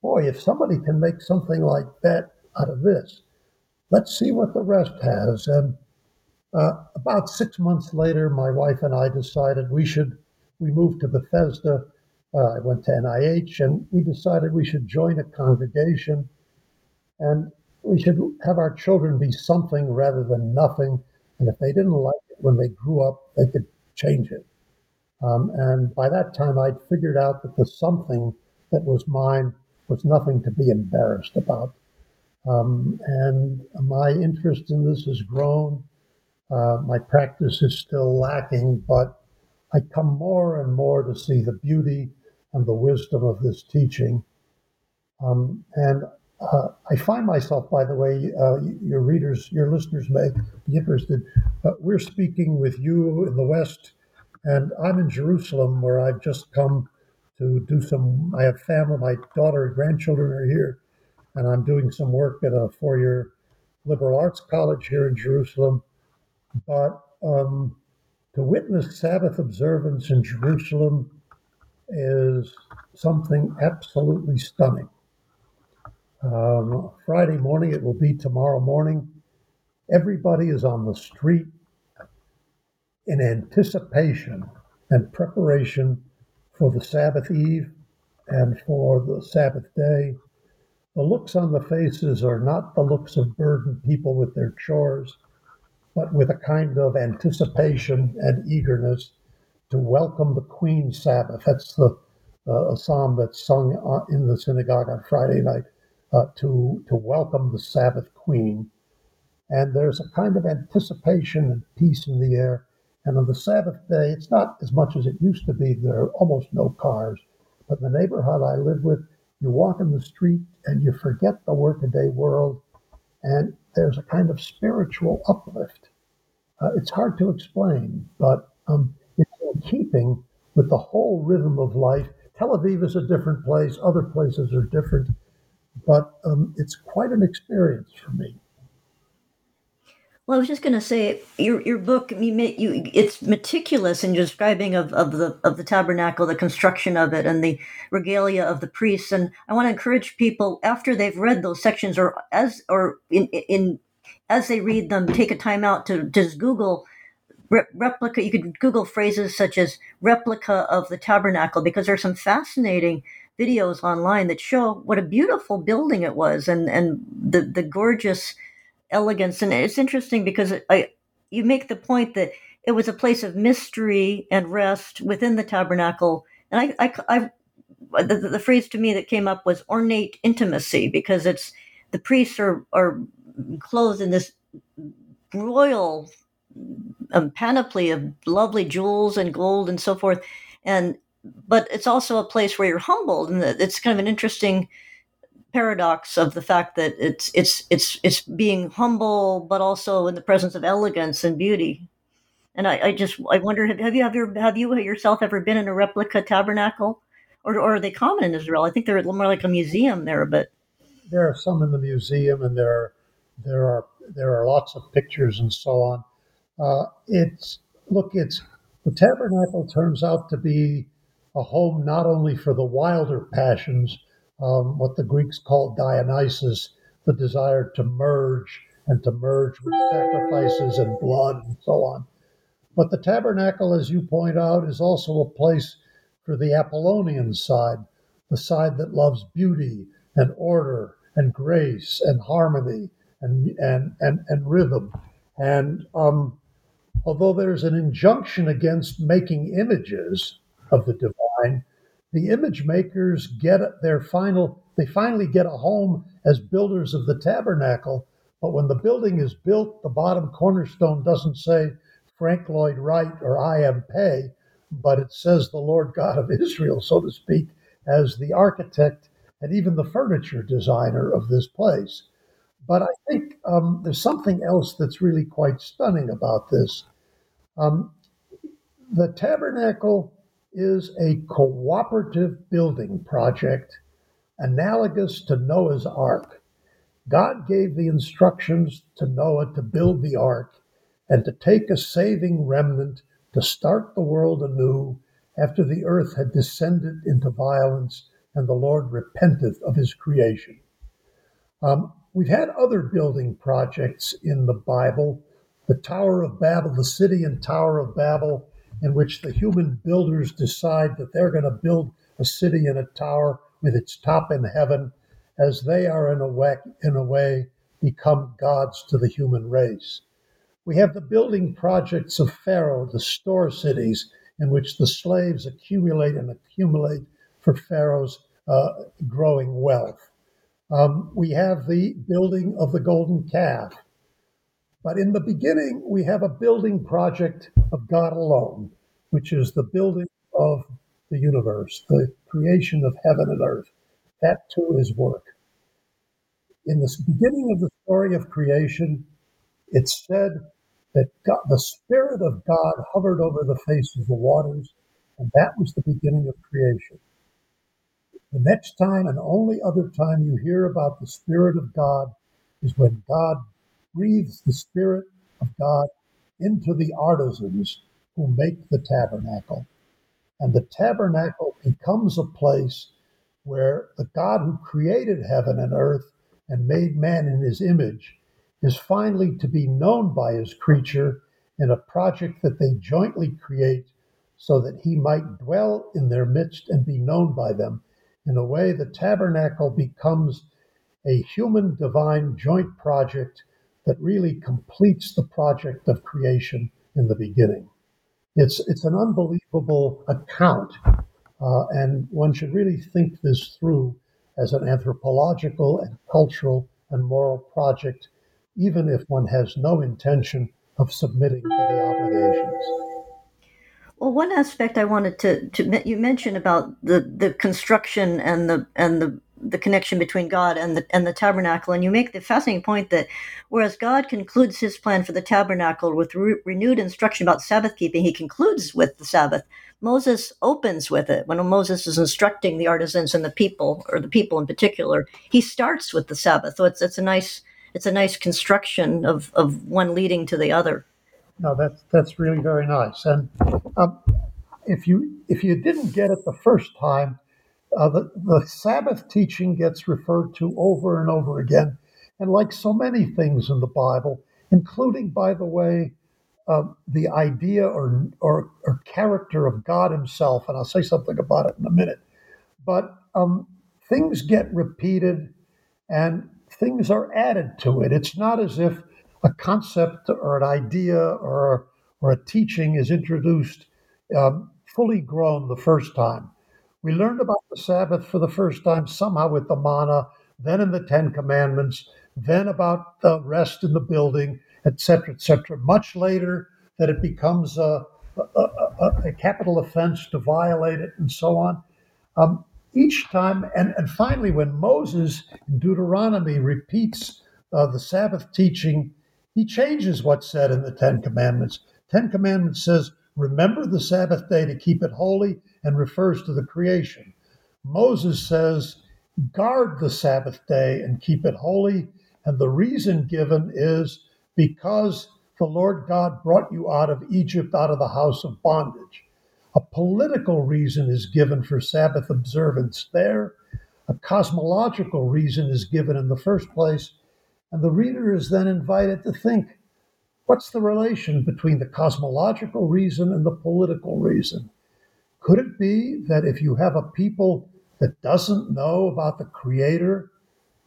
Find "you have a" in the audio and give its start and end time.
536.43-536.83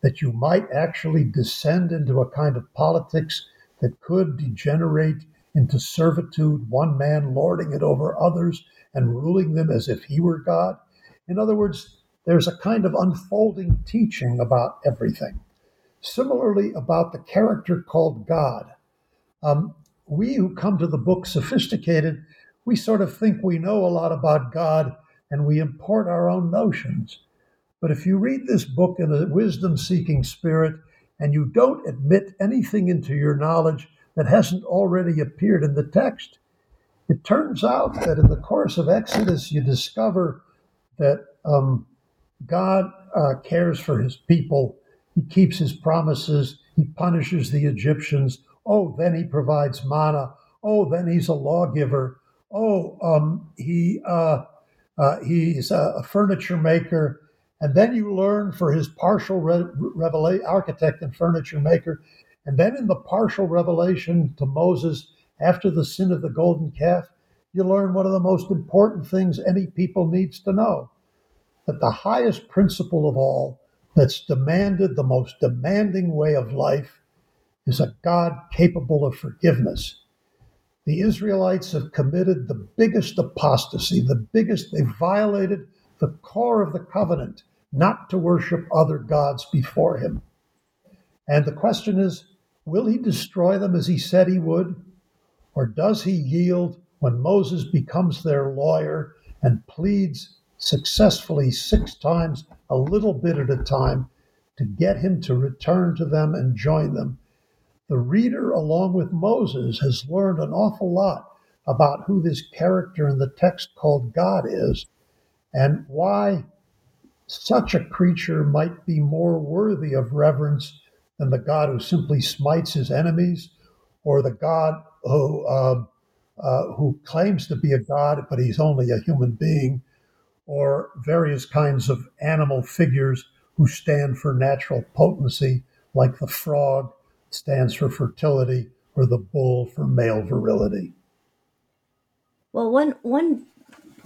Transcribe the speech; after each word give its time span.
that 0.01 0.22
you 0.22 0.32
might 0.32 0.72
actually 0.72 1.26
descend 1.26 1.91
into 1.91 2.22
a 2.22 2.30
kind 2.30 2.56
of 2.56 2.74
politics 2.74 3.45
that 3.82 3.99
could 3.99 4.38
degenerate 4.38 5.26
into 5.56 5.78
servitude, 5.78 6.70
one 6.70 6.97
man 6.97 7.34
lording 7.34 7.74
it 7.74 7.84
over 7.84 8.18
others 8.22 8.64
and 8.93 9.16
ruling 9.16 9.56
them 9.56 9.70
as 9.70 9.89
if 9.89 10.06
he 10.06 10.22
were 10.22 10.39
God? 10.39 10.78
In 11.28 11.38
other 11.38 11.56
words, 11.56 11.97
there's 12.26 12.47
a 12.47 12.58
kind 12.58 12.86
of 12.86 12.93
unfolding 12.93 13.84
teaching 13.86 14.39
about 14.39 14.80
everything. 14.86 15.39
Similarly, 16.01 16.72
about 16.74 17.12
the 17.12 17.20
character 17.20 17.82
called 17.82 18.26
God. 18.26 18.72
Um, 19.43 19.76
we 20.08 20.36
who 20.36 20.56
come 20.56 20.78
to 20.78 20.88
the 20.88 20.97
book 20.97 21.26
sophisticated, 21.26 22.24
we 22.66 22.76
sort 22.76 23.01
of 23.01 23.16
think 23.16 23.39
we 23.41 23.59
know 23.59 23.86
a 23.86 23.88
lot 23.88 24.11
about 24.11 24.51
God 24.51 24.95
and 25.32 25.45
we 25.45 25.59
import 25.59 26.07
our 26.07 26.30
own 26.30 26.51
notions. 26.51 27.20
But 27.82 27.91
if 27.91 28.05
you 28.05 28.18
read 28.18 28.47
this 28.47 28.66
book 28.66 28.97
in 28.99 29.13
a 29.13 29.28
wisdom 29.28 29.78
seeking 29.78 30.24
spirit 30.24 30.76
and 31.20 31.34
you 31.34 31.45
don't 31.45 31.88
admit 31.88 32.36
anything 32.39 32.89
into 32.89 33.16
your 33.16 33.36
knowledge 33.36 33.88
that 34.16 34.28
hasn't 34.28 34.63
already 34.63 35.20
appeared 35.22 35.63
in 35.63 35.76
the 35.76 35.84
text, 35.84 36.39
it 37.07 37.24
turns 37.24 37.63
out 37.63 37.93
that 38.01 38.18
in 38.18 38.28
the 38.28 38.38
course 38.38 38.78
of 38.78 38.89
Exodus, 38.89 39.51
you 39.51 39.61
discover 39.61 40.41
that 40.97 41.26
um, 41.45 41.86
God 42.45 42.91
uh, 43.16 43.36
cares 43.43 43.80
for 43.80 44.01
his 44.01 44.16
people 44.16 44.78
he 45.16 45.22
keeps 45.22 45.57
his 45.57 45.74
promises. 45.74 46.59
He 46.76 46.84
punishes 46.84 47.49
the 47.49 47.66
Egyptians. 47.66 48.39
Oh, 48.66 48.95
then 48.97 49.16
he 49.16 49.24
provides 49.24 49.86
manna. 49.86 50.34
Oh, 50.61 50.89
then 50.89 51.07
he's 51.07 51.30
a 51.30 51.34
lawgiver. 51.34 52.20
Oh, 52.56 52.97
um, 53.03 53.51
he 53.58 54.01
uh, 54.08 54.45
uh, 54.97 55.20
he's 55.24 55.72
a, 55.72 56.03
furniture 56.03 56.58
maker. 56.58 57.22
And 57.62 57.76
then 57.76 57.95
you 57.95 58.14
learn 58.14 58.51
for 58.51 58.72
his 58.72 58.88
partial 58.88 59.39
re- 59.41 59.66
revelation, 59.76 60.45
architect 60.45 61.01
and 61.01 61.16
furniture 61.16 61.60
maker. 61.60 62.01
And 62.45 62.58
then 62.58 62.78
in 62.78 62.88
the 62.88 62.95
partial 62.95 63.47
revelation 63.47 64.34
to 64.38 64.45
Moses 64.45 65.12
after 65.41 65.70
the 65.70 65.86
sin 65.86 66.12
of 66.12 66.22
the 66.22 66.30
golden 66.30 66.72
calf, 66.72 67.06
you 67.53 67.64
learn 67.64 67.93
one 67.93 68.06
of 68.06 68.12
the 68.12 68.20
most 68.20 68.49
important 68.51 69.08
things 69.08 69.39
any 69.39 69.68
people 69.68 70.08
needs 70.08 70.39
to 70.41 70.53
know 70.53 70.91
that 71.66 71.80
the 71.80 71.91
highest 71.91 72.47
principle 72.47 73.10
of 73.10 73.18
all 73.18 73.60
that's 73.95 74.26
demanded, 74.26 74.95
the 74.95 75.03
most 75.03 75.36
demanding 75.39 76.14
way 76.14 76.36
of 76.36 76.53
life, 76.53 77.01
is 77.66 77.80
a 77.80 77.95
God 78.03 78.34
capable 78.51 79.06
of 79.06 79.16
forgiveness. 79.16 80.01
The 80.86 81.01
Israelites 81.01 81.71
have 81.71 81.91
committed 81.91 82.47
the 82.47 82.67
biggest 82.77 83.17
apostasy, 83.17 84.01
the 84.01 84.27
biggest, 84.31 84.71
they 84.71 84.83
violated 84.83 85.67
the 85.99 86.09
core 86.21 86.61
of 86.61 86.73
the 86.73 86.79
covenant, 86.79 87.43
not 87.73 88.07
to 88.11 88.19
worship 88.19 88.67
other 88.71 88.99
gods 88.99 89.45
before 89.51 89.97
him. 89.97 90.21
And 91.27 91.45
the 91.45 91.51
question 91.51 91.99
is 91.99 92.25
will 92.65 92.86
he 92.86 92.99
destroy 92.99 93.57
them 93.57 93.75
as 93.75 93.88
he 93.88 93.97
said 93.97 94.27
he 94.27 94.38
would? 94.38 94.75
Or 95.55 95.65
does 95.65 96.03
he 96.03 96.11
yield 96.11 96.79
when 96.99 97.19
Moses 97.19 97.63
becomes 97.63 98.21
their 98.21 98.51
lawyer 98.51 99.15
and 99.41 99.65
pleads 99.67 100.38
successfully 100.57 101.49
six 101.49 101.95
times, 101.95 102.45
a 102.69 102.77
little 102.77 103.13
bit 103.13 103.38
at 103.38 103.49
a 103.49 103.63
time, 103.63 104.07
to 104.57 104.65
get 104.65 104.97
him 104.97 105.19
to 105.21 105.36
return 105.36 105.95
to 105.95 106.05
them 106.05 106.36
and 106.36 106.55
join 106.55 106.93
them? 106.93 107.17
The 107.88 107.97
reader, 107.97 108.51
along 108.51 108.93
with 108.93 109.11
Moses, 109.11 109.79
has 109.79 110.09
learned 110.09 110.39
an 110.39 110.51
awful 110.51 110.91
lot 110.91 111.31
about 111.67 112.05
who 112.05 112.21
this 112.21 112.41
character 112.49 113.07
in 113.07 113.19
the 113.19 113.31
text 113.38 113.69
called 113.75 114.13
God 114.13 114.45
is 114.47 114.86
and 115.53 115.86
why 115.88 116.45
such 117.27 117.73
a 117.73 117.86
creature 117.86 118.43
might 118.43 118.86
be 118.86 118.99
more 118.99 119.39
worthy 119.39 119.93
of 119.93 120.13
reverence 120.13 120.79
than 121.17 121.29
the 121.29 121.38
God 121.39 121.69
who 121.69 121.79
simply 121.79 122.21
smites 122.21 122.73
his 122.73 122.91
enemies, 122.91 123.49
or 124.03 124.21
the 124.21 124.31
God 124.31 124.83
who 125.03 125.45
uh, 125.47 125.83
uh, 126.38 126.63
who 126.73 126.99
claims 127.05 127.47
to 127.47 127.55
be 127.55 127.71
a 127.71 127.79
God 127.79 128.25
but 128.29 128.39
he's 128.39 128.59
only 128.59 128.91
a 128.91 128.99
human 128.99 129.31
being, 129.31 129.81
or 130.45 130.89
various 130.97 131.45
kinds 131.45 131.89
of 131.89 132.07
animal 132.21 132.61
figures 132.61 133.25
who 133.55 133.67
stand 133.67 134.17
for 134.17 134.33
natural 134.33 134.83
potency, 134.93 135.63
like 135.93 136.19
the 136.19 136.27
frog 136.27 136.91
stands 137.36 137.73
for 137.73 137.89
fertility, 137.89 138.69
or 138.95 139.05
the 139.05 139.17
bull 139.17 139.65
for 139.67 139.86
male 139.86 140.21
virility. 140.23 140.93
Well, 142.53 142.71
one 142.71 142.95
one 143.01 143.45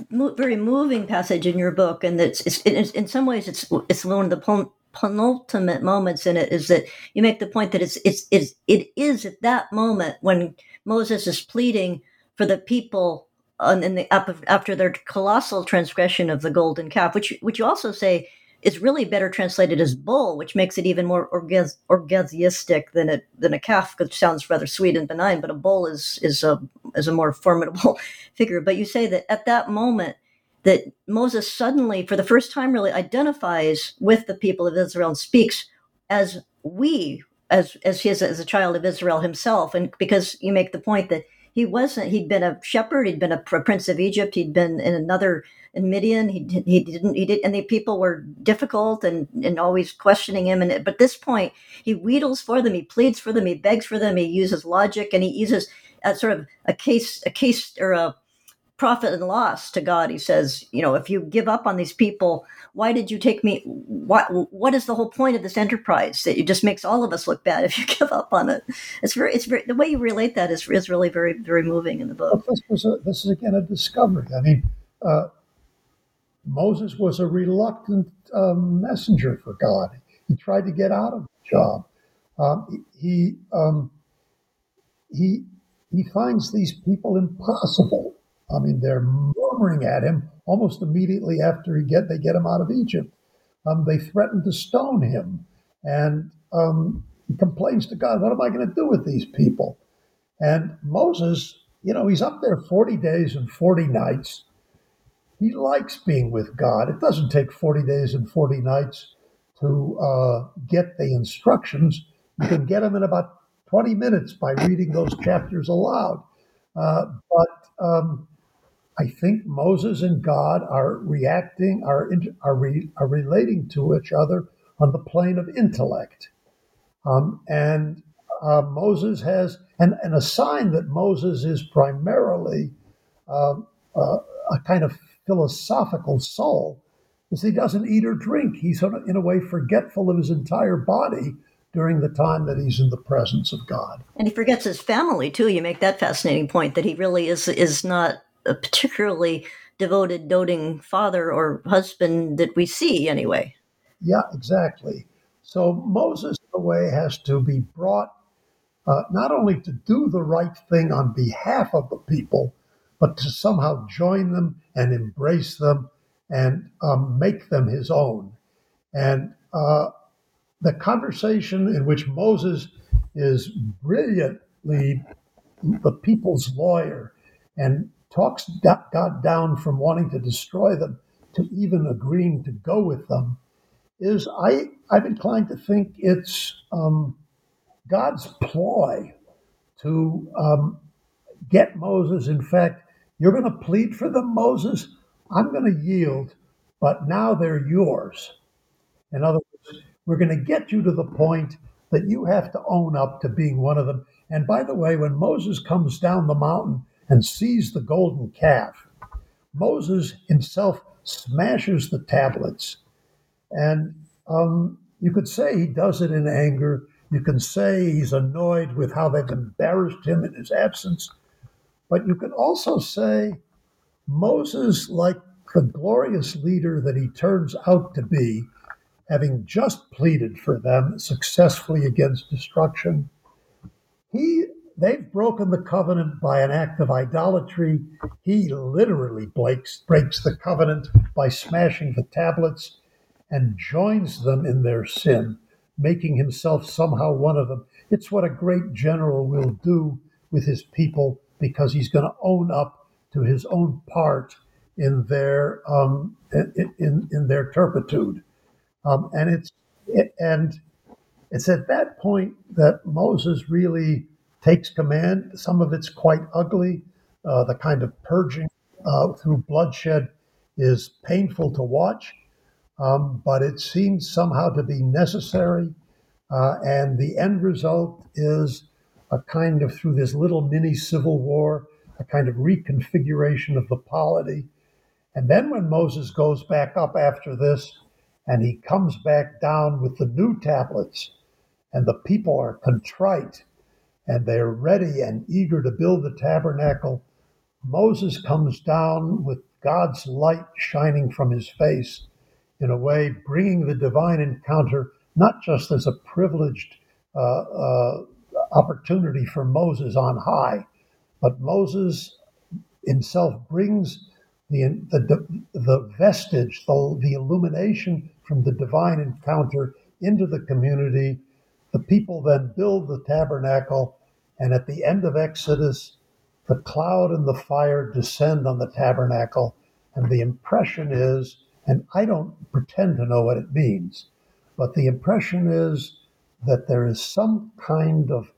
very 0.09 0.55
moving 0.55 1.05
passage 1.05 1.45
in 1.45 1.57
your 1.57 1.71
book, 1.71 2.03
and 2.03 2.19
it's, 2.19 2.41
it's, 2.41 2.61
it's, 2.65 2.91
in 2.91 3.07
some 3.07 3.25
ways 3.25 3.47
it's 3.47 3.71
it's 3.89 4.05
one 4.05 4.25
of 4.25 4.31
the 4.31 4.69
penultimate 4.91 5.83
moments 5.83 6.25
in 6.25 6.35
it 6.35 6.51
is 6.51 6.67
that 6.67 6.85
you 7.13 7.21
make 7.21 7.39
the 7.39 7.47
point 7.47 7.71
that 7.71 7.81
it's 7.81 7.97
it's, 8.05 8.25
it's 8.31 8.55
it 8.67 8.91
is 8.95 9.25
at 9.25 9.41
that 9.41 9.71
moment 9.71 10.15
when 10.21 10.55
Moses 10.85 11.27
is 11.27 11.41
pleading 11.41 12.01
for 12.35 12.45
the 12.45 12.57
people 12.57 13.27
on, 13.59 13.83
in 13.83 13.95
the 13.95 14.11
after 14.49 14.75
their 14.75 14.91
colossal 14.91 15.63
transgression 15.63 16.29
of 16.29 16.41
the 16.41 16.51
golden 16.51 16.89
calf, 16.89 17.13
which 17.13 17.33
which 17.41 17.59
you 17.59 17.65
also 17.65 17.91
say 17.91 18.29
is 18.61 18.79
really 18.79 19.05
better 19.05 19.29
translated 19.29 19.79
as 19.79 19.95
bull, 19.95 20.37
which 20.37 20.55
makes 20.55 20.77
it 20.77 20.85
even 20.85 21.05
more 21.05 21.29
orgasmic 21.29 22.91
than 22.93 23.09
a 23.09 23.21
than 23.37 23.53
a 23.53 23.59
calf, 23.59 23.95
which 23.97 24.17
sounds 24.17 24.49
rather 24.49 24.67
sweet 24.67 24.97
and 24.97 25.07
benign. 25.07 25.41
But 25.41 25.51
a 25.51 25.55
bull 25.55 25.87
is 25.87 26.19
is 26.21 26.43
a 26.43 26.61
is 26.95 27.07
a 27.07 27.13
more 27.13 27.31
formidable 27.31 27.97
figure. 28.33 28.61
But 28.61 28.75
you 28.75 28.85
say 28.85 29.07
that 29.07 29.31
at 29.31 29.45
that 29.45 29.69
moment 29.69 30.17
that 30.63 30.91
Moses 31.07 31.51
suddenly, 31.51 32.05
for 32.05 32.17
the 32.17 32.23
first 32.23 32.51
time, 32.51 32.73
really 32.73 32.91
identifies 32.91 33.93
with 33.99 34.27
the 34.27 34.35
people 34.35 34.67
of 34.67 34.75
Israel 34.75 35.09
and 35.09 35.17
speaks 35.17 35.65
as 36.09 36.39
we, 36.63 37.23
as 37.49 37.77
as 37.85 38.01
he 38.01 38.09
is 38.09 38.21
as 38.21 38.39
a 38.39 38.45
child 38.45 38.75
of 38.75 38.83
Israel 38.83 39.21
himself, 39.21 39.73
and 39.73 39.93
because 39.97 40.35
you 40.41 40.51
make 40.51 40.73
the 40.73 40.79
point 40.79 41.09
that 41.09 41.23
he 41.53 41.65
wasn't 41.65 42.09
he'd 42.09 42.29
been 42.29 42.43
a 42.43 42.59
shepherd 42.63 43.07
he'd 43.07 43.19
been 43.19 43.31
a 43.31 43.37
prince 43.39 43.89
of 43.89 43.99
egypt 43.99 44.35
he'd 44.35 44.53
been 44.53 44.79
in 44.79 44.93
another 44.93 45.43
in 45.73 45.89
midian 45.89 46.29
he, 46.29 46.39
he 46.65 46.83
didn't 46.83 47.13
he 47.13 47.25
did 47.25 47.39
and 47.43 47.53
the 47.53 47.61
people 47.63 47.99
were 47.99 48.21
difficult 48.43 49.03
and 49.03 49.27
and 49.43 49.59
always 49.59 49.91
questioning 49.91 50.47
him 50.47 50.61
and 50.61 50.83
but 50.83 50.97
this 50.97 51.15
point 51.15 51.53
he 51.83 51.93
wheedles 51.93 52.41
for 52.41 52.61
them 52.61 52.73
he 52.73 52.81
pleads 52.81 53.19
for 53.19 53.31
them 53.31 53.45
he 53.45 53.53
begs 53.53 53.85
for 53.85 53.99
them 53.99 54.17
he 54.17 54.25
uses 54.25 54.65
logic 54.65 55.09
and 55.13 55.23
he 55.23 55.29
uses 55.29 55.67
a 56.03 56.15
sort 56.15 56.33
of 56.33 56.47
a 56.65 56.73
case 56.73 57.21
a 57.25 57.29
case 57.29 57.77
or 57.79 57.91
a 57.91 58.15
profit 58.79 59.13
and 59.13 59.27
loss 59.27 59.69
to 59.71 59.81
God. 59.81 60.09
He 60.09 60.17
says, 60.17 60.65
you 60.71 60.81
know, 60.81 60.95
if 60.95 61.09
you 61.09 61.21
give 61.21 61.47
up 61.47 61.67
on 61.67 61.75
these 61.75 61.93
people, 61.93 62.47
why 62.73 62.93
did 62.93 63.11
you 63.11 63.19
take 63.19 63.43
me? 63.43 63.61
What 63.65 64.27
what 64.51 64.73
is 64.73 64.85
the 64.85 64.95
whole 64.95 65.09
point 65.09 65.35
of 65.35 65.43
this 65.43 65.57
enterprise? 65.57 66.23
That 66.23 66.39
it 66.39 66.47
just 66.47 66.63
makes 66.63 66.83
all 66.83 67.03
of 67.03 67.13
us 67.13 67.27
look 67.27 67.43
bad 67.43 67.63
if 67.65 67.77
you 67.77 67.85
give 67.85 68.11
up 68.11 68.33
on 68.33 68.49
it. 68.49 68.63
It's 69.03 69.13
very, 69.13 69.33
it's 69.33 69.45
very, 69.45 69.63
the 69.67 69.75
way 69.75 69.87
you 69.87 69.99
relate 69.99 70.33
that 70.35 70.49
is, 70.49 70.67
is 70.67 70.89
really 70.89 71.09
very, 71.09 71.33
very 71.33 71.61
moving 71.61 71.99
in 71.99 72.07
the 72.07 72.15
book. 72.15 72.47
Well, 72.47 72.55
this 72.55 72.63
was 72.69 72.85
a, 72.85 72.97
this 73.03 73.25
is 73.25 73.31
again 73.31 73.53
a 73.53 73.61
discovery. 73.61 74.25
I 74.35 74.41
mean, 74.41 74.63
uh, 75.05 75.27
Moses 76.49 76.97
was 76.97 77.19
a 77.19 77.27
reluctant 77.27 78.07
um, 78.33 78.81
messenger 78.81 79.39
for 79.43 79.53
God. 79.53 79.89
He 80.27 80.35
tried 80.35 80.65
to 80.65 80.71
get 80.71 80.91
out 80.91 81.13
of 81.13 81.23
the 81.23 81.49
job. 81.49 81.85
Um, 82.37 82.85
he 82.99 83.35
um, 83.53 83.91
he 85.11 85.43
he 85.91 86.03
finds 86.13 86.51
these 86.51 86.73
people 86.73 87.17
impossible 87.17 88.15
I 88.51 88.59
mean, 88.59 88.79
they're 88.79 89.01
murmuring 89.01 89.83
at 89.85 90.03
him 90.03 90.29
almost 90.45 90.81
immediately 90.81 91.37
after 91.41 91.77
he 91.77 91.83
get 91.83 92.09
they 92.09 92.17
get 92.17 92.35
him 92.35 92.47
out 92.47 92.61
of 92.61 92.71
Egypt. 92.71 93.13
Um, 93.65 93.85
they 93.85 93.97
threaten 93.97 94.43
to 94.43 94.51
stone 94.51 95.01
him, 95.01 95.45
and 95.83 96.31
um, 96.53 97.03
he 97.27 97.35
complains 97.35 97.85
to 97.87 97.95
God, 97.95 98.21
"What 98.21 98.31
am 98.31 98.41
I 98.41 98.49
going 98.49 98.67
to 98.67 98.73
do 98.73 98.87
with 98.87 99.05
these 99.05 99.25
people?" 99.25 99.77
And 100.39 100.77
Moses, 100.81 101.59
you 101.83 101.93
know, 101.93 102.07
he's 102.07 102.21
up 102.21 102.39
there 102.41 102.57
forty 102.57 102.97
days 102.97 103.35
and 103.35 103.51
forty 103.51 103.85
nights. 103.85 104.45
He 105.39 105.53
likes 105.53 105.97
being 105.97 106.31
with 106.31 106.57
God. 106.57 106.89
It 106.89 106.99
doesn't 106.99 107.29
take 107.29 107.51
forty 107.51 107.83
days 107.83 108.13
and 108.13 108.29
forty 108.29 108.59
nights 108.59 109.15
to 109.61 109.97
uh, 109.99 110.47
get 110.67 110.97
the 110.97 111.13
instructions. 111.15 112.05
You 112.41 112.47
can 112.47 112.65
get 112.65 112.81
them 112.81 112.95
in 112.95 113.03
about 113.03 113.39
twenty 113.69 113.95
minutes 113.95 114.33
by 114.33 114.51
reading 114.51 114.91
those 114.91 115.17
chapters 115.19 115.69
aloud. 115.69 116.23
Uh, 116.75 117.05
but 117.31 117.85
um, 117.85 118.27
I 118.99 119.07
think 119.07 119.45
Moses 119.45 120.01
and 120.01 120.21
God 120.21 120.61
are 120.69 120.97
reacting, 120.97 121.83
are, 121.85 122.09
are, 122.43 122.55
re, 122.55 122.89
are 122.97 123.07
relating 123.07 123.69
to 123.69 123.95
each 123.95 124.11
other 124.11 124.49
on 124.77 124.91
the 124.91 124.99
plane 124.99 125.37
of 125.37 125.49
intellect. 125.55 126.29
Um, 127.05 127.39
and 127.47 128.03
uh, 128.41 128.61
Moses 128.61 129.21
has, 129.21 129.57
and, 129.79 129.95
and 130.03 130.13
a 130.13 130.21
sign 130.21 130.71
that 130.71 130.87
Moses 130.87 131.45
is 131.45 131.63
primarily 131.63 132.71
uh, 133.27 133.53
uh, 133.95 134.17
a 134.51 134.59
kind 134.65 134.83
of 134.83 134.97
philosophical 135.29 136.19
soul 136.19 136.81
is 137.31 137.43
he 137.43 137.51
doesn't 137.51 137.87
eat 137.87 138.03
or 138.03 138.15
drink. 138.15 138.57
He's 138.57 138.81
in 138.81 139.15
a 139.15 139.21
way 139.21 139.39
forgetful 139.39 140.09
of 140.09 140.17
his 140.17 140.31
entire 140.31 140.75
body 140.75 141.35
during 141.71 141.99
the 141.99 142.09
time 142.09 142.47
that 142.47 142.57
he's 142.57 142.79
in 142.79 142.89
the 142.89 142.97
presence 142.97 143.53
of 143.53 143.59
God. 143.67 144.03
And 144.15 144.27
he 144.27 144.33
forgets 144.33 144.63
his 144.63 144.81
family 144.81 145.29
too. 145.29 145.47
You 145.47 145.61
make 145.61 145.81
that 145.81 145.99
fascinating 145.99 146.47
point 146.47 146.73
that 146.73 146.83
he 146.83 146.95
really 146.95 147.27
is 147.27 147.47
is 147.47 147.83
not 147.83 148.15
a 148.47 148.55
particularly 148.55 149.45
devoted, 149.77 150.27
doting 150.27 150.79
father 150.79 151.31
or 151.31 151.61
husband 151.67 152.39
that 152.39 152.55
we 152.55 152.65
see 152.65 153.07
anyway. 153.07 153.53
Yeah, 154.01 154.23
exactly. 154.33 155.05
So 155.43 155.73
Moses, 155.85 156.37
in 156.41 156.59
a 156.59 156.63
way, 156.63 156.89
has 156.89 157.19
to 157.19 157.39
be 157.39 157.59
brought 157.59 158.11
uh, 158.87 159.03
not 159.11 159.29
only 159.31 159.61
to 159.61 159.71
do 159.71 160.09
the 160.09 160.23
right 160.23 160.57
thing 160.71 160.91
on 160.91 161.13
behalf 161.13 161.75
of 161.75 161.87
the 161.91 161.97
people, 161.97 162.55
but 162.99 163.17
to 163.17 163.29
somehow 163.29 163.85
join 163.87 164.31
them 164.33 164.61
and 164.75 164.93
embrace 164.93 165.57
them 165.57 165.89
and 166.29 166.69
um, 166.81 167.17
make 167.17 167.49
them 167.49 167.67
his 167.67 167.89
own. 167.89 168.31
And 168.93 169.33
uh, 169.53 169.89
the 170.61 170.73
conversation 170.73 171.67
in 171.75 171.85
which 171.85 172.07
Moses 172.07 172.67
is 173.15 173.49
brilliantly 173.81 175.03
the 175.63 175.91
people's 175.91 176.55
lawyer 176.55 177.13
and 177.57 177.89
talks 178.13 178.49
God 178.63 179.23
down 179.23 179.57
from 179.57 179.77
wanting 179.77 180.09
to 180.11 180.19
destroy 180.19 180.75
them 180.75 180.99
to 181.35 181.47
even 181.53 181.87
agreeing 181.87 182.43
to 182.43 182.51
go 182.51 182.81
with 182.81 183.07
them 183.07 183.37
is 183.99 184.27
I, 184.27 184.69
I'm 184.89 185.05
inclined 185.05 185.49
to 185.49 185.57
think 185.57 185.93
it's 185.97 186.53
um, 186.71 187.15
God's 187.87 188.27
ploy 188.41 189.13
to 189.81 190.27
um, 190.37 190.77
get 191.49 191.75
Moses. 191.75 192.27
In 192.27 192.41
fact, 192.41 192.88
you're 193.19 193.31
going 193.31 193.43
to 193.43 193.65
plead 193.65 193.95
for 193.95 194.09
them, 194.09 194.33
Moses. 194.33 194.87
I'm 195.31 195.51
going 195.51 195.65
to 195.65 195.85
yield, 195.85 196.35
but 196.81 197.07
now 197.07 197.35
they're 197.35 197.67
yours. 197.67 198.33
In 199.13 199.23
other 199.23 199.39
words, 199.39 199.83
we're 200.05 200.17
going 200.17 200.37
to 200.37 200.43
get 200.43 200.71
you 200.71 200.81
to 200.83 200.91
the 200.91 201.03
point 201.03 201.57
that 201.91 202.07
you 202.07 202.25
have 202.25 202.51
to 202.53 202.61
own 202.67 202.95
up 202.95 203.21
to 203.21 203.29
being 203.29 203.57
one 203.57 203.77
of 203.77 203.85
them. 203.85 204.05
And 204.29 204.47
by 204.47 204.63
the 204.63 204.75
way, 204.75 204.95
when 204.95 205.15
Moses 205.15 205.59
comes 205.59 205.99
down 205.99 206.27
the 206.27 206.35
mountain 206.35 206.85
and 207.09 207.25
sees 207.25 207.73
the 207.73 207.81
golden 207.81 208.31
calf. 208.31 208.87
Moses 209.53 210.13
himself 210.27 210.81
smashes 211.03 211.89
the 211.89 211.99
tablets. 211.99 212.77
And 213.51 213.95
um, 214.27 214.77
you 215.01 215.11
could 215.11 215.27
say 215.27 215.57
he 215.57 215.67
does 215.67 216.01
it 216.01 216.11
in 216.11 216.27
anger. 216.27 216.83
You 217.11 217.21
can 217.21 217.39
say 217.39 217.91
he's 217.91 218.13
annoyed 218.13 218.73
with 218.73 218.93
how 218.93 219.09
they've 219.09 219.27
embarrassed 219.29 220.05
him 220.05 220.23
in 220.23 220.35
his 220.35 220.51
absence. 220.51 221.09
But 221.89 222.05
you 222.05 222.15
can 222.15 222.31
also 222.31 222.77
say 222.79 223.33
Moses, 224.07 224.89
like 224.89 225.17
the 225.53 225.63
glorious 225.63 226.35
leader 226.35 226.79
that 226.81 226.95
he 226.95 227.09
turns 227.09 227.55
out 227.65 227.95
to 227.95 228.03
be, 228.03 228.43
having 229.09 229.45
just 229.45 229.89
pleaded 229.91 230.39
for 230.39 230.59
them 230.59 230.99
successfully 230.99 231.85
against 231.85 232.29
destruction, 232.29 233.09
he 234.11 234.45
they've 234.77 235.11
broken 235.11 235.49
the 235.49 235.61
covenant 235.61 236.21
by 236.21 236.41
an 236.41 236.51
act 236.51 236.79
of 236.79 236.91
idolatry. 236.91 237.79
He 238.21 238.53
literally 238.53 239.25
breaks, 239.25 239.83
breaks 239.87 240.23
the 240.23 240.35
covenant 240.35 240.87
by 241.15 241.29
smashing 241.29 241.93
the 241.93 242.03
tablets 242.03 242.77
and 243.31 243.57
joins 243.57 244.23
them 244.23 244.45
in 244.45 244.63
their 244.63 244.85
sin, 244.85 245.37
making 245.77 246.15
himself 246.15 246.69
somehow 246.69 247.13
one 247.13 247.35
of 247.35 247.47
them. 247.47 247.65
It's 247.89 248.11
what 248.11 248.23
a 248.23 248.29
great 248.29 248.73
general 248.73 249.27
will 249.27 249.59
do 249.63 249.99
with 250.31 250.45
his 250.45 250.63
people 250.63 251.19
because 251.39 251.73
he's 251.73 251.89
going 251.89 252.05
to 252.05 252.15
own 252.21 252.51
up 252.51 252.87
to 253.13 253.21
his 253.21 253.45
own 253.45 253.81
part 253.87 254.35
in 254.77 255.05
their 255.07 255.61
um, 255.69 256.15
in, 256.31 256.73
in, 256.77 257.09
in 257.11 257.27
their 257.27 257.51
turpitude, 257.51 258.23
um, 258.85 259.09
and 259.13 259.29
it's 259.29 259.51
it, 259.87 260.13
and 260.19 260.59
it's 261.31 261.49
at 261.49 261.67
that 261.67 261.99
point 261.99 262.33
that 262.55 262.85
Moses 262.85 263.49
really 263.49 264.05
takes 264.41 264.69
command. 264.69 265.31
Some 265.35 265.61
of 265.61 265.73
it's 265.73 265.89
quite 265.89 266.21
ugly. 266.33 266.81
Uh, 267.25 267.43
the 267.43 267.55
kind 267.55 267.83
of 267.83 268.01
purging 268.03 268.47
uh, 268.85 269.13
through 269.13 269.43
bloodshed 269.47 270.09
is 270.57 270.91
painful 271.03 271.51
to 271.53 271.61
watch, 271.61 272.13
um, 272.79 273.21
but 273.25 273.41
it 273.41 273.59
seems 273.59 274.09
somehow 274.09 274.49
to 274.49 274.63
be 274.63 274.81
necessary. 274.81 275.73
Uh, 276.31 276.55
and 276.63 276.97
the 276.97 277.17
end 277.17 277.41
result 277.41 278.05
is 278.15 278.68
a 279.11 279.19
kind 279.19 279.61
of, 279.61 279.73
through 279.73 279.95
this 279.95 280.13
little 280.13 280.41
mini 280.41 280.73
civil 280.73 281.19
war, 281.19 281.67
a 281.99 282.03
kind 282.03 282.27
of 282.27 282.35
reconfiguration 282.35 283.57
of 283.57 283.67
the 283.67 283.77
polity. 283.77 284.45
And 285.15 285.29
then 285.29 285.49
when 285.49 285.69
Moses 285.69 286.11
goes 286.11 286.43
back 286.43 286.77
up 286.77 286.95
after 286.95 287.35
this 287.35 287.77
and 288.27 288.43
he 288.43 288.57
comes 288.57 288.95
back 288.97 289.41
down 289.41 289.81
with 289.81 289.97
the 289.97 290.05
new 290.05 290.39
tablets, 290.39 291.11
and 291.73 291.85
the 291.85 292.01
people 292.05 292.39
are 292.39 292.59
contrite 292.63 293.43
and 294.07 294.25
they're 294.25 294.51
ready 294.51 295.01
and 295.01 295.29
eager 295.29 295.61
to 295.61 295.71
build 295.71 296.03
the 296.03 296.15
tabernacle, 296.17 297.03
Moses 297.63 298.21
comes 298.21 298.59
down 298.59 299.23
with 299.23 299.39
God's 299.61 300.07
light 300.07 300.45
shining 300.57 301.11
from 301.11 301.31
his 301.31 301.49
face, 301.49 302.07
in 302.61 302.69
a 302.69 302.77
way, 302.77 303.13
bringing 303.25 303.67
the 303.67 303.75
divine 303.75 304.19
encounter 304.19 304.93
not 305.15 305.41
just 305.43 305.71
as 305.71 305.85
a 305.85 305.91
privileged 305.91 306.75
uh, 307.15 307.19
uh, 307.19 308.01
opportunity 308.51 309.25
for 309.25 309.45
Moses 309.45 309.95
on 309.95 310.17
high, 310.17 310.65
but 311.21 311.39
Moses 311.39 312.17
himself 312.85 313.35
brings 313.49 314.09
the, 314.49 314.81
the, 314.89 315.27
the 315.53 315.93
vestige, 315.97 316.65
the, 316.65 316.99
the 317.01 317.13
illumination 317.13 318.09
from 318.23 318.43
the 318.43 318.51
divine 318.51 318.99
encounter 318.99 319.75
into 320.01 320.25
the 320.25 320.39
community. 320.39 321.19
The 321.71 321.79
people 321.79 322.21
then 322.21 322.53
build 322.57 322.87
the 322.87 323.03
tabernacle, 323.05 323.97
and 324.39 324.53
at 324.53 324.65
the 324.65 324.83
end 324.83 325.05
of 325.05 325.15
Exodus, 325.15 325.97
the 326.47 326.55
cloud 326.55 327.11
and 327.11 327.27
the 327.27 327.35
fire 327.35 327.91
descend 327.91 328.47
on 328.47 328.57
the 328.57 328.71
tabernacle, 328.71 329.55
and 329.93 330.09
the 330.09 330.21
impression 330.21 330.91
is, 330.91 331.37
and 331.67 331.85
I 331.93 332.05
don't 332.05 332.33
pretend 332.51 332.97
to 332.97 333.05
know 333.05 333.21
what 333.21 333.37
it 333.37 333.53
means, 333.53 334.07
but 334.57 334.73
the 334.73 334.87
impression 334.87 335.51
is 335.51 335.97
that 336.47 336.67
there 336.67 336.87
is 336.87 337.01
some 337.01 337.51
kind 337.57 338.09
of 338.11 338.31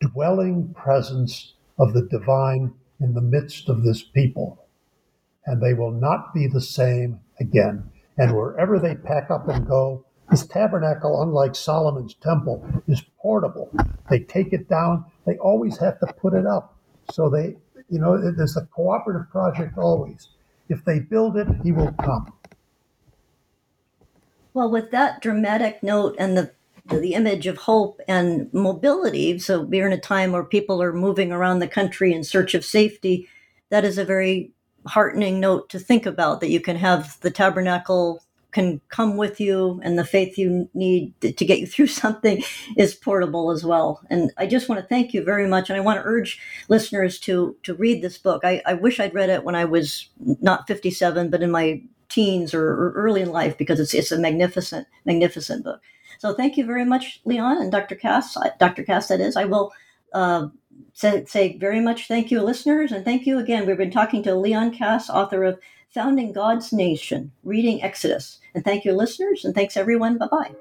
dwelling 0.00 0.74
presence 0.74 1.54
of 1.78 1.92
the 1.92 2.06
divine 2.10 2.72
in 3.00 3.14
the 3.14 3.20
midst 3.20 3.68
of 3.68 3.82
this 3.82 4.02
people. 4.02 4.64
And 5.46 5.62
they 5.62 5.74
will 5.74 5.90
not 5.92 6.34
be 6.34 6.46
the 6.46 6.60
same 6.60 7.20
again. 7.38 7.90
And 8.18 8.36
wherever 8.36 8.78
they 8.78 8.94
pack 8.94 9.30
up 9.30 9.48
and 9.48 9.66
go, 9.66 10.04
this 10.30 10.46
tabernacle, 10.46 11.22
unlike 11.22 11.54
Solomon's 11.54 12.14
temple, 12.14 12.64
is 12.86 13.02
portable. 13.18 13.70
They 14.08 14.20
take 14.20 14.52
it 14.52 14.68
down, 14.68 15.04
they 15.26 15.36
always 15.38 15.78
have 15.78 15.98
to 16.00 16.06
put 16.06 16.34
it 16.34 16.46
up. 16.46 16.76
So 17.10 17.28
they, 17.28 17.56
you 17.88 17.98
know, 17.98 18.30
there's 18.30 18.56
a 18.56 18.66
cooperative 18.66 19.30
project 19.30 19.76
always. 19.76 20.28
If 20.68 20.84
they 20.84 21.00
build 21.00 21.36
it, 21.36 21.48
he 21.64 21.72
will 21.72 21.92
come. 22.04 22.32
Well, 24.52 24.70
with 24.70 24.90
that 24.90 25.20
dramatic 25.20 25.82
note 25.82 26.14
and 26.18 26.36
the 26.36 26.52
the 26.88 27.14
image 27.14 27.46
of 27.46 27.58
hope 27.58 28.00
and 28.08 28.52
mobility. 28.52 29.38
So 29.38 29.62
we're 29.62 29.86
in 29.86 29.92
a 29.92 30.00
time 30.00 30.32
where 30.32 30.44
people 30.44 30.82
are 30.82 30.92
moving 30.92 31.32
around 31.32 31.58
the 31.58 31.68
country 31.68 32.12
in 32.12 32.24
search 32.24 32.54
of 32.54 32.64
safety. 32.64 33.28
That 33.70 33.84
is 33.84 33.98
a 33.98 34.04
very 34.04 34.52
heartening 34.86 35.40
note 35.40 35.68
to 35.70 35.78
think 35.78 36.06
about 36.06 36.40
that 36.40 36.50
you 36.50 36.60
can 36.60 36.76
have 36.76 37.18
the 37.20 37.30
tabernacle 37.30 38.22
can 38.52 38.80
come 38.88 39.16
with 39.16 39.40
you 39.40 39.80
and 39.84 39.98
the 39.98 40.04
faith 40.04 40.36
you 40.36 40.68
need 40.74 41.14
to 41.20 41.44
get 41.44 41.58
you 41.58 41.66
through 41.68 41.86
something 41.86 42.42
is 42.76 42.94
portable 42.94 43.50
as 43.50 43.64
well 43.64 44.00
and 44.10 44.32
i 44.38 44.46
just 44.46 44.68
want 44.68 44.80
to 44.80 44.86
thank 44.86 45.14
you 45.14 45.22
very 45.22 45.46
much 45.46 45.68
and 45.68 45.76
i 45.76 45.80
want 45.80 45.98
to 45.98 46.04
urge 46.04 46.40
listeners 46.68 47.18
to 47.18 47.56
to 47.62 47.74
read 47.74 48.02
this 48.02 48.18
book 48.18 48.44
i, 48.44 48.62
I 48.66 48.74
wish 48.74 48.98
i'd 48.98 49.14
read 49.14 49.30
it 49.30 49.44
when 49.44 49.54
i 49.54 49.64
was 49.64 50.08
not 50.18 50.66
57 50.66 51.30
but 51.30 51.42
in 51.42 51.50
my 51.50 51.82
teens 52.08 52.54
or, 52.54 52.66
or 52.66 52.92
early 52.96 53.22
in 53.22 53.30
life 53.30 53.56
because 53.56 53.78
it's 53.78 53.94
it's 53.94 54.10
a 54.10 54.18
magnificent 54.18 54.86
magnificent 55.04 55.62
book 55.62 55.80
so 56.20 56.34
thank 56.34 56.58
you 56.58 56.66
very 56.66 56.84
much, 56.84 57.20
Leon 57.24 57.62
and 57.62 57.72
Dr. 57.72 57.94
Kass. 57.96 58.36
Dr. 58.58 58.84
Kass, 58.84 59.08
that 59.08 59.20
is. 59.20 59.36
I 59.36 59.46
will 59.46 59.72
uh, 60.12 60.48
say, 60.92 61.24
say 61.24 61.56
very 61.56 61.80
much 61.80 62.08
thank 62.08 62.30
you, 62.30 62.42
listeners, 62.42 62.92
and 62.92 63.06
thank 63.06 63.26
you 63.26 63.38
again. 63.38 63.66
We've 63.66 63.78
been 63.78 63.90
talking 63.90 64.22
to 64.24 64.34
Leon 64.34 64.72
Kass, 64.76 65.08
author 65.08 65.44
of 65.44 65.58
Founding 65.94 66.34
God's 66.34 66.74
Nation, 66.74 67.32
Reading 67.42 67.82
Exodus. 67.82 68.38
And 68.54 68.62
thank 68.62 68.84
you, 68.84 68.92
listeners, 68.92 69.46
and 69.46 69.54
thanks 69.54 69.78
everyone. 69.78 70.18
Bye 70.18 70.28
bye. 70.30 70.56